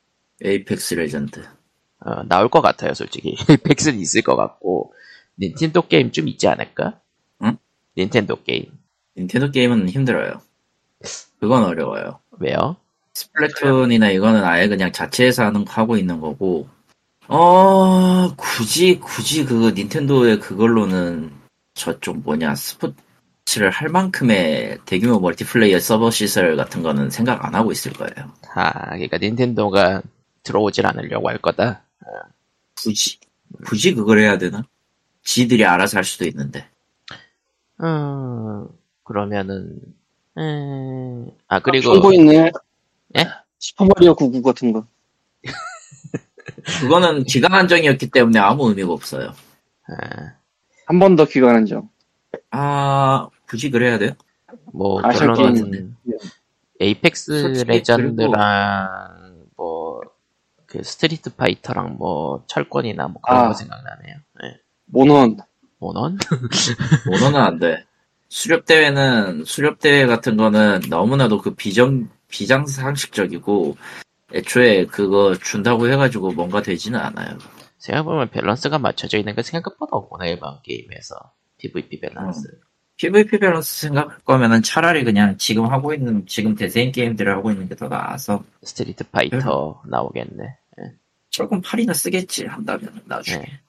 에이펙스 0.44 0.96
레전드. 0.96 1.44
어, 2.00 2.24
나올 2.24 2.50
것 2.50 2.62
같아요, 2.62 2.94
솔직히. 2.94 3.36
펙스는 3.64 4.00
있을 4.00 4.22
것 4.22 4.36
같고 4.36 4.94
닌텐도 5.40 5.84
게임 5.88 6.12
좀 6.12 6.28
있지 6.28 6.48
않을까? 6.48 7.00
응? 7.44 7.58
닌텐도 7.98 8.44
게임 8.44 8.66
닌텐도 9.18 9.52
게임은 9.52 9.90
힘들어요. 9.90 10.42
그건 11.40 11.64
어려워요. 11.64 12.20
왜요? 12.40 12.78
스플래툰이나 13.14 14.10
이거는 14.12 14.44
아예 14.44 14.68
그냥 14.68 14.92
자체에서 14.92 15.44
하는 15.46 15.66
거 15.66 15.72
하고 15.74 15.98
있는 15.98 16.20
거고. 16.20 16.68
어 17.30 18.34
굳이 18.36 19.00
굳이 19.00 19.46
그 19.46 19.74
닌텐도의 19.76 20.40
그걸로는 20.40 21.32
저쪽 21.74 22.20
뭐냐 22.20 22.56
스포츠를 22.56 23.70
할 23.72 23.90
만큼의 23.90 24.80
대규모 24.86 25.20
멀티플레이어 25.20 25.80
서버 25.80 26.10
시설 26.10 26.56
같은 26.56 26.82
거는 26.84 27.10
생각 27.10 27.44
안 27.46 27.54
하고 27.54 27.72
있을 27.72 27.94
거예요. 27.94 28.32
아, 28.56 28.72
그러니까 28.92 29.18
닌텐도가 29.18 30.02
들어오질 30.44 30.86
않으려고 30.88 31.30
할 31.30 31.38
거다. 31.38 31.84
굳이 32.82 33.18
굳이 33.66 33.94
그걸 33.94 34.20
해야 34.20 34.38
되나? 34.38 34.64
지들이 35.24 35.66
알아서 35.66 35.98
할 35.98 36.04
수도 36.04 36.26
있는데. 36.26 36.68
음, 37.82 38.68
그러면은, 39.04 39.80
음, 40.38 41.30
아, 41.48 41.60
그리고, 41.60 41.94
좋은 41.94 42.02
거 42.02 42.14
있네. 42.14 42.52
예? 43.18 43.26
슈퍼마리오 43.60 44.16
99 44.16 44.42
같은 44.42 44.74
거. 44.74 44.86
그거는 46.64 47.24
기간 47.24 47.54
한정이었기 47.54 48.10
때문에 48.10 48.40
아무 48.40 48.70
의미가 48.70 48.92
없어요. 48.92 49.34
아, 49.88 50.34
한번 50.86 51.16
더 51.16 51.26
기간 51.26 51.56
한정. 51.56 51.90
아 52.52 53.30
굳이 53.48 53.70
그래야 53.70 53.98
돼요? 53.98 54.12
뭐, 54.74 55.02
결론은, 55.02 55.72
게임. 55.72 55.96
에이펙스 56.80 57.42
솔직히 57.42 57.68
레전드랑, 57.70 59.46
뭐, 59.56 60.02
그 60.66 60.84
스트리트 60.84 61.36
파이터랑 61.36 61.96
뭐, 61.98 62.44
철권이나 62.48 63.08
뭐 63.08 63.22
그런 63.22 63.46
아. 63.46 63.48
거 63.48 63.54
생각나네요. 63.54 64.16
네. 64.42 64.58
모넌. 64.86 65.38
모넌? 65.80 66.18
모넌은 67.08 67.40
안 67.40 67.60
돼. 67.60 67.86
수렵 68.30 68.66
대회는 68.66 69.46
수렵 69.46 69.80
대회 69.80 70.06
같은 70.06 70.38
거는 70.38 70.82
너무나도 70.90 71.42
그 71.42 71.56
비정 71.56 72.10
비장상식적이고 72.30 73.78
애초에 74.34 74.86
그거 74.86 75.36
준다고 75.36 75.88
해가지고 75.90 76.32
뭔가 76.34 76.62
되지는 76.62 77.00
않아요. 77.00 77.38
생각해보면 77.78 78.30
밸런스가 78.30 78.80
맞춰져 78.80 79.18
있는 79.18 79.36
게 79.36 79.42
생각보다 79.44 79.92
없구나, 79.96 80.26
일반 80.28 80.60
게임에서. 80.64 81.16
PVP 81.60 82.00
밸런스. 82.02 82.60
PVP 82.98 83.38
밸런스 83.40 83.82
생각할 83.82 84.20
거면은 84.26 84.64
차라리 84.64 85.04
그냥 85.04 85.38
지금 85.38 85.66
하고 85.68 85.94
있는 85.94 86.26
지금 86.28 86.56
대세인 86.56 86.92
게임들을 86.92 87.32
하고 87.36 87.52
있는 87.52 87.70
게 87.70 87.76
더 87.76 87.88
나아서 87.88 88.44
스트리트 88.64 89.06
파이터 89.12 89.84
나오겠네. 89.86 90.58
철권 91.30 91.62
8이나 91.62 91.94
쓰겠지 91.94 92.46
한다면 92.46 93.02
나중에 93.06 93.38
네. 93.38 93.60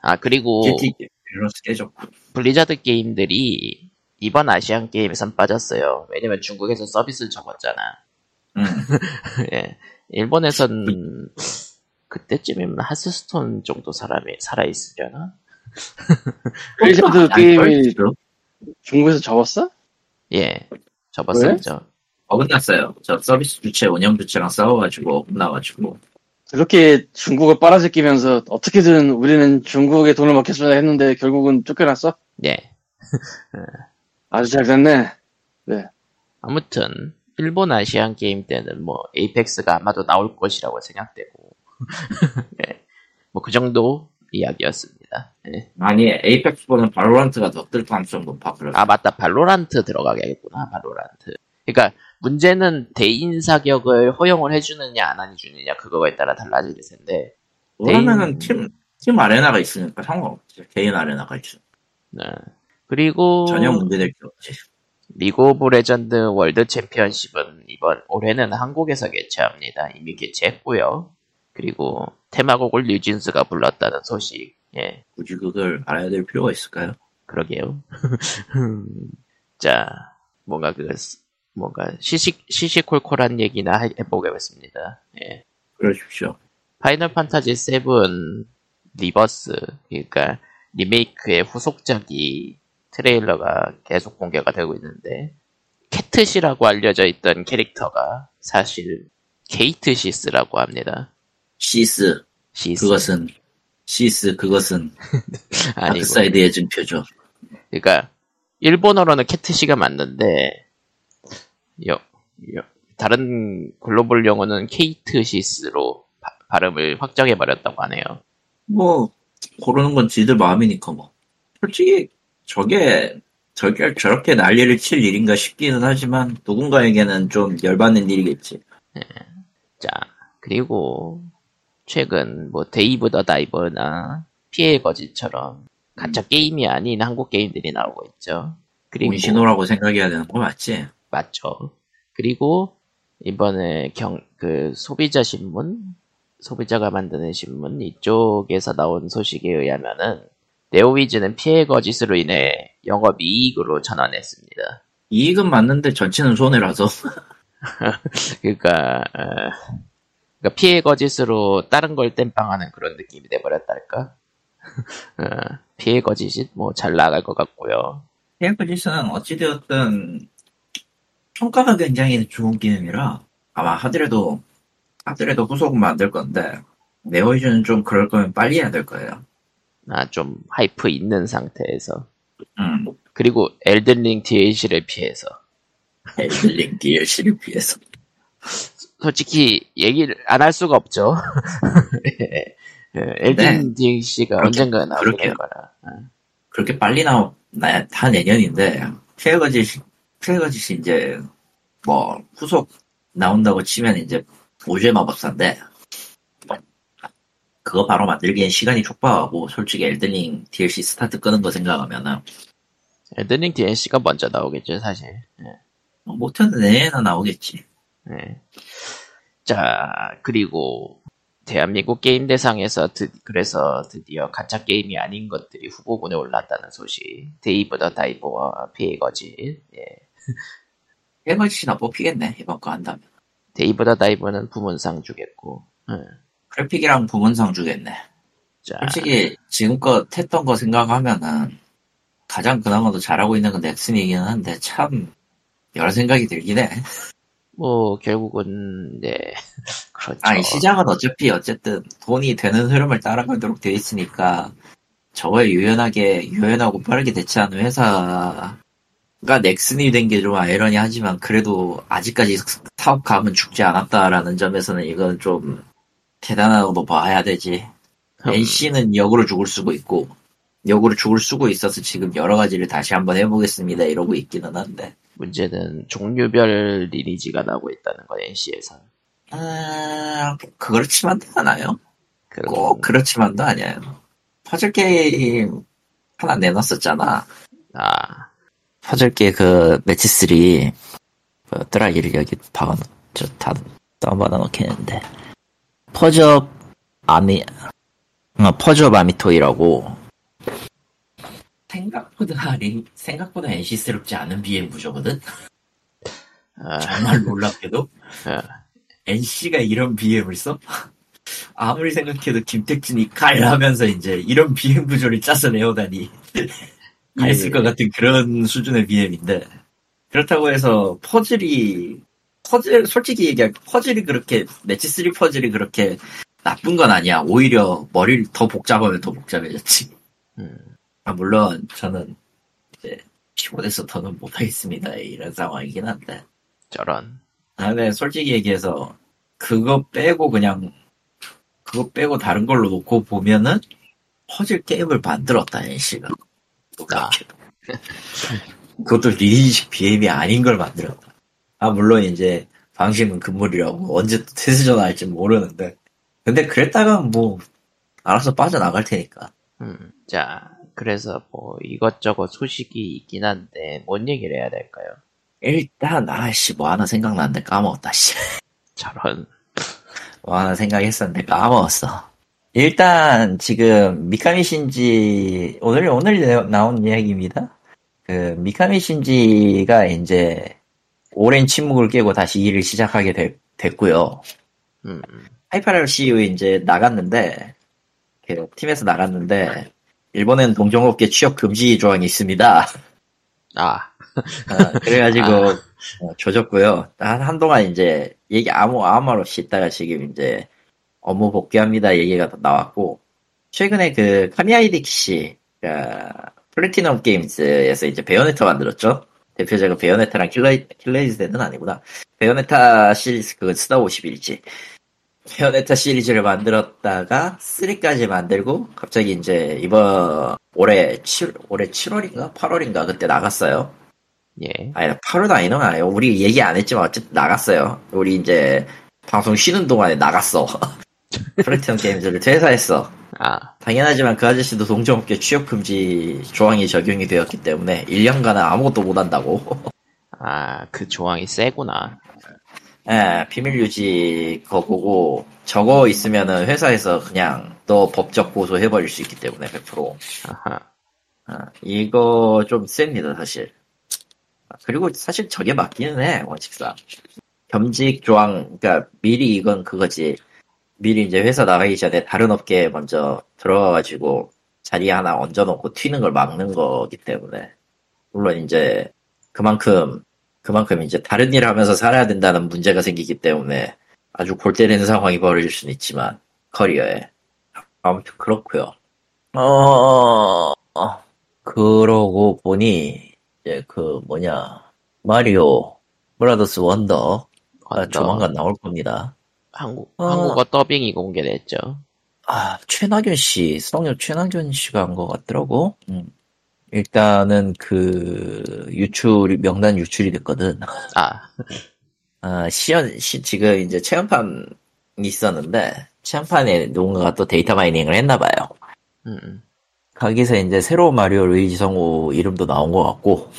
아, 0.00 0.14
그리고, 0.16 0.62
밸런스 0.62 1.62
깨졌고 1.64 2.06
블리자드 2.34 2.82
게임들이 2.82 3.90
이번 4.20 4.48
아시안 4.48 4.90
게임에선 4.90 5.34
빠졌어요. 5.34 6.06
왜냐면 6.10 6.40
중국에서 6.40 6.86
서비스를 6.86 7.30
접었잖아. 7.30 7.74
음, 8.56 8.64
예. 9.52 9.76
일본에선 10.10 11.30
그때쯤이면 12.08 12.78
하스스톤 12.80 13.64
정도 13.64 13.92
사람이 13.92 14.36
살아있으려나? 14.40 15.34
블리자드 16.78 17.28
게임이? 17.34 17.94
중국에서 18.82 19.18
접었어? 19.18 19.70
예. 20.34 20.68
접었었죠. 21.10 21.80
어긋났어요. 22.26 22.94
저 23.02 23.18
서비스 23.18 23.60
주체 23.60 23.86
운영 23.86 24.16
주체랑 24.16 24.48
싸워가지고 24.48 25.18
어긋나가지고 25.18 25.98
그렇게 26.50 27.06
중국을 27.12 27.58
빨아들이면서 27.58 28.44
어떻게든 28.48 29.10
우리는 29.10 29.62
중국에 29.62 30.14
돈을 30.14 30.34
먹겠습니다 30.34 30.76
했는데 30.76 31.14
결국은 31.14 31.64
쫓겨났어? 31.64 32.14
예. 32.44 32.56
아주 34.30 34.50
잘 34.50 34.64
됐네. 34.64 35.10
아무튼 36.40 37.14
일본 37.36 37.72
아시안 37.72 38.14
게임 38.16 38.46
때는 38.46 38.82
뭐 38.82 39.02
에이펙스가 39.14 39.76
아마도 39.76 40.04
나올 40.06 40.36
것이라고 40.36 40.80
생각되고 40.80 41.50
예. 42.68 42.80
뭐그 43.32 43.50
정도 43.50 44.08
이야기였습니다. 44.32 45.32
예. 45.54 45.70
아니 45.80 46.08
에이펙스보다는 46.08 46.90
바로란트가 46.90 47.50
더 47.50 47.66
뜰 47.70 47.84
가능성 47.84 48.24
높아 48.24 48.54
그래. 48.54 48.70
아 48.74 48.84
맞다 48.84 49.10
발로란트 49.16 49.84
들어가겠구나 49.84 50.70
발로란트 50.70 51.34
그러니까 51.66 51.96
문제는 52.20 52.88
대인 52.94 53.40
사격을 53.40 54.12
허용을 54.12 54.52
해주느냐 54.52 55.04
안 55.06 55.32
해주느냐 55.32 55.76
그거에 55.76 56.16
따라 56.16 56.34
달라질 56.34 56.74
텐데 56.88 57.34
그러면은 57.78 58.38
대인- 58.38 58.58
팀, 58.60 58.68
팀 59.00 59.18
아레나가 59.18 59.58
있으니까 59.58 60.02
상관없지. 60.02 60.64
개인 60.74 60.94
아레나가 60.94 61.36
있어. 61.36 61.58
네. 62.10 62.24
그리고 62.86 63.46
전혀 63.46 63.72
문제될 63.72 64.08
게 64.08 64.14
없지. 64.22 64.52
리그 65.16 65.42
오브 65.42 65.68
레전드 65.68 66.14
월드 66.16 66.66
챔피언십은 66.66 67.64
이번 67.68 68.02
올해는 68.08 68.52
한국에서 68.52 69.10
개최합니다. 69.10 69.90
이미 69.96 70.16
개최했고요. 70.16 71.14
그리고 71.52 72.06
테마곡을 72.30 72.84
뉴진스가 72.84 73.44
불렀다는 73.44 74.00
소식. 74.02 74.56
예. 74.76 75.04
굳이 75.12 75.36
그걸 75.36 75.82
알아야 75.86 76.10
될 76.10 76.26
필요가 76.26 76.50
있을까요? 76.50 76.94
그러게요. 77.26 77.80
자 79.58 79.88
뭔가 80.44 80.72
그 80.72 80.88
뭔가 81.54 81.92
시시 82.00 82.34
시시콜콜한 82.48 83.38
얘기나 83.40 83.78
해- 83.78 83.94
해보겠습니다. 83.98 85.02
예. 85.22 85.44
그러십시오. 85.74 86.36
파이널 86.80 87.12
판타지 87.12 87.54
7 87.54 87.82
리버스 88.98 89.52
그러니까 89.88 90.38
리메이크의 90.74 91.42
후속작이 91.44 92.58
트레일러가 92.94 93.74
계속 93.84 94.18
공개가 94.18 94.52
되고 94.52 94.74
있는데 94.74 95.34
캐트시라고 95.90 96.66
알려져 96.66 97.06
있던 97.06 97.44
캐릭터가 97.44 98.28
사실 98.40 99.08
케이트 99.48 99.94
시스라고 99.94 100.58
합니다. 100.58 101.12
시스, 101.58 102.24
시스 102.52 102.84
그것은, 102.84 103.28
시스, 103.86 104.36
그것은, 104.36 104.92
아니고 105.76 106.04
다크사이드의 106.04 106.52
증표죠. 106.52 107.02
그러니까 107.70 108.10
일본어로는 108.60 109.26
캐트시가 109.26 109.76
맞는데 109.76 110.66
여, 111.88 111.94
여- 112.54 112.62
다른 112.96 113.72
글로벌 113.80 114.24
용어는 114.24 114.68
케이트 114.68 115.22
시스로 115.24 116.06
바- 116.20 116.30
발음을 116.48 116.96
확정해 117.00 117.34
버렸다고 117.36 117.82
하네요. 117.82 118.02
뭐, 118.66 119.10
고르는 119.60 119.94
건 119.94 120.08
지들 120.08 120.36
마음이니까 120.36 120.92
뭐. 120.92 121.12
솔직히, 121.60 122.08
저게, 122.44 123.20
저게 123.54 123.94
저렇게 123.94 124.34
난리를 124.34 124.76
칠 124.78 125.02
일인가 125.02 125.34
싶기는 125.36 125.82
하지만, 125.82 126.36
누군가에게는 126.46 127.30
좀 127.30 127.56
열받는 127.62 128.10
일이겠지. 128.10 128.60
자, 129.78 129.88
그리고 130.40 131.22
최근 131.86 132.50
뭐 132.50 132.64
데이브 132.64 133.10
더 133.10 133.22
다이버나 133.22 134.26
P의 134.50 134.82
거짓처럼 134.82 135.64
가짜 135.96 136.22
게임이 136.22 136.66
아닌 136.66 137.02
한국 137.02 137.30
게임들이 137.30 137.72
나오고 137.72 138.04
있죠. 138.14 138.56
그리고 138.90 139.10
청신호라고 139.10 139.64
생각해야 139.66 140.08
되는 140.08 140.26
거 140.26 140.38
맞지? 140.38 140.86
맞죠. 141.10 141.70
그리고 142.14 142.76
이번에 143.24 143.90
경 143.94 144.20
그 144.44 144.74
소비자 144.76 145.22
신문 145.22 145.96
소비자가 146.38 146.90
만드는 146.90 147.32
신문 147.32 147.80
이쪽에서 147.80 148.74
나온 148.74 149.08
소식에 149.08 149.50
의하면은 149.50 150.20
네오위즈는 150.74 151.36
피해 151.36 151.66
거짓으로 151.66 152.16
인해 152.16 152.74
영업 152.84 153.20
이익으로 153.20 153.80
전환했습니다. 153.80 154.82
이익은 155.10 155.48
맞는데 155.48 155.92
전체는 155.92 156.34
손해라서. 156.34 156.88
그러니까, 158.42 159.04
어, 159.14 159.22
그러니까 160.40 160.56
피해 160.56 160.80
거짓으로 160.80 161.68
다른 161.68 161.94
걸 161.94 162.16
땜빵하는 162.16 162.72
그런 162.72 162.96
느낌이 162.96 163.28
돼버렸달까? 163.28 164.16
어, 165.18 165.24
피해 165.76 166.00
거짓이 166.00 166.48
뭐 166.54 166.72
잘 166.72 166.94
나갈 166.96 167.22
것 167.22 167.34
같고요. 167.34 168.02
헤어크리스는 168.42 169.10
어찌되었든 169.10 170.28
평가가 171.34 171.76
굉장히 171.76 172.28
좋은 172.28 172.58
게임이라 172.58 173.20
아마 173.52 173.76
하더라도 173.76 174.42
하더라도 175.04 175.44
후속은 175.44 175.78
만들 175.78 176.10
건데 176.10 176.60
네오이즈는 177.02 177.62
좀 177.62 177.84
그럴 177.84 178.08
거면 178.08 178.32
빨리 178.32 178.56
해야 178.56 178.72
될 178.72 178.84
거예요. 178.84 179.22
아, 179.90 180.08
좀 180.10 180.36
하이프 180.50 180.88
있는 180.88 181.26
상태에서. 181.26 182.06
음. 182.58 182.86
그리고 183.12 183.48
엘든링 183.64 184.22
DLC를 184.22 184.84
피해서. 184.86 185.26
엘들링 186.18 186.78
DLC를 186.78 187.38
위해서. 187.46 187.78
솔직히 189.00 189.68
얘기를 189.76 190.16
안 190.26 190.40
할 190.42 190.52
수가 190.52 190.76
없죠. 190.76 191.14
예. 192.20 192.44
예, 192.96 193.14
엘든 193.18 193.74
DLC가 193.74 194.36
그렇게- 194.36 194.46
언젠가 194.46 194.86
그렇게- 194.96 195.24
될 195.24 195.34
거라. 195.34 195.70
어. 195.82 195.88
그렇게 196.50 196.78
빨리 196.78 197.02
나오, 197.02 197.34
나, 197.50 197.84
다 197.88 198.08
내년인데, 198.08 198.84
트레거짓, 199.16 199.82
트레거짓이 200.20 200.78
이제, 200.78 201.18
뭐, 201.84 202.22
후속 202.36 202.68
나온다고 203.12 203.62
치면 203.64 203.96
이제, 203.96 204.22
오즈의 204.66 204.92
마법사인데, 204.92 205.58
그거 207.74 207.88
바로 207.88 208.06
만들기엔 208.06 208.50
시간이 208.50 208.84
촉박하고, 208.84 209.48
솔직히 209.48 209.82
엘든링 209.82 210.44
DLC 210.52 210.80
스타트 210.80 211.18
끊는 211.18 211.42
거 211.42 211.50
생각하면은, 211.50 212.20
엘든링 213.16 213.52
DLC가 213.52 213.98
먼저 213.98 214.28
나오겠죠, 214.28 214.78
사실. 214.78 215.08
예. 215.08 215.44
못해도 216.04 216.56
내년에 216.56 217.02
나오겠지. 217.02 217.64
예. 218.12 218.40
자, 219.42 219.92
그리고 220.22 221.02
대한민국 221.46 222.00
게임 222.00 222.28
대상에서 222.28 222.92
드, 222.94 223.10
그래서 223.24 223.82
드디어 223.90 224.30
가짜 224.30 224.64
게임이 224.64 224.96
아닌 224.96 225.28
것들이 225.28 225.66
후보군에 225.66 226.14
올랐다는 226.14 226.70
소식. 226.70 227.32
데이브 227.40 227.76
더 227.78 227.90
다이버와 227.90 228.70
P의 228.74 228.93
거짓. 228.93 229.36
예. 229.36 229.84
P의 231.24 231.37
거짓이나 231.37 231.76
뽑히겠네, 231.76 232.36
이번 232.38 232.60
거 232.60 232.70
한다면. 232.70 233.02
데이브 233.54 233.84
더 233.84 233.96
다이버는 233.96 234.48
부문상 234.50 235.02
주겠고. 235.02 235.66
예. 235.90 236.23
그래픽이랑 236.54 237.06
부문상 237.06 237.52
주겠네. 237.52 237.92
자, 238.62 238.76
솔직히, 238.80 239.36
지금껏 239.48 240.06
했던 240.16 240.44
거 240.44 240.56
생각하면은, 240.56 241.58
가장 242.28 242.60
그나마도 242.60 242.98
잘하고 242.98 243.36
있는 243.36 243.52
건 243.52 243.60
넥슨이긴 243.60 244.18
한데, 244.18 244.58
참, 244.60 245.12
여러 245.76 245.90
생각이 245.90 246.26
들긴 246.26 246.58
해. 246.58 246.70
뭐 247.56 247.96
결국은 247.98 249.00
네 249.00 249.16
그렇죠. 249.92 250.20
아니 250.22 250.42
시장은 250.42 250.88
어차피 250.88 251.30
어쨌든 251.30 251.82
돈이 252.04 252.34
되는 252.36 252.68
흐름을 252.70 253.00
따라가도록 253.00 253.60
돼 253.60 253.70
있으니까 253.72 254.52
저거에 255.12 255.50
유연하게 255.50 256.30
유연하고 256.30 256.82
빠르게 256.82 257.12
대처하는 257.12 257.58
회사가 257.60 258.58
넥슨이 259.42 259.92
된 259.92 260.08
게 260.08 260.20
좀 260.20 260.34
아이러니하지만 260.34 261.20
그래도 261.20 261.82
아직까지 261.88 262.38
사업 262.78 263.04
감은 263.04 263.34
죽지 263.34 263.62
않았다라는 263.62 264.36
점에서는 264.36 264.84
이건 264.84 265.20
좀 265.20 265.62
대단하다고 266.24 266.86
봐야 266.86 267.22
되지. 267.22 267.66
음, 268.26 268.32
NC는 268.32 268.96
역으로 268.96 269.26
죽을 269.26 269.46
수고 269.46 269.72
있고 269.72 270.08
역으로 270.66 270.94
죽을 270.94 271.18
수고 271.18 271.48
있어서 271.48 271.82
지금 271.82 272.14
여러 272.16 272.36
가지를 272.36 272.66
다시 272.66 272.94
한번 272.94 273.18
해보겠습니다 273.18 273.84
이러고 273.84 274.14
있기는 274.14 274.56
한데 274.56 274.96
문제는 275.14 275.84
종류별 275.88 276.88
리니지가 276.90 277.42
나오고 277.42 277.70
있다는 277.70 278.06
거 278.06 278.16
NC에서. 278.18 278.80
아 279.30 280.36
그렇지만도 280.56 281.26
않아요. 281.36 281.78
그, 282.30 282.40
꼭 282.42 282.80
그렇지만도 282.80 283.44
아니에요. 283.44 283.80
퍼즐 284.44 284.72
게임 284.72 285.62
하나 286.16 286.36
내놨었잖아. 286.36 287.26
아 287.74 288.28
퍼즐 288.80 289.14
게임 289.14 289.32
그 289.34 289.78
매치 289.84 290.08
3 290.08 290.72
뭐더라 291.50 291.90
이를 291.90 292.14
여기 292.14 292.36
박아 292.52 292.76
저다 293.12 293.52
다운받아 294.00 294.38
놓겠는데 294.38 295.23
퍼즐 295.94 296.22
아미 297.06 297.44
어, 298.38 298.50
퍼즐 298.58 298.94
아미토이라고. 298.94 299.96
생각보다 301.68 302.56
린 302.56 302.84
생각보다 302.94 303.50
NC스럽지 303.50 304.14
않은 304.16 304.42
BM 304.42 304.68
구조거든. 304.70 305.20
아, 306.56 306.78
정말 306.80 307.22
놀랍게도? 307.22 307.88
아, 308.26 308.42
NC가 309.06 309.58
이런 309.58 309.94
BM을 309.96 310.34
써? 310.34 310.58
아무리 311.54 311.90
생각해도 311.92 312.40
김택진이 312.44 313.10
칼하면서 313.10 313.86
이제 313.86 314.16
이런 314.16 314.52
BM 314.52 314.86
구조를 314.86 315.20
짜서 315.20 315.50
내오다니. 315.50 316.10
있을 317.30 317.50
것 317.50 317.62
같은 317.62 317.88
그런 317.94 318.44
수준의 318.44 318.86
BM인데. 318.86 319.46
그렇다고 320.10 320.50
해서 320.50 320.98
퍼즐이 321.02 322.00
퍼즐 322.48 322.86
솔직히 322.86 323.26
얘기하면 323.26 323.54
퍼즐이 323.64 324.04
그렇게 324.04 324.44
매치 324.62 324.88
3 324.88 325.12
퍼즐이 325.12 325.50
그렇게 325.50 325.96
나쁜 326.42 326.76
건 326.76 326.90
아니야. 326.90 327.22
오히려 327.26 327.88
머리를 327.92 328.26
더 328.32 328.46
복잡하면 328.46 329.00
더 329.00 329.12
복잡해졌지. 329.12 329.90
음, 330.38 330.58
아, 331.04 331.12
물론 331.12 331.66
저는 331.74 332.14
이제 332.78 332.98
키보드에서 333.34 333.86
더는 333.86 334.18
못하겠습니다. 334.18 334.94
이런 334.94 335.32
상황이긴 335.32 335.86
한데. 335.86 336.22
저런. 336.70 337.20
아, 337.56 337.68
근데 337.68 337.92
솔직히 337.92 338.32
얘기해서 338.32 338.96
그거 339.38 339.86
빼고 339.88 340.30
그냥 340.30 340.72
그거 341.62 341.88
빼고 341.90 342.18
다른 342.18 342.46
걸로 342.46 342.68
놓고 342.68 343.04
보면은 343.04 343.58
퍼즐 344.26 344.62
게임을 344.62 345.00
만들었다 345.00 345.62
NC가. 345.64 346.08
놀랍게도 346.78 347.36
그것도 348.78 349.10
리니식 349.10 349.70
BM이 349.70 350.08
아닌 350.08 350.42
걸 350.42 350.56
만들었다 350.56 351.03
아 351.64 351.70
물론 351.70 352.02
이제 352.02 352.46
방식은 352.74 353.20
금물이라고 353.20 353.96
언제 353.98 354.18
또 354.18 354.24
태세 354.36 354.64
전화할지 354.64 355.06
모르는데 355.06 355.76
근데 356.24 356.46
그랬다가 356.46 357.00
뭐 357.00 357.38
알아서 358.02 358.34
빠져나갈 358.34 358.84
테니까 358.84 359.30
음, 359.62 359.92
자 360.06 360.50
그래서 360.74 361.22
뭐 361.30 361.56
이것저것 361.62 362.26
소식이 362.28 362.96
있긴 362.96 363.24
한데 363.24 363.82
뭔 363.86 364.08
얘기를 364.08 364.36
해야 364.36 364.50
될까요? 364.50 364.86
일단 365.40 366.08
아씨 366.08 366.54
뭐 366.54 366.68
하나 366.70 366.84
생각났는데 366.86 367.42
까먹었다 367.44 367.92
씨. 367.92 368.14
저런. 368.74 369.26
뭐 370.22 370.36
하나 370.36 370.54
생각했었는데 370.54 371.26
까먹었어. 371.26 371.86
일단 372.54 373.38
지금 373.38 374.08
미카미 374.08 374.42
신지 374.42 375.58
오늘 375.60 375.88
오늘 375.88 376.20
내- 376.20 376.42
나온 376.44 376.84
이야기입니다. 376.84 377.56
그 378.04 378.34
미카미 378.38 378.80
신지가 378.80 379.86
이제 379.86 380.56
오랜 381.14 381.46
침묵을 381.46 381.88
깨고 381.88 382.12
다시 382.12 382.40
일을 382.40 382.62
시작하게 382.62 383.12
될- 383.12 383.38
됐고요. 383.56 384.20
음, 384.86 385.02
하이파랄 385.50 385.86
CEO 385.86 386.20
이제 386.20 386.62
나갔는데 386.64 387.54
그 388.26 388.46
팀에서 388.56 388.84
나갔는데 388.84 389.72
일본엔 390.12 390.54
동종업계 390.54 391.08
취업 391.08 391.36
금지 391.36 391.78
조항이 391.78 392.04
있습니다. 392.06 392.66
아, 393.56 393.74
어, 393.76 394.78
그래가지고 394.82 395.26
아. 395.26 395.60
어, 396.00 396.14
조졌고요. 396.16 396.88
한 396.98 397.20
한동안 397.20 397.64
이제 397.70 398.16
얘기 398.30 398.50
아무 398.50 398.84
아무 398.84 399.06
말 399.06 399.20
없이 399.20 399.42
있다가 399.42 399.68
지금 399.68 400.10
이제 400.10 400.48
업무 401.00 401.30
복귀합니다 401.30 401.96
얘기가 401.96 402.30
나왔고 402.40 403.00
최근에 403.50 403.92
그 403.92 404.30
카미야 404.34 404.62
히데키 404.62 404.90
씨 404.90 405.36
그, 405.60 405.68
플래티넘 406.52 407.02
게임즈에서 407.02 407.86
이제 407.86 408.02
베요네타 408.02 408.44
만들었죠. 408.44 409.06
대표적인 409.34 409.76
베요네타랑 409.76 410.30
킬러 410.30 410.50
킬러이즈는 410.78 411.40
아니구나. 411.40 411.80
베요네타 412.18 412.94
시리즈 412.94 413.36
그 413.36 413.54
스타 413.54 413.78
51지. 413.78 414.40
베요네타 415.30 415.74
시리즈를 415.74 416.22
만들었다가 416.22 417.38
3까지 417.40 418.06
만들고 418.06 418.68
갑자기 418.76 419.12
이제 419.12 419.58
이번 419.62 420.36
올해 420.54 420.98
7 421.02 421.34
올해 421.48 421.66
7월인가 421.66 422.34
8월인가 422.34 422.86
그때 422.86 423.06
나갔어요. 423.06 423.74
예. 424.42 424.72
아니, 424.74 424.92
8월 424.94 425.30
아니는 425.30 425.60
아니에요. 425.60 425.88
우리 425.88 426.20
얘기 426.20 426.42
안 426.42 426.56
했지만 426.56 426.84
어쨌든 426.84 427.10
나갔어요. 427.12 427.80
우리 427.92 428.16
이제 428.16 428.66
방송 429.06 429.36
쉬는 429.36 429.66
동안에 429.66 429.94
나갔어. 429.94 430.46
플래티넘 431.36 431.78
게임즈를 431.78 432.20
퇴사했어. 432.20 432.90
아, 433.18 433.54
당연하지만 433.58 434.16
그 434.16 434.26
아저씨도 434.26 434.64
동종업계 434.64 435.18
취업금지 435.18 436.22
조항이 436.32 436.66
적용이 436.66 437.06
되었기 437.06 437.38
때문에 437.38 437.84
1년간은 437.86 438.36
아무것도 438.36 438.82
못한다고. 438.82 439.42
아, 440.18 440.66
그 440.70 440.88
조항이 440.88 441.26
세구나. 441.26 441.98
예, 442.90 443.26
비밀 443.30 443.58
유지 443.58 444.42
거고고 444.48 445.26
저거 445.44 445.88
있으면은 445.88 446.46
회사에서 446.46 447.00
그냥 447.00 447.56
너 447.66 447.88
법적 447.88 448.34
고소 448.34 448.58
해버릴 448.58 448.88
수 448.88 449.02
있기 449.02 449.16
때문에 449.16 449.46
100%. 449.46 449.96
아하. 450.28 450.60
아, 451.26 451.46
이거 451.62 452.44
좀 452.48 452.66
셉니다, 452.66 453.14
사실. 453.14 453.52
아, 454.48 454.56
그리고 454.64 454.92
사실 454.92 455.28
저게 455.28 455.54
맞기는 455.54 456.00
해, 456.00 456.22
원칙상. 456.26 456.74
겸직 457.48 458.02
조항, 458.02 458.58
그러니까 458.58 458.88
미리 459.00 459.34
이건 459.34 459.64
그거지. 459.64 460.16
미리 460.76 461.02
이제 461.04 461.22
회사 461.22 461.44
나가기 461.44 461.76
전에 461.76 462.04
다른 462.04 462.30
업계에 462.30 462.68
먼저 462.68 463.22
들어가가지고 463.36 464.30
자리 464.62 464.90
하나 464.90 465.16
얹어놓고 465.18 465.72
튀는 465.72 466.00
걸 466.00 466.12
막는 466.12 466.52
거기 466.52 466.96
때문에. 466.96 467.50
물론 468.12 468.38
이제 468.38 468.90
그만큼, 469.32 470.02
그만큼 470.42 470.82
이제 470.82 471.02
다른 471.02 471.32
일 471.34 471.46
하면서 471.46 471.74
살아야 471.74 472.06
된다는 472.06 472.48
문제가 472.48 472.82
생기기 472.82 473.14
때문에 473.16 473.76
아주 474.12 474.36
골 474.36 474.52
때리는 474.52 474.84
상황이 474.86 475.18
벌어질 475.18 475.50
수는 475.50 475.72
있지만, 475.72 476.18
커리어에. 476.52 477.10
아무튼 477.82 478.14
그렇고요 478.16 478.72
어, 479.34 480.54
그러고 481.42 482.40
보니, 482.42 483.12
이제 483.40 483.62
그 483.66 484.00
뭐냐, 484.06 484.62
마리오, 485.02 485.76
브라더스 486.18 486.60
원더 486.60 487.28
아. 487.68 487.86
조만간 487.88 488.32
나올 488.32 488.54
겁니다. 488.56 489.14
한국, 489.54 489.92
어. 489.96 490.06
한국어 490.06 490.44
더빙이 490.44 490.92
공개됐죠. 490.94 491.56
아, 492.26 492.58
최낙연 492.66 493.16
씨, 493.16 493.60
성녀 493.60 493.94
최낙연 493.98 494.52
씨가 494.52 494.80
한 494.82 494.94
것 494.94 495.06
같더라고. 495.06 495.76
음. 495.90 496.06
일단은 496.72 497.54
그 497.58 498.66
유출이 498.70 499.36
명단 499.38 499.78
유출이 499.78 500.10
됐거든. 500.12 500.58
아, 500.96 501.20
아, 502.20 502.48
시연 502.50 502.98
시 502.98 503.22
지금 503.22 503.60
이제 503.60 503.80
체험판이 503.80 504.46
있었는데 504.98 505.86
체험판에 506.02 506.68
누군가가 506.68 507.14
또 507.14 507.26
데이터 507.26 507.54
마이닝을 507.54 507.94
했나 507.94 508.18
봐요. 508.18 508.30
음, 509.06 509.42
거기서 509.94 510.36
이제 510.36 510.60
새로운 510.60 510.94
마리오 510.96 511.26
루이지 511.26 511.56
성우 511.56 512.12
이름도 512.14 512.46
나온 512.46 512.72
것 512.72 512.82
같고, 512.82 513.30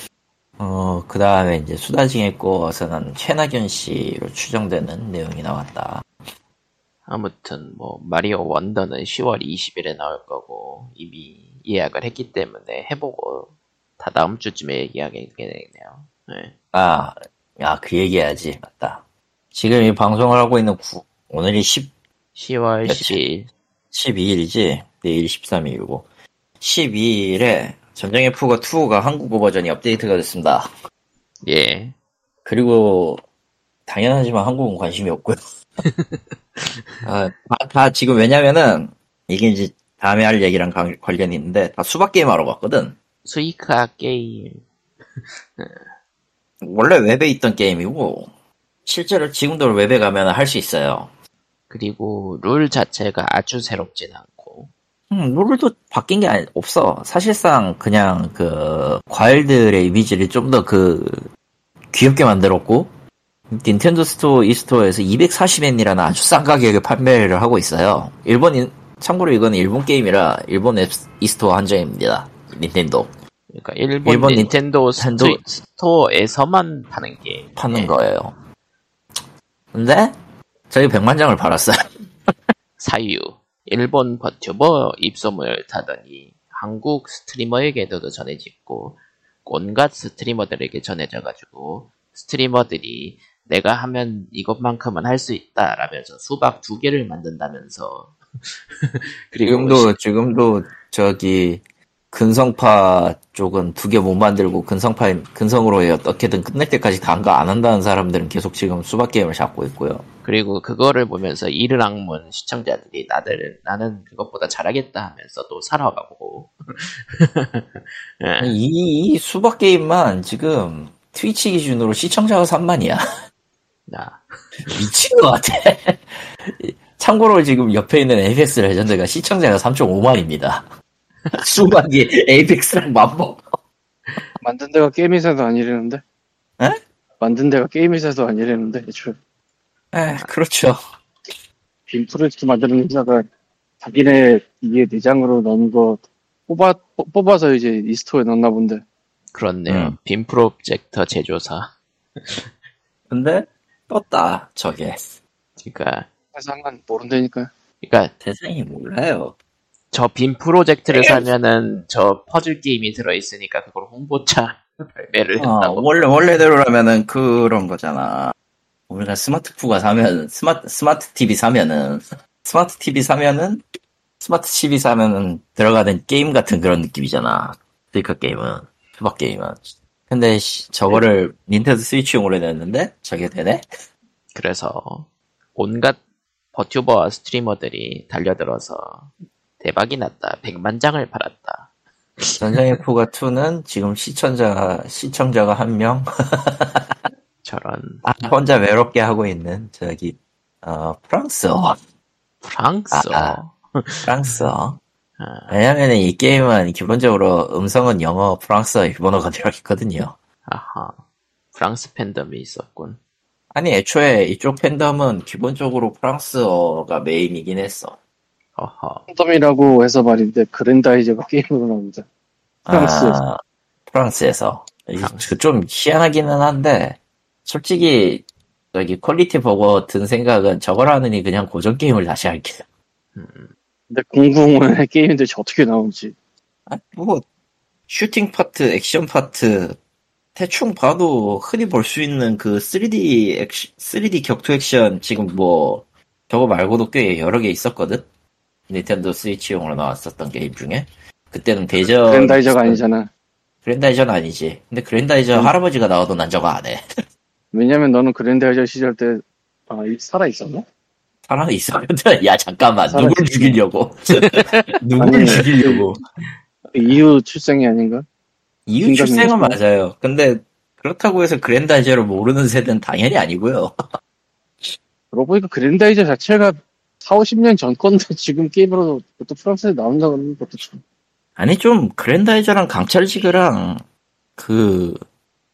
어, 0.57 1.03
그 1.07 1.19
다음에 1.19 1.57
이제 1.57 1.75
수다징에 1.75 2.33
꼬어서는 2.33 3.13
최낙연 3.15 3.67
씨로 3.67 4.31
추정되는 4.31 5.11
내용이 5.11 5.41
나왔다. 5.41 6.01
아무튼 7.03 7.73
뭐 7.77 7.99
마리오 8.03 8.47
원더는 8.47 9.03
10월 9.03 9.41
20일에 9.41 9.95
나올 9.97 10.25
거고 10.25 10.89
이미 10.95 11.37
예약을 11.67 12.03
했기 12.03 12.31
때문에 12.31 12.87
해보고 12.91 13.49
다 13.97 14.11
다음 14.11 14.37
주쯤에 14.39 14.75
얘기하게 14.79 15.29
되네요. 15.37 16.05
네. 16.27 16.55
아, 16.71 17.13
야, 17.61 17.79
그 17.81 17.95
얘기해야지. 17.97 18.59
맞다. 18.61 19.05
지금 19.51 19.83
이 19.83 19.93
방송을 19.93 20.37
하고 20.37 20.57
있는 20.57 20.75
구, 20.77 21.03
오늘이 21.29 21.61
10, 21.61 21.91
10월 22.33 22.87
그치. 22.87 23.45
10일 23.93 24.15
12일이지? 24.15 24.83
내일 25.03 25.25
13일이고. 25.25 26.03
12일에 26.59 27.75
전쟁의 27.95 28.31
푸가 28.33 28.57
2가 28.59 28.99
한국어 29.01 29.39
버전이 29.39 29.69
업데이트가 29.69 30.15
됐습니다. 30.17 30.69
예. 31.47 31.93
그리고 32.43 33.17
당연하지만 33.85 34.45
한국은 34.45 34.77
관심이 34.77 35.09
없고요. 35.09 35.35
아, 37.07 37.29
다, 37.49 37.67
다 37.69 37.89
지금 37.91 38.17
왜냐면은 38.17 38.89
이게 39.27 39.47
이제 39.49 39.69
다음에 39.97 40.23
할 40.25 40.41
얘기랑 40.43 40.69
관- 40.71 40.99
관련이 40.99 41.35
있는데 41.35 41.71
다 41.71 41.83
수박 41.83 42.11
게임 42.11 42.29
하러 42.29 42.45
갔거든. 42.45 42.97
스이카 43.23 43.87
게임 43.97 44.51
원래 46.67 46.97
웹에 46.97 47.27
있던 47.27 47.55
게임이고 47.55 48.27
실제로 48.85 49.31
지금도 49.31 49.67
웹에 49.73 49.97
가면 49.99 50.27
할 50.29 50.45
수 50.45 50.57
있어요. 50.57 51.09
그리고 51.67 52.37
룰 52.41 52.69
자체가 52.69 53.25
아주 53.29 53.59
새롭진 53.61 54.13
않고 54.15 54.34
음, 55.15 55.35
룰도 55.35 55.71
바뀐 55.89 56.19
게 56.19 56.27
아니- 56.27 56.45
없어. 56.53 57.01
사실상 57.05 57.75
그냥 57.77 58.29
그 58.33 58.99
과일들의 59.09 59.85
이미지를 59.85 60.29
좀 60.29 60.51
더 60.51 60.63
그 60.63 61.05
귀엽게 61.93 62.25
만들었고 62.25 62.87
닌텐도 63.65 64.03
스토어 64.03 64.43
이스토어에서 64.43 65.01
240엔이라는 65.03 65.99
아주 65.99 66.23
싼 66.23 66.43
가격에 66.43 66.79
판매를 66.79 67.41
하고 67.41 67.57
있어요. 67.57 68.11
일본인 68.25 68.71
참고로 68.99 69.31
이건 69.31 69.53
일본 69.55 69.85
게임이라 69.85 70.37
일본 70.47 70.77
앱 70.79 70.89
이스토어 71.21 71.55
한정입니다. 71.55 72.27
닌텐도 72.59 73.07
그러니까 73.49 73.73
일본, 73.75 74.13
일본 74.13 74.33
닌텐도 74.35 74.89
닌텐도- 74.89 74.93
스토, 74.93 75.37
스토어에서만 75.45 76.83
파는 76.89 77.15
게임 77.23 77.47
파는 77.55 77.81
예. 77.83 77.85
거예요. 77.85 78.17
근데 79.71 80.11
거의 80.69 80.87
100만 80.87 81.17
장을 81.17 81.33
팔았어요. 81.35 81.77
사유 82.77 83.17
일본 83.65 84.19
버튜버 84.19 84.93
입소문을 84.99 85.65
타더니 85.67 86.33
한국 86.49 87.09
스트리머에게도 87.09 88.09
전해지고 88.09 88.97
온갖 89.43 89.93
스트리머들에게 89.93 90.81
전해져 90.81 91.21
가지고 91.21 91.91
스트리머들이 92.13 93.19
내가 93.43 93.73
하면 93.73 94.25
이것만큼은 94.31 95.05
할 95.05 95.17
수 95.19 95.33
있다 95.33 95.75
라면서 95.75 96.17
수박 96.17 96.61
두 96.61 96.79
개를 96.79 97.05
만든다면서. 97.07 98.15
그리고 99.31 99.51
지금도 99.51 99.97
지금도 99.97 100.63
저기 100.91 101.61
근성파 102.15 103.15
쪽은 103.33 103.73
두 103.73 103.89
개 103.89 103.99
못 103.99 104.15
만들고 104.15 104.63
근성파 104.63 105.13
근성으로 105.33 105.83
해 105.83 105.91
어떻게든 105.91 106.43
끝낼 106.43 106.69
때까지 106.69 107.01
단가 107.01 107.41
안 107.41 107.49
한다는 107.49 107.81
사람들은 107.81 108.29
계속 108.29 108.53
지금 108.53 108.81
수박 108.83 109.11
게임을 109.11 109.33
잡고 109.33 109.65
있고요. 109.65 109.99
그리고 110.23 110.61
그거를 110.61 111.05
보면서 111.07 111.49
이를 111.49 111.81
악문 111.81 112.31
시청자들이 112.31 113.07
나들 113.09 113.59
나는 113.65 114.05
그것보다 114.05 114.47
잘하겠다 114.47 114.97
하면서 114.97 115.45
또 115.49 115.59
살아가고 115.59 116.49
예. 118.23 118.47
이, 118.47 119.11
이 119.13 119.17
수박 119.17 119.57
게임만 119.57 120.21
지금 120.21 120.87
트위치 121.11 121.51
기준으로 121.51 121.91
시청자가 121.91 122.43
3만이야. 122.43 122.97
나 123.87 124.21
미친 124.65 125.17
것 125.19 125.31
같아. 125.31 125.53
참고로 126.97 127.43
지금 127.43 127.73
옆에 127.73 127.99
있는 127.99 128.17
에이펙스 128.19 128.61
레전드가 128.61 129.05
시청자가 129.05 129.57
3.5만입니다. 129.57 130.63
수박이 131.45 132.25
에이펙스랑 132.27 132.93
맞먹. 132.93 133.41
만든 134.41 134.71
데가 134.71 134.89
게임 134.91 135.13
회사도 135.13 135.43
아니라는데? 135.43 135.97
에? 136.61 136.69
만든 137.19 137.49
데가 137.49 137.67
게임 137.67 137.93
회사도 137.93 138.27
아니라는데, 138.27 138.83
애초에. 138.87 139.13
에, 139.95 140.17
그렇죠. 140.27 140.75
빔 141.85 142.05
프로젝트 142.05 142.45
만드는 142.45 142.83
회사가 142.85 143.23
자기네 143.79 144.39
이게 144.61 144.85
내장으로 144.89 145.41
넣은 145.41 145.71
거 145.71 145.97
뽑아, 146.47 146.73
뽑- 146.95 147.11
뽑아서 147.11 147.53
이제 147.53 147.81
이스토어에 147.85 148.23
넣나 148.23 148.49
본데. 148.49 148.79
그렇네요. 149.33 149.87
음. 149.89 149.97
빔 150.03 150.25
프로젝터 150.25 151.05
제조사. 151.05 151.73
근데 153.09 153.45
떴다 153.87 154.49
저게. 154.55 154.95
그러니까 155.59 156.07
회사만 156.37 156.83
모른다니까요. 156.87 157.47
그러니까 157.81 158.13
세상이 158.19 158.63
몰라요. 158.63 159.35
저 159.95 160.09
빔 160.09 160.37
프로젝트를 160.37 161.05
사면은 161.05 161.85
저 161.87 162.25
퍼즐 162.29 162.59
게임이 162.59 162.91
들어 162.93 163.13
있으니까 163.13 163.63
그걸 163.63 163.85
홍보차 163.89 164.57
발매를 164.77 165.37
어, 165.37 165.55
했다고. 165.59 165.81
원래 165.83 166.05
원래대로라면은 166.05 167.05
그런 167.07 167.67
거잖아. 167.67 168.33
우리가 168.89 169.15
스마트푸가 169.15 169.79
사면 169.79 170.27
스마트 170.27 170.67
스마트 170.67 171.07
TV 171.13 171.35
사면은 171.35 172.01
스마트 172.43 172.77
TV 172.77 173.01
사면은 173.01 173.61
스마트 174.19 174.49
TV 174.49 174.77
사면은 174.79 175.41
들어가는 175.53 176.03
게임 176.07 176.33
같은 176.33 176.59
그런 176.59 176.81
느낌이잖아. 176.81 177.53
스이카 177.93 178.15
게임은 178.15 178.59
수박 178.97 179.17
게임은. 179.17 179.47
근데 180.09 180.37
씨, 180.39 180.69
저거를 180.71 181.33
닌텐도 181.49 181.79
스위치용으로 181.81 182.37
냈는데 182.39 182.95
저게 183.01 183.29
되네? 183.29 183.61
그래서 184.33 185.07
온갖 185.53 185.97
버튜버와 186.51 187.09
스트리머들이 187.09 188.07
달려들어서 188.09 188.75
대박이 189.65 189.97
났다. 189.97 190.37
100만 190.43 190.79
장을 190.79 191.03
팔았다. 191.03 191.71
전장의 192.39 192.79
포가 192.79 193.07
2는 193.07 193.65
지금 193.65 193.95
시청자 193.95 194.81
시청자가 194.87 195.55
한 195.55 195.77
명, 195.77 196.05
저런 197.41 197.81
아, 198.03 198.13
혼자 198.29 198.57
외롭게 198.57 199.01
하고 199.01 199.25
있는 199.25 199.69
저기 199.71 200.17
어 200.61 200.93
프랑스어. 201.01 201.75
프랑스어. 202.41 203.11
아, 203.11 203.51
프랑스어. 204.03 204.79
아, 205.17 205.51
왜냐면 205.51 205.93
이 205.93 206.15
게임은 206.15 206.73
기본적으로 206.73 207.49
음성은 207.57 208.01
영어, 208.01 208.37
프랑스어, 208.37 208.85
일본어가 208.85 209.31
들어있거든요. 209.31 210.15
아하. 210.45 210.91
프랑스 211.55 211.93
팬덤이 211.93 212.39
있었군. 212.39 212.99
아니, 213.49 213.71
애초에 213.71 214.25
이쪽 214.25 214.61
팬덤은 214.61 215.21
기본적으로 215.21 215.93
프랑스어가 215.93 216.99
메인이긴 216.99 217.57
했어. 217.57 217.97
어허. 218.55 219.05
팬덤이라고 219.07 219.83
해서 219.83 220.03
말인데, 220.03 220.45
그랜다이저가 220.45 221.27
게임으로 221.27 221.67
나옵니다. 221.67 222.03
프랑스에서. 222.63 223.33
아, 223.33 223.37
프랑스에서. 223.85 224.65
프랑스. 224.85 225.29
그좀 225.29 225.63
희한하기는 225.67 226.29
한데, 226.41 226.97
솔직히, 227.43 228.23
저기 228.73 228.99
퀄리티 228.99 229.39
보고 229.39 229.85
든 229.87 230.05
생각은 230.05 230.59
저걸 230.59 230.89
하느니 230.89 231.23
그냥 231.23 231.47
고전 231.47 231.77
게임을 231.77 232.05
다시 232.05 232.27
할게요. 232.27 232.59
근데 233.87 234.01
공공의 234.09 234.87
게임인데 234.87 235.25
저 235.25 235.41
어떻게 235.41 235.63
나오지? 235.63 236.13
아, 236.65 236.77
뭐, 236.95 237.21
슈팅 237.87 238.31
파트, 238.31 238.63
액션 238.73 239.05
파트, 239.05 239.73
대충 240.33 240.73
봐도 240.73 241.39
흔히 241.39 241.65
볼 241.69 241.83
수 241.83 242.01
있는 242.01 242.35
그 242.37 242.57
3D 242.57 243.37
액션, 243.39 243.71
3D 243.77 244.25
격투 244.25 244.51
액션 244.53 244.99
지금 244.99 245.27
뭐, 245.27 245.85
저거 246.27 246.47
말고도 246.47 246.89
꽤 246.91 247.19
여러 247.19 247.39
개 247.39 247.49
있었거든? 247.49 248.03
닌텐도 248.71 249.13
스위치용으로 249.13 249.75
나왔었던 249.75 250.29
게임 250.31 250.53
중에. 250.53 250.85
그때는 251.31 251.67
대전. 251.67 252.11
그랜다이저가 252.11 252.61
아니잖아. 252.61 253.09
그랜다이저는 253.63 254.13
아니지. 254.13 254.61
근데 254.69 254.81
그랜다이저 254.81 255.39
음. 255.39 255.45
할아버지가 255.45 255.87
나와도 255.87 256.15
난 256.15 256.29
저거 256.29 256.47
안 256.47 256.65
해. 256.65 256.79
왜냐면 257.51 257.91
너는 257.91 258.13
그랜다이저 258.13 258.65
시절 258.65 258.95
때, 258.95 259.17
아, 259.69 259.77
이- 259.87 259.97
살아있었나? 259.99 260.63
사람 261.27 261.49
있었거든. 261.49 262.23
야, 262.25 262.37
잠깐만. 262.37 262.87
사람 262.89 263.07
누굴. 263.09 263.25
죽이려고. 263.25 263.95
누굴 264.81 265.15
아니. 265.15 265.25
죽이려고. 265.25 265.93
이후 266.75 267.21
출생이 267.21 267.65
아닌가? 267.65 268.01
이유 268.67 268.95
출생은? 268.95 269.39
맞아요. 269.39 269.95
근데 269.99 270.37
그렇다고 270.75 271.23
해서 271.23 271.37
그랜다이저를 271.39 272.03
모르는 272.03 272.47
세대는 272.47 272.81
당연히 272.81 273.17
아니고요. 273.17 273.71
그러고 275.09 275.25
보니까 275.27 275.47
그랜다이저 275.47 276.05
자체가 276.05 276.51
4, 277.05 277.17
50년 277.17 277.55
전 277.55 277.75
건데 277.75 278.03
지금 278.17 278.49
게임으로 278.49 278.99
또 279.27 279.35
프랑스에 279.35 279.73
나온다는 279.73 280.35
것도 280.39 280.57
참. 280.57 280.81
아니 281.35 281.55
좀 281.57 281.89
그랜다이저랑 281.89 282.67
강철지그랑 282.67 283.77
그 284.33 284.95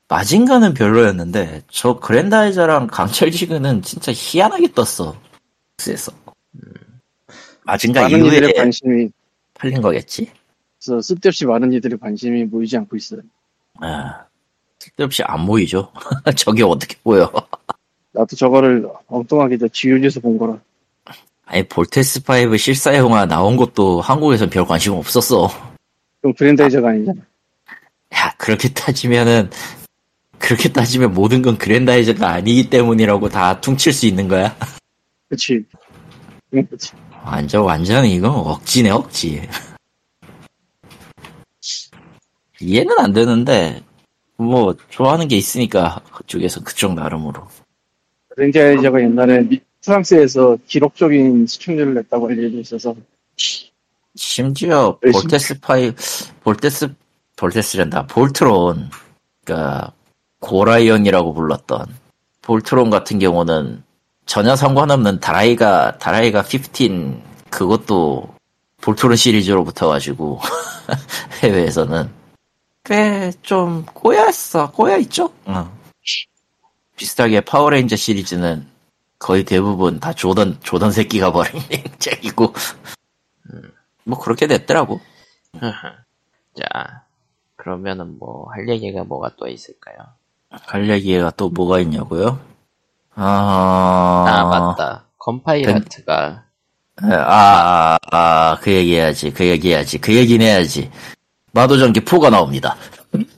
마징가는 0.07 0.73
별로였는데 0.73 1.63
저 1.69 1.99
그랜다이저랑 1.99 2.87
강철지그는 2.87 3.81
진짜 3.81 4.13
희한하게 4.15 4.71
떴어. 4.71 5.19
그래서 5.75 6.13
마징가 7.63 8.03
많은 8.03 8.25
이후에 8.25 8.53
관심이 8.53 9.09
팔린 9.53 9.81
거겠지? 9.81 10.31
있어 10.81 11.01
쓸데없이 11.01 11.45
많은 11.45 11.73
이들의 11.73 11.99
관심이 11.99 12.45
모이지 12.45 12.77
않고 12.77 12.95
있어요. 12.95 13.21
아, 13.81 14.23
쓸데없이 14.79 15.21
안 15.23 15.45
보이죠. 15.45 15.91
저게 16.37 16.63
어떻게 16.63 16.95
보여? 17.03 17.29
나도 18.13 18.37
저거를 18.37 18.87
엉뚱하게 19.07 19.57
저 19.57 19.67
지우지에서 19.67 20.21
본 20.21 20.37
거라. 20.37 20.57
아니 21.51 21.63
볼테스 21.63 22.21
5 22.49 22.55
실사 22.55 22.95
영화 22.95 23.25
나온 23.25 23.57
것도 23.57 23.99
한국에선 23.99 24.49
별 24.49 24.65
관심 24.65 24.93
없었어. 24.93 25.49
그럼 26.21 26.33
그랜다이저가 26.35 26.89
아니잖아. 26.91 27.21
야 28.15 28.33
그렇게 28.37 28.69
따지면은 28.69 29.49
그렇게 30.39 30.69
따지면 30.71 31.13
모든 31.13 31.41
건 31.41 31.57
그랜다이저가 31.57 32.25
아니기 32.29 32.69
때문이라고 32.69 33.27
다 33.27 33.59
퉁칠 33.59 33.91
수 33.91 34.05
있는 34.05 34.29
거야. 34.29 34.55
그치. 35.27 35.61
응, 36.53 36.65
그치. 36.67 36.93
완전 37.25 37.63
완전 37.63 38.05
이건 38.05 38.31
억지네 38.31 38.89
억지. 38.89 39.41
이해는 42.61 42.97
안 42.97 43.11
되는데 43.11 43.83
뭐 44.37 44.73
좋아하는 44.89 45.27
게 45.27 45.35
있으니까 45.35 45.99
그쪽에서 46.13 46.63
그쪽 46.63 46.93
나름으로. 46.93 47.45
그랜다이저가 48.29 49.01
옛날에 49.01 49.41
미- 49.41 49.59
프랑스에서 49.84 50.57
기록적인 50.67 51.47
시청률을 51.47 51.93
냈다고 51.95 52.27
알려져 52.29 52.57
있어서 52.59 52.95
심지어 54.15 54.97
네, 55.03 55.11
볼테스 55.11 55.59
파이브 55.59 55.91
볼테스 56.43 56.93
볼테스란다. 57.36 58.07
볼트론 58.07 58.89
그러니까 59.43 59.93
고라이언이라고 60.39 61.34
불렀던 61.34 61.86
볼트론 62.41 62.89
같은 62.89 63.19
경우는 63.19 63.84
전혀 64.25 64.55
상관없는 64.55 65.19
다이라가 65.19 65.97
다이라가 65.97 66.43
15 66.43 67.19
그것도 67.49 68.34
볼트론 68.82 69.15
시리즈로 69.15 69.63
붙어가지고 69.63 70.39
해외에서는 71.41 72.09
꽤 72.84 73.32
좀 73.41 73.86
꼬여있어. 73.86 74.71
꼬여 74.71 74.97
있죠? 74.99 75.32
어. 75.45 75.71
비슷하게 76.95 77.41
파워레인저 77.41 77.95
시리즈는 77.95 78.67
거의 79.22 79.45
대부분 79.45 79.99
다 79.99 80.13
조던 80.13 80.61
조던 80.61 80.91
새끼가 80.91 81.32
버린 81.32 81.61
책이고 81.99 82.53
뭐 84.03 84.19
그렇게 84.19 84.47
됐더라고. 84.47 84.99
자, 85.61 87.03
그러면은 87.55 88.17
뭐 88.17 88.49
할 88.51 88.67
얘기가 88.67 89.03
뭐가 89.03 89.32
또 89.38 89.47
있을까요? 89.47 89.97
할 90.49 90.89
얘기가 90.89 91.32
또 91.38 91.49
뭐가 91.49 91.80
있냐고요? 91.80 92.39
아, 93.15 94.26
아, 94.28 94.43
맞다. 94.45 95.05
컴파일 95.19 95.87
하트가 95.87 96.45
아, 97.03 97.07
아, 97.07 97.97
아, 98.11 98.57
그 98.61 98.72
얘기 98.72 98.95
해야지, 98.95 99.32
그 99.32 99.47
얘기 99.47 99.69
해야지, 99.69 99.99
그 99.99 100.13
얘기는 100.15 100.45
해야지. 100.45 100.91
마도전기 101.53 102.01
4가 102.01 102.30
나옵니다. 102.32 102.76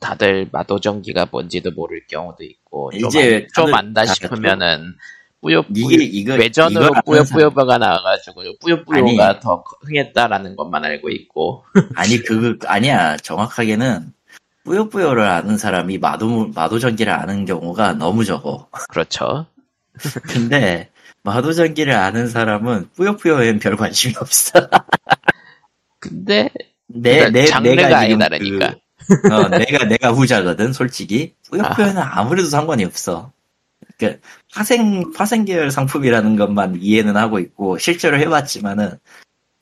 다들 0.00 0.48
마도전기가 0.52 1.28
뭔지도 1.30 1.70
모를 1.72 2.06
경우도 2.06 2.44
있고 2.44 2.90
좀, 2.92 3.08
이제 3.08 3.46
안, 3.56 3.66
좀 3.66 3.74
안다 3.74 4.04
다 4.04 4.14
싶으면은 4.14 4.94
뿌요 5.40 5.64
이게, 5.74 6.02
이거, 6.02 6.34
외전으로 6.34 6.90
뿌요뿌요가 7.04 7.78
나와가지고 7.78 8.42
뿌요뿌요가 8.60 9.28
아니. 9.28 9.40
더 9.40 9.62
흥했다라는 9.82 10.56
것만 10.56 10.84
알고 10.84 11.10
있고 11.10 11.64
아니, 11.94 12.18
그, 12.18 12.58
아니야. 12.66 13.16
정확하게는, 13.18 14.12
뿌요뿌요를 14.64 15.22
아는 15.22 15.56
사람이 15.56 15.98
마도, 15.98 16.48
마도전기를 16.48 17.12
아는 17.12 17.44
경우가 17.44 17.94
너무 17.94 18.24
적어. 18.24 18.68
그렇죠. 18.90 19.46
근데, 20.24 20.90
마도전기를 21.22 21.92
아는 21.92 22.28
사람은 22.28 22.90
뿌요뿌요엔 22.96 23.60
별 23.60 23.76
관심이 23.76 24.14
없어. 24.20 24.58
근데 26.00 26.50
내, 26.86 27.30
내, 27.30 27.44
장르가 27.44 27.74
내가 27.74 27.98
아니 27.98 28.08
지금 28.08 28.18
다르니까. 28.20 28.70
그, 28.70 28.87
어, 29.30 29.48
내가, 29.48 29.84
내가 29.84 30.12
후자거든, 30.12 30.72
솔직히. 30.72 31.34
뿌요뿌요는 31.50 31.98
아무래도 31.98 32.48
상관이 32.48 32.84
없어. 32.84 33.32
그니까, 33.96 34.18
파생, 34.52 35.12
파생 35.12 35.44
계열 35.44 35.70
상품이라는 35.70 36.36
것만 36.36 36.78
이해는 36.80 37.16
하고 37.16 37.38
있고, 37.38 37.78
실제로 37.78 38.18
해봤지만은, 38.18 38.98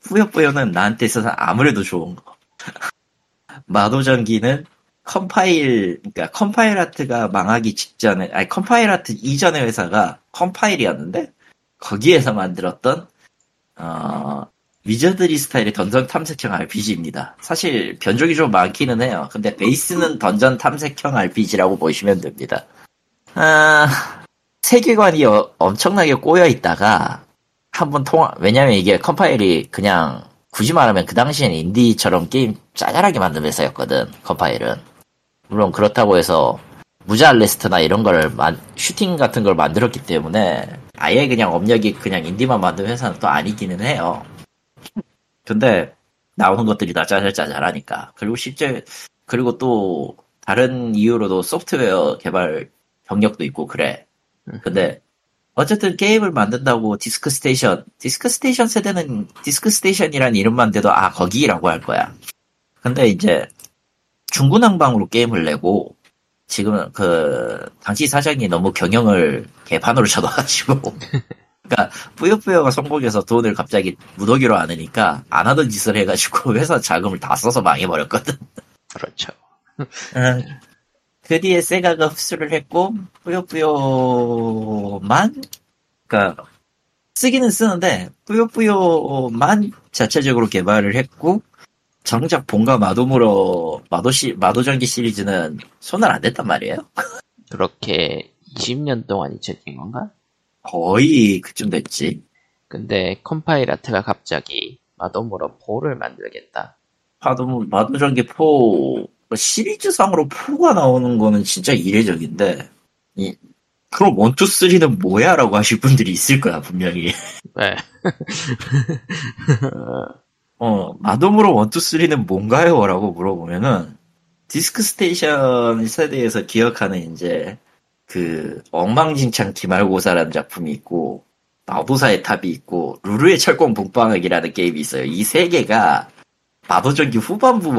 뿌요뿌요는 0.04 0.72
나한테 0.72 1.06
있어서 1.06 1.28
아무래도 1.30 1.82
좋은 1.82 2.16
거. 2.16 2.36
마도전기는 3.66 4.64
컴파일, 5.04 6.00
그니까 6.02 6.30
컴파일 6.30 6.78
하트가 6.78 7.28
망하기 7.28 7.74
직전에, 7.74 8.30
아니, 8.32 8.48
컴파일 8.48 8.90
하트 8.90 9.12
이전의 9.12 9.62
회사가 9.62 10.20
컴파일이었는데, 10.32 11.32
거기에서 11.78 12.32
만들었던, 12.32 13.06
어, 13.76 14.46
위저드리 14.86 15.36
스타일의 15.36 15.72
던전 15.72 16.06
탐색형 16.06 16.52
RPG입니다. 16.52 17.34
사실 17.40 17.98
변종이 17.98 18.34
좀 18.36 18.50
많기는 18.52 19.02
해요. 19.02 19.28
근데 19.32 19.54
베이스는 19.56 20.18
던전 20.20 20.58
탐색형 20.58 21.16
RPG라고 21.16 21.76
보시면 21.76 22.20
됩니다. 22.20 22.64
아, 23.34 23.88
세계관이 24.62 25.24
어- 25.24 25.50
엄청나게 25.58 26.14
꼬여 26.14 26.46
있다가 26.46 27.24
한번 27.72 28.04
통합, 28.04 28.32
왜냐면 28.38 28.74
이게 28.74 28.96
컴파일이 28.96 29.68
그냥 29.70 30.22
굳이 30.52 30.72
말하면 30.72 31.04
그 31.04 31.14
당시엔 31.14 31.52
인디처럼 31.52 32.28
게임 32.30 32.54
짜잘하게 32.74 33.18
만든 33.18 33.44
회사였거든, 33.44 34.06
컴파일은. 34.22 34.76
물론 35.48 35.72
그렇다고 35.72 36.16
해서 36.16 36.58
무자 37.04 37.25
알레스테나 37.25 37.80
이런 37.80 38.02
걸 38.02 38.30
만- 38.30 38.58
슈팅 38.76 39.16
같은 39.16 39.42
걸 39.42 39.54
만들었기 39.54 40.02
때문에 40.04 40.66
아예 40.96 41.28
그냥 41.28 41.52
업력이 41.52 41.94
그냥 41.94 42.24
인디만 42.24 42.60
만든 42.60 42.86
회사는 42.86 43.18
또 43.20 43.28
아니기는 43.28 43.80
해요. 43.80 44.22
근데 45.44 45.94
나오는 46.34 46.64
것들이 46.64 46.92
다 46.92 47.06
짜잘짜잘하니까. 47.06 48.12
그리고 48.16 48.36
실제 48.36 48.84
그리고 49.24 49.58
또 49.58 50.16
다른 50.40 50.94
이유로도 50.94 51.42
소프트웨어 51.42 52.18
개발 52.18 52.70
경력도 53.08 53.44
있고 53.44 53.66
그래. 53.66 54.06
근데 54.62 55.00
어쨌든 55.54 55.96
게임을 55.96 56.30
만든다고 56.32 56.98
디스크 56.98 57.30
스테이션 57.30 57.84
디스크 57.98 58.28
스테이션 58.28 58.68
세대는 58.68 59.28
디스크 59.42 59.70
스테이션이라는 59.70 60.36
이름만 60.36 60.70
대도 60.70 60.92
아 60.92 61.10
거기라고 61.10 61.68
할 61.68 61.80
거야. 61.80 62.14
근데 62.82 63.08
이제 63.08 63.48
중구난방으로 64.28 65.08
게임을 65.08 65.44
내고 65.44 65.96
지금 66.46 66.92
그 66.92 67.68
당시 67.82 68.06
사장이 68.06 68.48
너무 68.48 68.72
경영을 68.72 69.46
개판으로 69.64 70.06
쳐놔가지고 70.06 70.94
그러니까 71.68 71.90
뿌요뿌요가 72.16 72.70
성공해서 72.70 73.22
돈을 73.22 73.54
갑자기 73.54 73.96
무더기로 74.16 74.56
안 74.56 74.70
하니까 74.70 75.24
안 75.30 75.46
하던 75.46 75.68
짓을 75.70 75.96
해가지고 75.96 76.54
회사 76.58 76.80
자금을 76.80 77.20
다 77.20 77.36
써서 77.36 77.62
망해버렸거든. 77.62 78.36
그렇죠. 78.94 79.32
그 81.22 81.40
뒤에 81.40 81.60
세가가 81.60 82.06
흡수를 82.08 82.52
했고 82.52 82.94
뿌요뿌요만 83.24 84.62
그러니까 86.06 86.44
쓰기는 87.14 87.50
쓰는데 87.50 88.10
뿌요뿌요만 88.26 89.72
자체적으로 89.90 90.46
개발을 90.46 90.94
했고 90.94 91.42
정작 92.04 92.46
본가 92.46 92.78
마도모노 92.78 93.82
마도시 93.90 94.34
마도전기 94.34 94.86
시리즈는 94.86 95.58
손을 95.80 96.08
안 96.08 96.20
댔단 96.20 96.46
말이에요. 96.46 96.76
그렇게 97.50 98.32
20년 98.54 99.06
동안 99.06 99.32
잊혀진 99.34 99.76
건가? 99.76 100.10
거의 100.66 101.40
그쯤 101.40 101.70
됐지. 101.70 102.22
근데 102.68 103.20
컴파일 103.22 103.70
하트가 103.70 104.02
갑자기 104.02 104.78
마도모노 104.96 105.58
4를 105.58 105.96
만들겠다. 105.96 106.76
마도 107.20 107.46
마도전기 107.46 108.26
4 108.26 109.36
시리즈상으로 109.36 110.28
4가 110.28 110.74
나오는 110.74 111.18
거는 111.18 111.44
진짜 111.44 111.72
이례적인데 111.72 112.68
이 113.16 113.36
그럼 113.90 114.18
1, 114.18 114.26
2, 114.26 114.32
3는 114.34 115.00
뭐야? 115.00 115.36
라고 115.36 115.56
하실 115.56 115.80
분들이 115.80 116.10
있을 116.10 116.40
거야, 116.40 116.60
분명히. 116.60 117.12
네. 117.54 117.76
어, 120.58 120.92
마돔으로 120.98 121.62
1, 121.62 121.68
2, 121.68 121.70
3는 121.70 122.26
뭔가요? 122.26 122.84
라고 122.86 123.12
물어보면은, 123.12 123.96
디스크 124.48 124.82
스테이션 124.82 125.86
세대에서 125.86 126.46
기억하는 126.46 127.12
이제, 127.12 127.58
그, 128.06 128.62
엉망진창 128.70 129.52
기말고사라는 129.54 130.32
작품이 130.32 130.70
있고, 130.72 131.24
마도사의 131.66 132.22
탑이 132.22 132.48
있고, 132.48 133.00
루루의 133.02 133.38
철권 133.38 133.74
봄방학이라는 133.74 134.52
게임이 134.52 134.80
있어요. 134.80 135.04
이 135.04 135.24
세 135.24 135.48
개가, 135.48 136.08
마도전기 136.68 137.18
후반부 137.18 137.68
1, 137.70 137.74
2, 137.74 137.78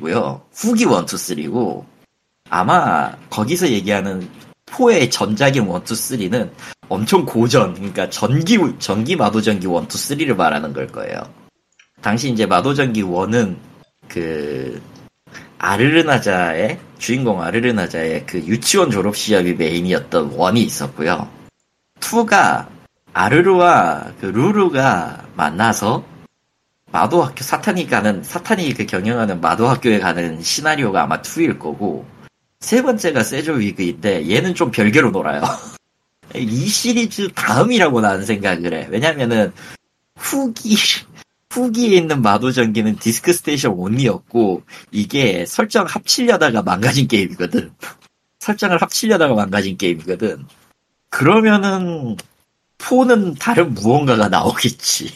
3고요. 0.00 0.42
후기 0.52 0.84
1, 0.84 0.90
2, 0.90 0.92
3고, 0.92 1.84
아마 2.48 3.16
거기서 3.30 3.68
얘기하는 3.68 4.28
4의 4.66 5.10
전작인 5.10 5.64
1, 5.64 5.68
2, 5.68 5.72
3는 5.72 6.50
엄청 6.88 7.24
고전, 7.24 7.74
그러니까 7.74 8.10
전기, 8.10 8.58
전기 8.80 9.14
마도전기 9.16 9.66
1, 9.66 9.72
2, 9.72 9.86
3를 9.86 10.34
말하는 10.34 10.72
걸 10.72 10.86
거예요. 10.88 11.22
당시 12.00 12.30
이제 12.30 12.46
마도전기 12.46 13.02
1은 13.04 13.56
그, 14.08 14.80
아르르나자의, 15.58 16.78
주인공 17.00 17.42
아르르나자의 17.42 18.26
그 18.26 18.38
유치원 18.46 18.90
졸업 18.90 19.16
시합이 19.16 19.54
메인이었던 19.54 20.36
1이 20.36 20.58
있었고요. 20.58 21.28
2가 21.98 22.68
아르르와 23.12 24.12
그 24.20 24.26
루루가 24.26 25.26
만나서 25.34 26.04
마도 26.92 27.22
학교, 27.22 27.42
사탄이 27.42 27.86
가는, 27.86 28.22
사탄이 28.22 28.74
그 28.74 28.84
경영하는 28.84 29.40
마도 29.40 29.68
학교에 29.68 29.98
가는 29.98 30.42
시나리오가 30.42 31.04
아마 31.04 31.22
2일 31.22 31.58
거고, 31.58 32.06
세 32.58 32.82
번째가 32.82 33.22
세조 33.22 33.54
위그인데, 33.54 34.28
얘는 34.28 34.54
좀 34.54 34.70
별개로 34.70 35.10
놀아요. 35.10 35.42
이 36.34 36.66
시리즈 36.66 37.28
다음이라고 37.32 38.00
나는 38.00 38.26
생각을 38.26 38.74
해. 38.74 38.88
왜냐면은, 38.90 39.52
후기, 40.16 40.74
후기에 41.50 41.96
있는 41.96 42.22
마도 42.22 42.52
전기는 42.52 42.96
디스크 42.96 43.32
스테이션 43.32 43.76
1이었고, 43.76 44.62
이게 44.92 45.44
설정 45.46 45.84
합치려다가 45.86 46.62
망가진 46.62 47.08
게임이거든. 47.08 47.72
설정을 48.38 48.80
합치려다가 48.80 49.34
망가진 49.34 49.76
게임이거든. 49.76 50.46
그러면은, 51.08 52.16
4는 52.78 53.36
다른 53.38 53.74
무언가가 53.74 54.28
나오겠지. 54.28 55.12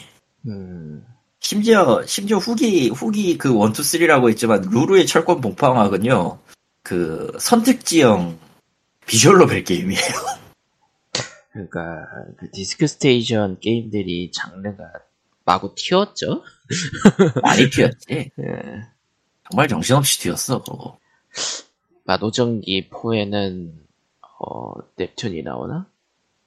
음, 0.47 1.05
심지어, 1.39 2.05
심지어 2.05 2.39
후기, 2.39 2.89
후기 2.89 3.39
그 3.39 3.51
1, 3.51 3.55
2, 3.55 3.59
3라고 3.73 4.29
했지만, 4.29 4.63
루루의 4.71 5.07
철권 5.07 5.41
봄방학은요, 5.41 6.39
그, 6.83 7.33
선택지형 7.39 8.39
visual 9.07 9.39
novel 9.39 9.65
게임이에요. 9.65 10.01
그러니까 11.53 12.07
그 12.39 12.51
디스크 12.51 12.87
스테이션 12.87 13.61
게임들이 13.61 14.33
장르가 14.33 14.85
마구 15.45 15.75
튀었죠. 15.75 16.43
많이 17.43 17.69
튀었지. 17.71 18.31
예. 18.39 18.95
정말 19.51 19.69
정신없이 19.69 20.21
튀었어, 20.21 20.63
그거. 20.63 20.99
마도전기 22.05 22.89
4에는 22.91 23.73
어, 24.39 24.73
넵튠이 24.99 25.43
나오나? 25.43 25.87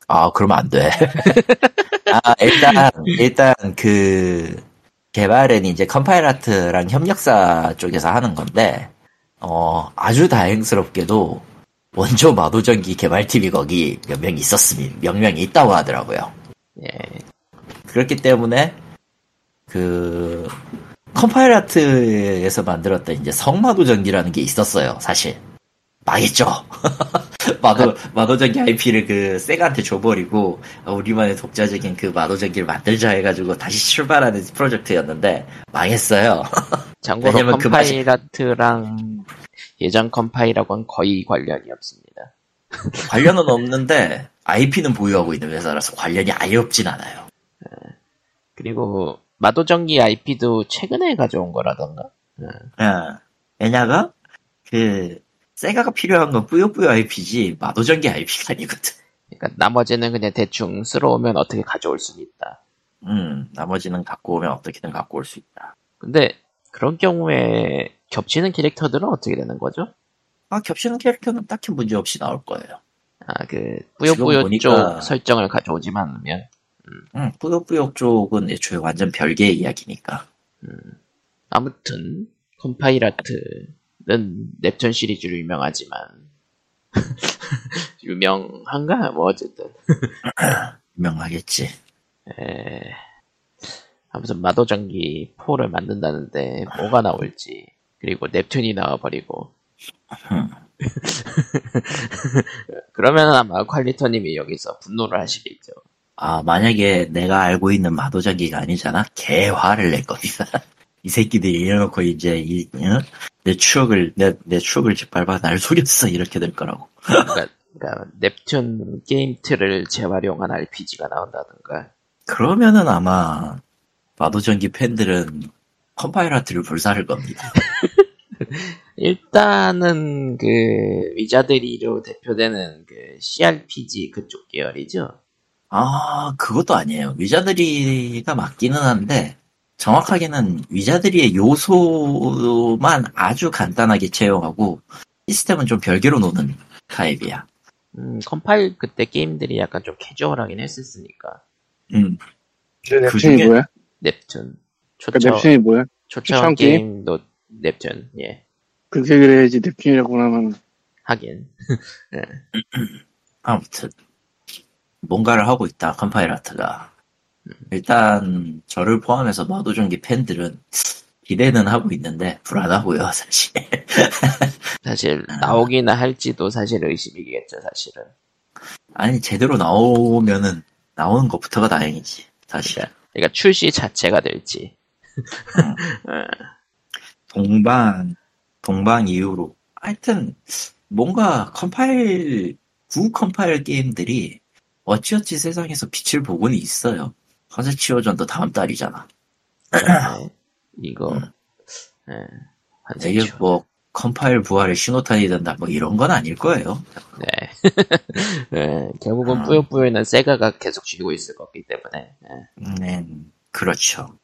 아, 0.08 0.32
그러면 0.32 0.60
안 0.60 0.70
돼. 0.70 0.90
아, 2.12 2.34
일단, 2.40 2.92
일단, 3.06 3.54
그, 3.76 4.56
개발은 5.12 5.66
이제 5.66 5.86
컴파일아트랑 5.86 6.90
협력사 6.90 7.74
쪽에서 7.78 8.10
하는 8.10 8.34
건데, 8.36 8.90
어, 9.40 9.92
아주 9.96 10.30
다행스럽게도, 10.30 11.42
원조 11.96 12.34
마도전기 12.34 12.96
개발팀이 12.96 13.50
거기 13.50 14.00
몇명 14.08 14.38
있었으니, 14.38 14.94
몇 15.02 15.18
명이 15.18 15.42
있다고 15.42 15.74
하더라고요. 15.74 16.32
예. 16.84 16.90
그렇기 17.88 18.18
때문에, 18.18 18.74
그, 19.70 20.48
컴파일 21.14 21.54
아트에서 21.54 22.64
만들었던 22.64 23.16
이제 23.16 23.32
성마도전기라는 23.32 24.32
게 24.32 24.42
있었어요, 24.42 24.98
사실. 25.02 25.38
망했죠. 26.06 26.46
마도, 27.62 27.94
마도전기 28.14 28.62
IP를 28.62 29.06
그, 29.06 29.40
세가한테 29.40 29.84
줘버리고, 29.84 30.62
어, 30.86 30.94
우리만의 30.94 31.36
독자적인 31.36 31.98
그 31.98 32.08
마도전기를 32.08 32.66
만들자 32.66 33.10
해가지고 33.10 33.58
다시 33.58 33.78
출발하는 33.96 34.42
프로젝트였는데, 34.54 35.46
망했어요. 35.74 36.44
참고로 37.02 37.58
그 37.58 37.68
맛이- 37.70 38.04
컴파일아트랑 38.06 39.26
예전 39.82 40.10
컴파일하고는 40.12 40.86
거의 40.88 41.26
관련이 41.26 41.72
없습니다. 41.72 42.34
관련은 43.10 43.44
없는데, 43.50 44.30
IP는 44.46 44.94
보유하고 44.94 45.34
있는 45.34 45.52
회사라서 45.52 45.94
관련이 45.96 46.32
아예 46.32 46.56
없진 46.56 46.88
않아요. 46.88 47.28
그리고 48.56 49.20
마도전기 49.38 50.02
IP도 50.02 50.66
최근에 50.66 51.16
가져온 51.16 51.52
거라던가? 51.52 52.10
예. 52.42 52.46
왜냐가, 53.60 54.14
그, 54.70 55.20
세가가 55.56 55.92
필요한 55.92 56.32
건 56.32 56.46
뿌요뿌요 56.46 56.90
IP지, 56.90 57.58
마도전기 57.60 58.10
IP가 58.10 58.54
아니거든. 58.54 58.94
그러니까 59.30 59.50
나머지는 59.58 60.12
그냥 60.12 60.32
대충 60.34 60.84
쓸어오면 60.84 61.38
어떻게 61.38 61.62
가져올 61.62 62.00
수는 62.00 62.24
있다. 62.28 62.62
음, 63.08 63.50
나머지는 63.54 64.04
갖고 64.04 64.36
오면 64.36 64.52
어떻게든 64.52 64.92
갖고 64.92 65.18
올 65.18 65.26
수 65.26 65.40
있다. 65.40 65.76
근데 65.98 66.32
그런 66.72 66.98
경우에 66.98 67.96
겹치는 68.10 68.52
캐릭터들은 68.52 69.08
어떻게 69.08 69.36
되는 69.36 69.58
거죠? 69.58 69.88
아, 70.50 70.62
겹치는 70.62 70.98
캐릭터는 71.00 71.46
딱히 71.48 71.72
문제 71.72 71.96
없이 71.96 72.20
나올 72.20 72.42
거예요. 72.44 72.80
아, 73.26 73.46
그 73.48 73.80
뿌요뿌요 74.00 74.44
보니까- 74.44 74.60
쪽 74.60 75.02
설정을 75.04 75.48
가져오지만 75.50 76.08
않으면 76.10 76.48
응, 77.16 77.32
뿌요뿌요 77.40 77.94
쪽은 77.96 78.50
애초에 78.50 78.78
완전 78.78 79.12
별개의 79.12 79.58
이야기니까. 79.58 80.28
아무튼 81.50 82.28
컴파일아트는 82.60 83.74
넵튠 84.62 84.94
시리즈로 84.94 85.38
유명하지만 85.38 85.98
유명한가? 88.04 89.12
뭐 89.12 89.26
어쨌든 89.26 89.66
유명하겠지. 90.98 91.66
에... 91.66 92.82
아무튼 94.10 94.42
마도전기 94.42 95.36
4를 95.38 95.70
만든다는데 95.70 96.66
뭐가 96.78 97.02
나올지 97.02 97.68
그리고 98.00 98.28
넵튠이 98.28 98.74
나와버리고 98.74 99.54
그러면 102.94 103.34
아마 103.34 103.64
퀄리터님이 103.64 104.36
여기서 104.36 104.80
분노를 104.80 105.20
하시겠죠 105.20 105.72
아, 106.20 106.42
만약에 106.42 107.10
내가 107.12 107.44
알고 107.44 107.72
있는 107.72 107.94
마도전기가 107.94 108.58
아니잖아? 108.58 109.06
개 109.14 109.50
화를 109.50 109.92
낼 109.92 110.04
겁니다. 110.04 110.46
이 111.04 111.10
새끼들이 111.10 111.54
이래놓고 111.54 112.02
이제, 112.02 112.40
이, 112.40 112.68
응? 112.76 113.00
내 113.44 113.56
추억을, 113.56 114.14
내, 114.16 114.34
내 114.44 114.58
추억을 114.58 114.96
짓밟아 114.96 115.38
날 115.38 115.60
속였어. 115.60 116.08
이렇게 116.08 116.40
될 116.40 116.54
거라고. 116.54 116.90
그러니까, 117.04 117.48
그러니까 117.72 118.06
넵튠 118.20 119.06
게임 119.08 119.36
틀을 119.44 119.86
재활용한 119.86 120.52
RPG가 120.52 121.08
나온다든가 121.08 121.92
그러면은 122.26 122.88
아마, 122.88 123.58
마도전기 124.18 124.70
팬들은 124.70 125.44
컴파일아트를 125.96 126.64
불사를 126.64 127.06
겁니다. 127.06 127.54
일단은 128.98 130.38
그 130.38 130.46
위자드리로 131.16 132.02
대표되는 132.02 132.86
그 132.88 132.96
CRPG 133.20 134.12
그쪽 134.12 134.48
계열이죠 134.48 135.10
아, 135.70 136.34
그것도 136.38 136.76
아니에요. 136.76 137.16
위자드리가 137.18 138.36
맞기는 138.36 138.78
한데, 138.78 139.36
정확하게는 139.78 140.64
위자드리의 140.70 141.36
요소만 141.36 143.06
아주 143.16 143.52
간단하게 143.52 144.10
채용하고, 144.10 144.82
시스템은 145.28 145.66
좀 145.66 145.80
별개로 145.80 146.20
노는 146.20 146.56
타입이야. 146.88 147.46
음, 147.98 148.20
컴파일 148.26 148.78
그때 148.78 149.06
게임들이 149.06 149.58
약간 149.58 149.84
좀 149.84 149.96
캐주얼하긴 150.00 150.60
했었으니까. 150.60 151.42
음, 151.94 152.18
그 152.88 153.18
중에- 153.18 153.46
뭐야? 153.48 153.64
넵튠 154.04 154.56
그러니까 155.04 155.20
초차원 155.20 155.32
넵튠이 155.34 155.58
뭐야? 155.60 155.84
초차원 156.08 156.38
초차원 156.38 156.56
게임 156.56 157.04
도 157.04 157.20
넵튠 157.62 158.08
예. 158.20 158.46
그렇게 158.90 159.18
그래야지 159.18 159.60
넵튠이라고 159.62 160.12
하면. 160.14 160.54
하긴. 161.04 161.48
아무튼, 163.42 163.90
뭔가를 165.08 165.48
하고 165.48 165.66
있다, 165.66 165.94
컴파일아트가. 165.94 166.92
일단, 167.72 168.62
저를 168.68 169.00
포함해서 169.00 169.46
마도전기 169.46 170.02
팬들은 170.02 170.60
기대는 171.26 171.68
하고 171.68 171.92
있는데, 171.94 172.40
불안하고요, 172.44 173.00
사실. 173.14 173.52
사실 174.84 175.26
나오기나 175.42 175.94
할지도 175.94 176.50
사실 176.50 176.84
의심이겠죠 176.84 177.62
사실은 177.62 178.04
아니, 178.94 179.22
제대로 179.22 179.58
나오면은, 179.58 180.64
나오는 180.96 181.28
것부터가 181.28 181.70
다행이지, 181.70 182.26
사실. 182.48 182.84
그러니까 183.14 183.32
출시 183.34 183.72
자체가 183.72 184.20
될지 184.20 184.76
동방, 187.30 188.16
동방 188.62 189.08
이후로. 189.08 189.56
하여튼, 189.76 190.36
뭔가 190.88 191.52
컴파일, 191.54 192.58
구 192.90 193.12
컴파일 193.12 193.64
게임들이 193.64 194.40
어찌어찌 194.88 195.38
세상에서 195.38 195.88
빛을 195.92 196.24
보고는 196.24 196.56
있어요. 196.56 197.14
환세취호전도 197.50 198.26
다음 198.26 198.54
달이잖아. 198.54 199.06
네. 199.74 199.80
이거 200.82 201.14
예. 202.10 202.14
이게 202.96 203.20
환세취 203.20 203.38
뭐, 203.38 203.66
컴파일 203.92 204.42
부활의 204.42 204.78
신호탄이 204.78 205.28
된다, 205.28 205.58
뭐 205.60 205.68
이런 205.68 205.98
건 205.98 206.10
아닐 206.12 206.36
거예요. 206.36 206.82
네. 207.20 207.50
네, 208.50 208.90
결국은 209.02 209.40
아. 209.40 209.44
뿌요뿌요는 209.44 210.06
세가가 210.06 210.58
계속 210.58 210.86
쥐고 210.86 211.12
있을 211.12 211.36
거기 211.36 211.64
때문에 211.64 212.16
예. 212.24 212.70
네, 212.80 213.06
그렇죠. 213.52 214.18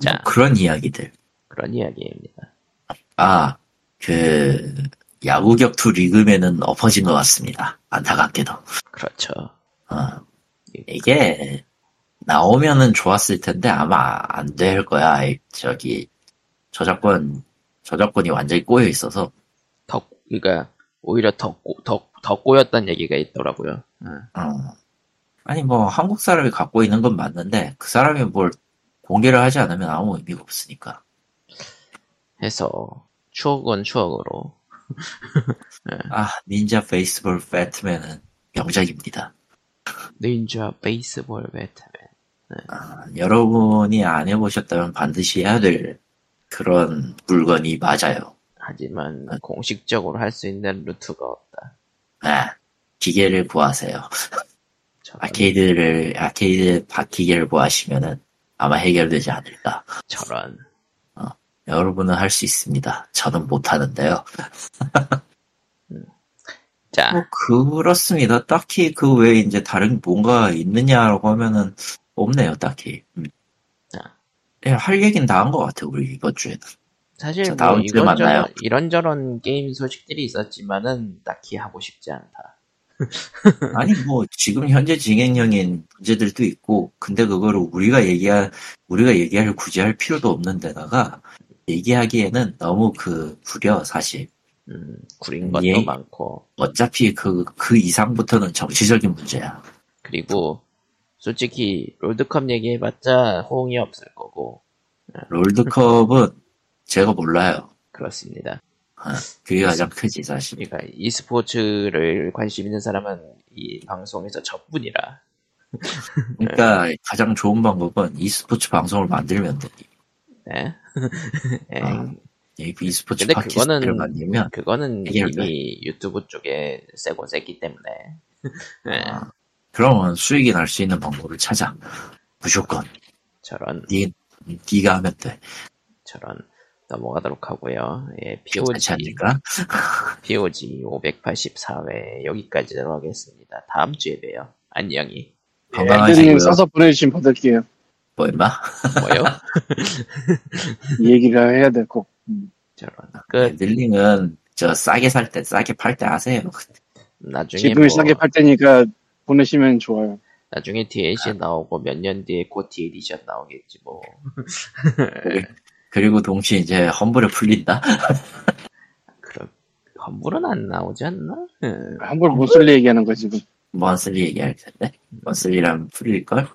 자. 0.00 0.12
뭐 0.12 0.20
그런 0.24 0.56
이야기들. 0.56 1.12
그런 1.46 1.72
이야기입니다. 1.72 2.52
아, 3.16 3.56
그 4.00 4.74
야구 5.26 5.56
격투 5.56 5.92
리그면은 5.92 6.62
엎어진 6.62 7.04
것 7.04 7.12
같습니다. 7.14 7.78
안타깝게도. 7.90 8.52
그렇죠. 8.90 9.32
어, 9.90 9.96
이게 10.86 11.64
나오면은 12.20 12.92
좋았을 12.94 13.40
텐데 13.40 13.68
아마 13.68 14.18
안 14.28 14.54
될 14.56 14.84
거야. 14.84 15.24
이- 15.24 15.38
저기 15.50 16.08
저작권 16.70 17.42
저작권이 17.82 18.30
완전히 18.30 18.64
꼬여 18.64 18.86
있어서 18.86 19.32
더, 19.86 20.02
그러니까 20.28 20.70
오히려 21.02 21.30
더, 21.36 21.54
꼬- 21.62 21.82
더, 21.84 22.06
더 22.22 22.42
꼬였다는 22.42 22.88
얘기가 22.88 23.16
있더라고요. 23.16 23.82
응. 24.02 24.22
어. 24.34 24.42
아니 25.44 25.62
뭐 25.62 25.86
한국 25.86 26.20
사람이 26.20 26.50
갖고 26.50 26.82
있는 26.84 27.00
건 27.00 27.16
맞는데 27.16 27.74
그 27.78 27.88
사람이 27.88 28.24
뭘 28.24 28.50
공개를 29.02 29.40
하지 29.40 29.58
않으면 29.58 29.88
아무 29.88 30.16
의미가 30.18 30.42
없으니까. 30.42 31.02
해서 32.42 33.06
추억은 33.30 33.82
추억으로 33.84 34.52
아 36.10 36.28
닌자 36.48 36.84
베이스볼 36.86 37.40
배트맨은 37.50 38.22
명작입니다. 38.54 39.34
닌자 40.22 40.72
베이스볼 40.80 41.44
배트맨. 41.52 42.08
아, 42.68 43.04
여러분이 43.16 44.04
안 44.04 44.28
해보셨다면 44.28 44.92
반드시 44.92 45.40
해야 45.42 45.60
될 45.60 45.98
그런 46.50 47.14
물건이 47.26 47.78
맞아요. 47.78 48.36
하지만 48.56 49.26
공식적으로 49.42 50.18
할 50.18 50.30
수 50.32 50.46
있는 50.48 50.84
루트가 50.84 51.24
없다. 51.26 51.76
아, 52.22 52.54
기계를 52.98 53.46
구하세요. 53.48 54.02
저런, 55.02 55.20
아케이드를 55.24 56.14
아케이드 56.16 56.86
바퀴계를 56.88 57.48
구하시면은 57.48 58.20
아마 58.58 58.76
해결되지 58.76 59.30
않을까. 59.30 59.84
저런. 60.08 60.58
여러분은 61.68 62.14
할 62.14 62.30
수 62.30 62.44
있습니다. 62.44 63.08
저는 63.12 63.46
못 63.46 63.72
하는데요. 63.72 64.24
자, 66.92 67.12
뭐 67.12 67.22
그렇습니다. 67.76 68.44
딱히 68.46 68.92
그 68.94 69.14
외에 69.14 69.34
이제 69.40 69.62
다른 69.62 70.00
뭔가 70.04 70.50
있느냐라고 70.50 71.28
하면은 71.28 71.74
없네요. 72.14 72.54
딱히. 72.56 73.02
음. 73.16 73.24
자. 73.88 74.00
예, 74.66 74.70
할 74.70 75.02
얘기는 75.02 75.26
다 75.26 75.40
한 75.42 75.52
것 75.52 75.58
같아요. 75.58 75.90
우리 75.90 76.12
이번 76.14 76.34
주에는. 76.34 76.58
사실 77.18 77.44
자, 77.44 77.50
뭐 77.50 77.56
다음 77.56 77.86
주에 77.86 78.00
만나요. 78.02 78.38
이런저런, 78.40 78.54
이런저런 78.62 79.40
게임 79.42 79.72
소식들이 79.74 80.24
있었지만은 80.24 81.20
딱히 81.24 81.56
하고 81.56 81.78
싶지 81.80 82.10
않다. 82.12 82.56
아니 83.76 83.92
뭐 84.06 84.24
지금 84.32 84.68
현재 84.68 84.96
진행형인 84.96 85.86
문제들도 85.98 86.42
있고 86.44 86.92
근데 86.98 87.24
그거를 87.26 87.60
우리가 87.72 88.04
얘기할 88.04 88.50
우리가 88.88 89.14
얘기할 89.16 89.54
굳이 89.54 89.80
할 89.80 89.96
필요도 89.96 90.28
없는 90.30 90.58
데다가 90.58 91.20
얘기하기에는 91.68 92.56
너무 92.58 92.92
그 92.92 93.38
구려 93.44 93.84
사실. 93.84 94.28
음, 94.68 94.98
구린 95.18 95.50
것도 95.50 95.66
예. 95.66 95.82
많고. 95.82 96.46
어차피 96.56 97.14
그 97.14 97.44
그 97.56 97.76
이상부터는 97.76 98.52
정치적인 98.52 99.14
문제야. 99.14 99.62
그리고 100.02 100.62
솔직히 101.18 101.96
롤드컵 102.00 102.50
얘기해봤자 102.50 103.42
호응이 103.42 103.78
없을 103.78 104.06
거고. 104.14 104.62
롤드컵은 105.28 106.28
제가 106.84 107.12
몰라요. 107.12 107.70
그렇습니다. 107.92 108.60
아, 108.96 109.14
그게 109.44 109.62
가장 109.62 109.88
크지 109.88 110.22
사실. 110.22 110.58
그러니까 110.58 110.86
e스포츠를 110.94 112.32
관심 112.32 112.66
있는 112.66 112.80
사람은 112.80 113.20
이 113.54 113.80
방송에서 113.86 114.42
저뿐이라. 114.42 115.20
그러니까 116.38 116.88
가장 117.08 117.34
좋은 117.34 117.62
방법은 117.62 118.18
e스포츠 118.18 118.70
방송을 118.70 119.06
만들면 119.06 119.58
돼. 119.58 119.68
네. 120.46 120.74
엥. 121.70 121.82
아, 121.82 122.14
이 122.60 122.74
e스포츠 122.80 123.26
근데 123.26 123.40
그거는 123.40 123.96
만들면 123.96 124.50
그거는. 124.50 125.04
이미 125.08 125.80
유튜브 125.84 126.26
쪽에 126.26 126.84
세고 126.96 127.26
셌기 127.28 127.60
때문에 127.60 127.84
네. 128.86 128.98
아, 129.06 129.30
그러면 129.72 130.14
수익이 130.16 130.52
날 130.52 130.66
수 130.66 130.82
있는 130.82 130.98
방법을 130.98 131.38
찾아 131.38 131.76
무조건 132.40 132.82
저런 133.42 133.84
니, 133.90 134.12
네가 134.72 134.96
하면 134.96 135.14
돼 135.18 135.38
저런 136.04 136.36
넘어가도록 136.90 137.50
하고요. 137.50 138.08
예, 138.24 138.40
POG 138.44 138.92
않을까? 138.92 139.38
POG 140.22 140.82
584회 140.84 142.24
여기까지로 142.24 142.94
하겠습니다. 142.94 143.62
다음 143.72 143.92
주에 143.92 144.18
봬요. 144.20 144.52
안녕히. 144.70 145.34
건강하시고요. 145.74 146.30
님 146.30 146.38
써서 146.38 146.64
보내주시면 146.66 147.12
받을게요. 147.12 147.62
뭐 148.18 148.26
임마? 148.26 148.50
뭐요? 149.00 149.24
이 151.00 151.12
얘기가 151.12 151.48
해야 151.48 151.70
될 151.70 151.86
거. 151.86 152.04
음. 152.28 152.50
저런 152.76 152.92
끝. 153.28 153.56
딜링은 153.56 154.36
저 154.56 154.74
싸게 154.74 155.08
살 155.08 155.30
때 155.30 155.42
싸게 155.44 155.74
팔때 155.74 156.04
하세요. 156.04 156.42
나중에 157.18 157.60
지금 157.60 157.82
뭐 157.82 157.88
싸게 157.88 158.14
팔 158.14 158.28
테니까 158.30 158.84
보내시면 159.24 159.78
좋아요. 159.78 160.18
나중에 160.50 160.88
DLC 160.88 161.34
나오고 161.38 161.80
몇 161.80 161.96
년 161.98 162.24
뒤에 162.24 162.48
GOTY 162.48 162.86
edition 162.86 163.20
나오겠지 163.26 163.78
뭐. 163.84 164.00
그리고 165.90 166.20
동시에 166.20 166.58
이제 166.58 166.86
Humble에 166.88 167.28
풀린다. 167.28 167.80
그럼 169.20 169.48
Humble은 169.98 170.44
안 170.44 170.66
나오지 170.68 171.04
않나? 171.04 171.46
음, 171.64 171.96
Humble 172.00 172.34
Monthly 172.36 172.72
얘기하는 172.72 173.04
거 173.04 173.14
지금. 173.14 173.38
Monthly 173.70 174.22
얘기할 174.22 174.56
텐데 174.56 174.96
Monthly라면 175.10 175.88
풀릴 175.92 176.24
걸. 176.24 176.48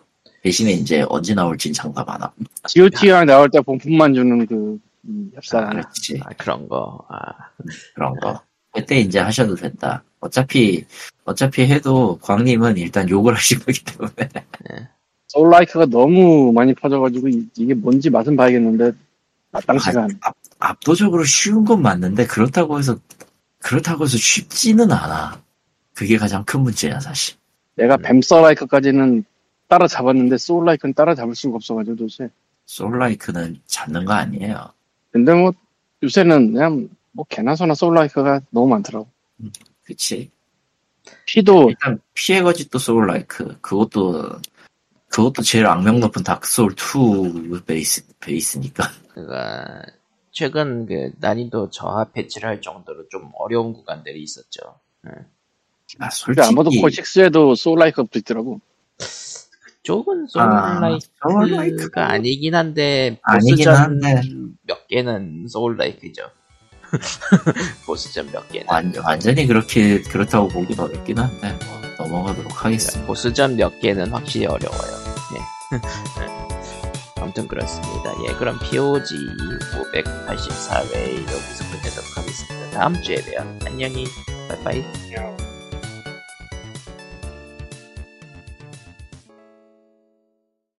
대신에 0.43 0.71
이제 0.73 1.05
언제 1.07 1.33
나올진 1.33 1.71
장담 1.71 2.07
안 2.09 2.21
하고. 2.21 2.33
GOTY랑 2.67 3.26
나올 3.25 3.49
때 3.49 3.61
본품만 3.61 4.13
주는 4.13 4.45
그 4.45 4.77
음, 5.05 5.31
협상. 5.33 5.69
그렇지 5.69 6.19
아 6.23 6.29
그런 6.37 6.67
거. 6.67 7.03
아 7.09 7.17
그런 7.95 8.13
거. 8.19 8.41
그때 8.73 8.99
이제 8.99 9.19
하셔도 9.19 9.55
된다. 9.55 10.03
어차피 10.19 10.85
어차피 11.23 11.61
해도 11.63 12.19
광님은 12.21 12.77
일단 12.77 13.07
욕을 13.09 13.33
하실 13.35 13.59
거기 13.59 13.79
때문에 13.83 14.29
소울라이크가 15.27 15.85
너무 15.85 16.51
많이 16.53 16.73
퍼져가지고 16.73 17.29
이- 17.29 17.47
이게 17.57 17.73
뭔지 17.73 18.09
맛은 18.09 18.35
봐야겠는데 18.35 18.91
마땅치가 19.51 20.03
않아. 20.03 20.13
압, 20.21 20.35
압도적으로 20.59 21.23
쉬운 21.23 21.63
건 21.63 21.81
맞는데 21.81 22.25
그렇다고 22.27 22.79
해서 22.79 22.97
그렇다고 23.59 24.03
해서 24.03 24.17
쉽지는 24.17 24.91
않아. 24.91 25.41
그게 25.93 26.17
가장 26.17 26.43
큰 26.43 26.61
문제야 26.61 26.99
사실. 26.99 27.35
내가 27.75 27.95
뱀 27.97 28.21
서라이크까지는 28.21 29.23
따라잡았는데 29.68 30.38
소울라이크는 30.38 30.93
따라잡을 30.93 31.36
수가 31.36 31.55
없어가지고 31.55 31.95
도대체. 31.95 32.30
솔라이크는 32.66 33.59
잡는 33.66 34.05
거 34.05 34.14
아니에요. 34.14 34.70
근데 35.11 35.34
뭐 35.34 35.51
요새는 36.01 36.53
그냥 36.53 36.89
뭐 37.11 37.26
개나 37.30 37.55
소나 37.55 37.74
소울라이크가 37.74 38.41
너무 38.51 38.68
많더라고. 38.68 39.07
그치? 39.84 40.32
피도 41.26 41.70
일단 41.70 41.99
피해 42.14 42.41
거짓도 42.41 42.80
소울라이크 42.80 43.57
그것도 43.61 44.39
그것도 45.09 45.41
제일 45.43 45.68
악명 45.68 45.99
높은 45.99 46.24
다크 46.24 46.47
소울 46.47 46.74
2 46.74 47.66
베이스 47.66 48.05
베이스니까. 48.20 48.89
그가 49.14 49.84
최근 50.32 50.86
그 50.88 51.11
난이도 51.20 51.70
저하 51.70 52.05
패치를 52.05 52.49
할 52.49 52.61
정도로 52.61 53.07
좀 53.09 53.32
어려운 53.36 53.74
구간들이 53.74 54.24
있었죠. 54.24 54.80
아 55.99 56.09
근데 56.26 56.41
아마도 56.41 56.72
솔직히 56.72 57.03
코6에도 57.03 57.55
소울라이크가 57.55 58.03
붙어있더라고. 58.03 58.59
쪽은 59.84 60.27
아, 60.36 60.79
소울라이크가 60.79 61.29
소울라이크가- 61.29 61.97
아 61.97 62.17
니긴 62.17 62.55
한데 62.55 63.17
아니긴 63.21 63.55
보스전 63.57 63.75
한데. 63.75 64.21
몇 64.65 64.88
개는 64.88 65.47
소울라이크죠. 65.49 66.23
보스전 67.86 68.31
몇 68.31 68.47
개는 68.49 68.67
완, 68.69 68.93
완전히 69.03 69.45
그렇게 69.47 70.01
그렇다고 70.03 70.47
보긴 70.47 70.79
어렵긴 70.79 71.17
한데 71.17 71.57
뭐, 71.97 72.07
넘어가도록 72.07 72.63
하겠습니다. 72.65 73.05
보스전 73.07 73.57
몇 73.57 73.79
개는 73.81 74.11
확실히 74.11 74.45
어려워요. 74.45 75.03
예. 75.73 75.79
아무튼 77.21 77.47
그렇습니다. 77.47 78.13
예, 78.27 78.34
그럼 78.36 78.59
POG 78.59 79.15
584회 79.15 81.21
여기서 81.21 81.71
끝내도록 81.71 82.17
하겠습니다. 82.17 82.69
다음 82.71 83.01
주에 83.01 83.15
봬요. 83.15 83.57
안녕히, 83.65 84.05
바이바이. 84.49 84.84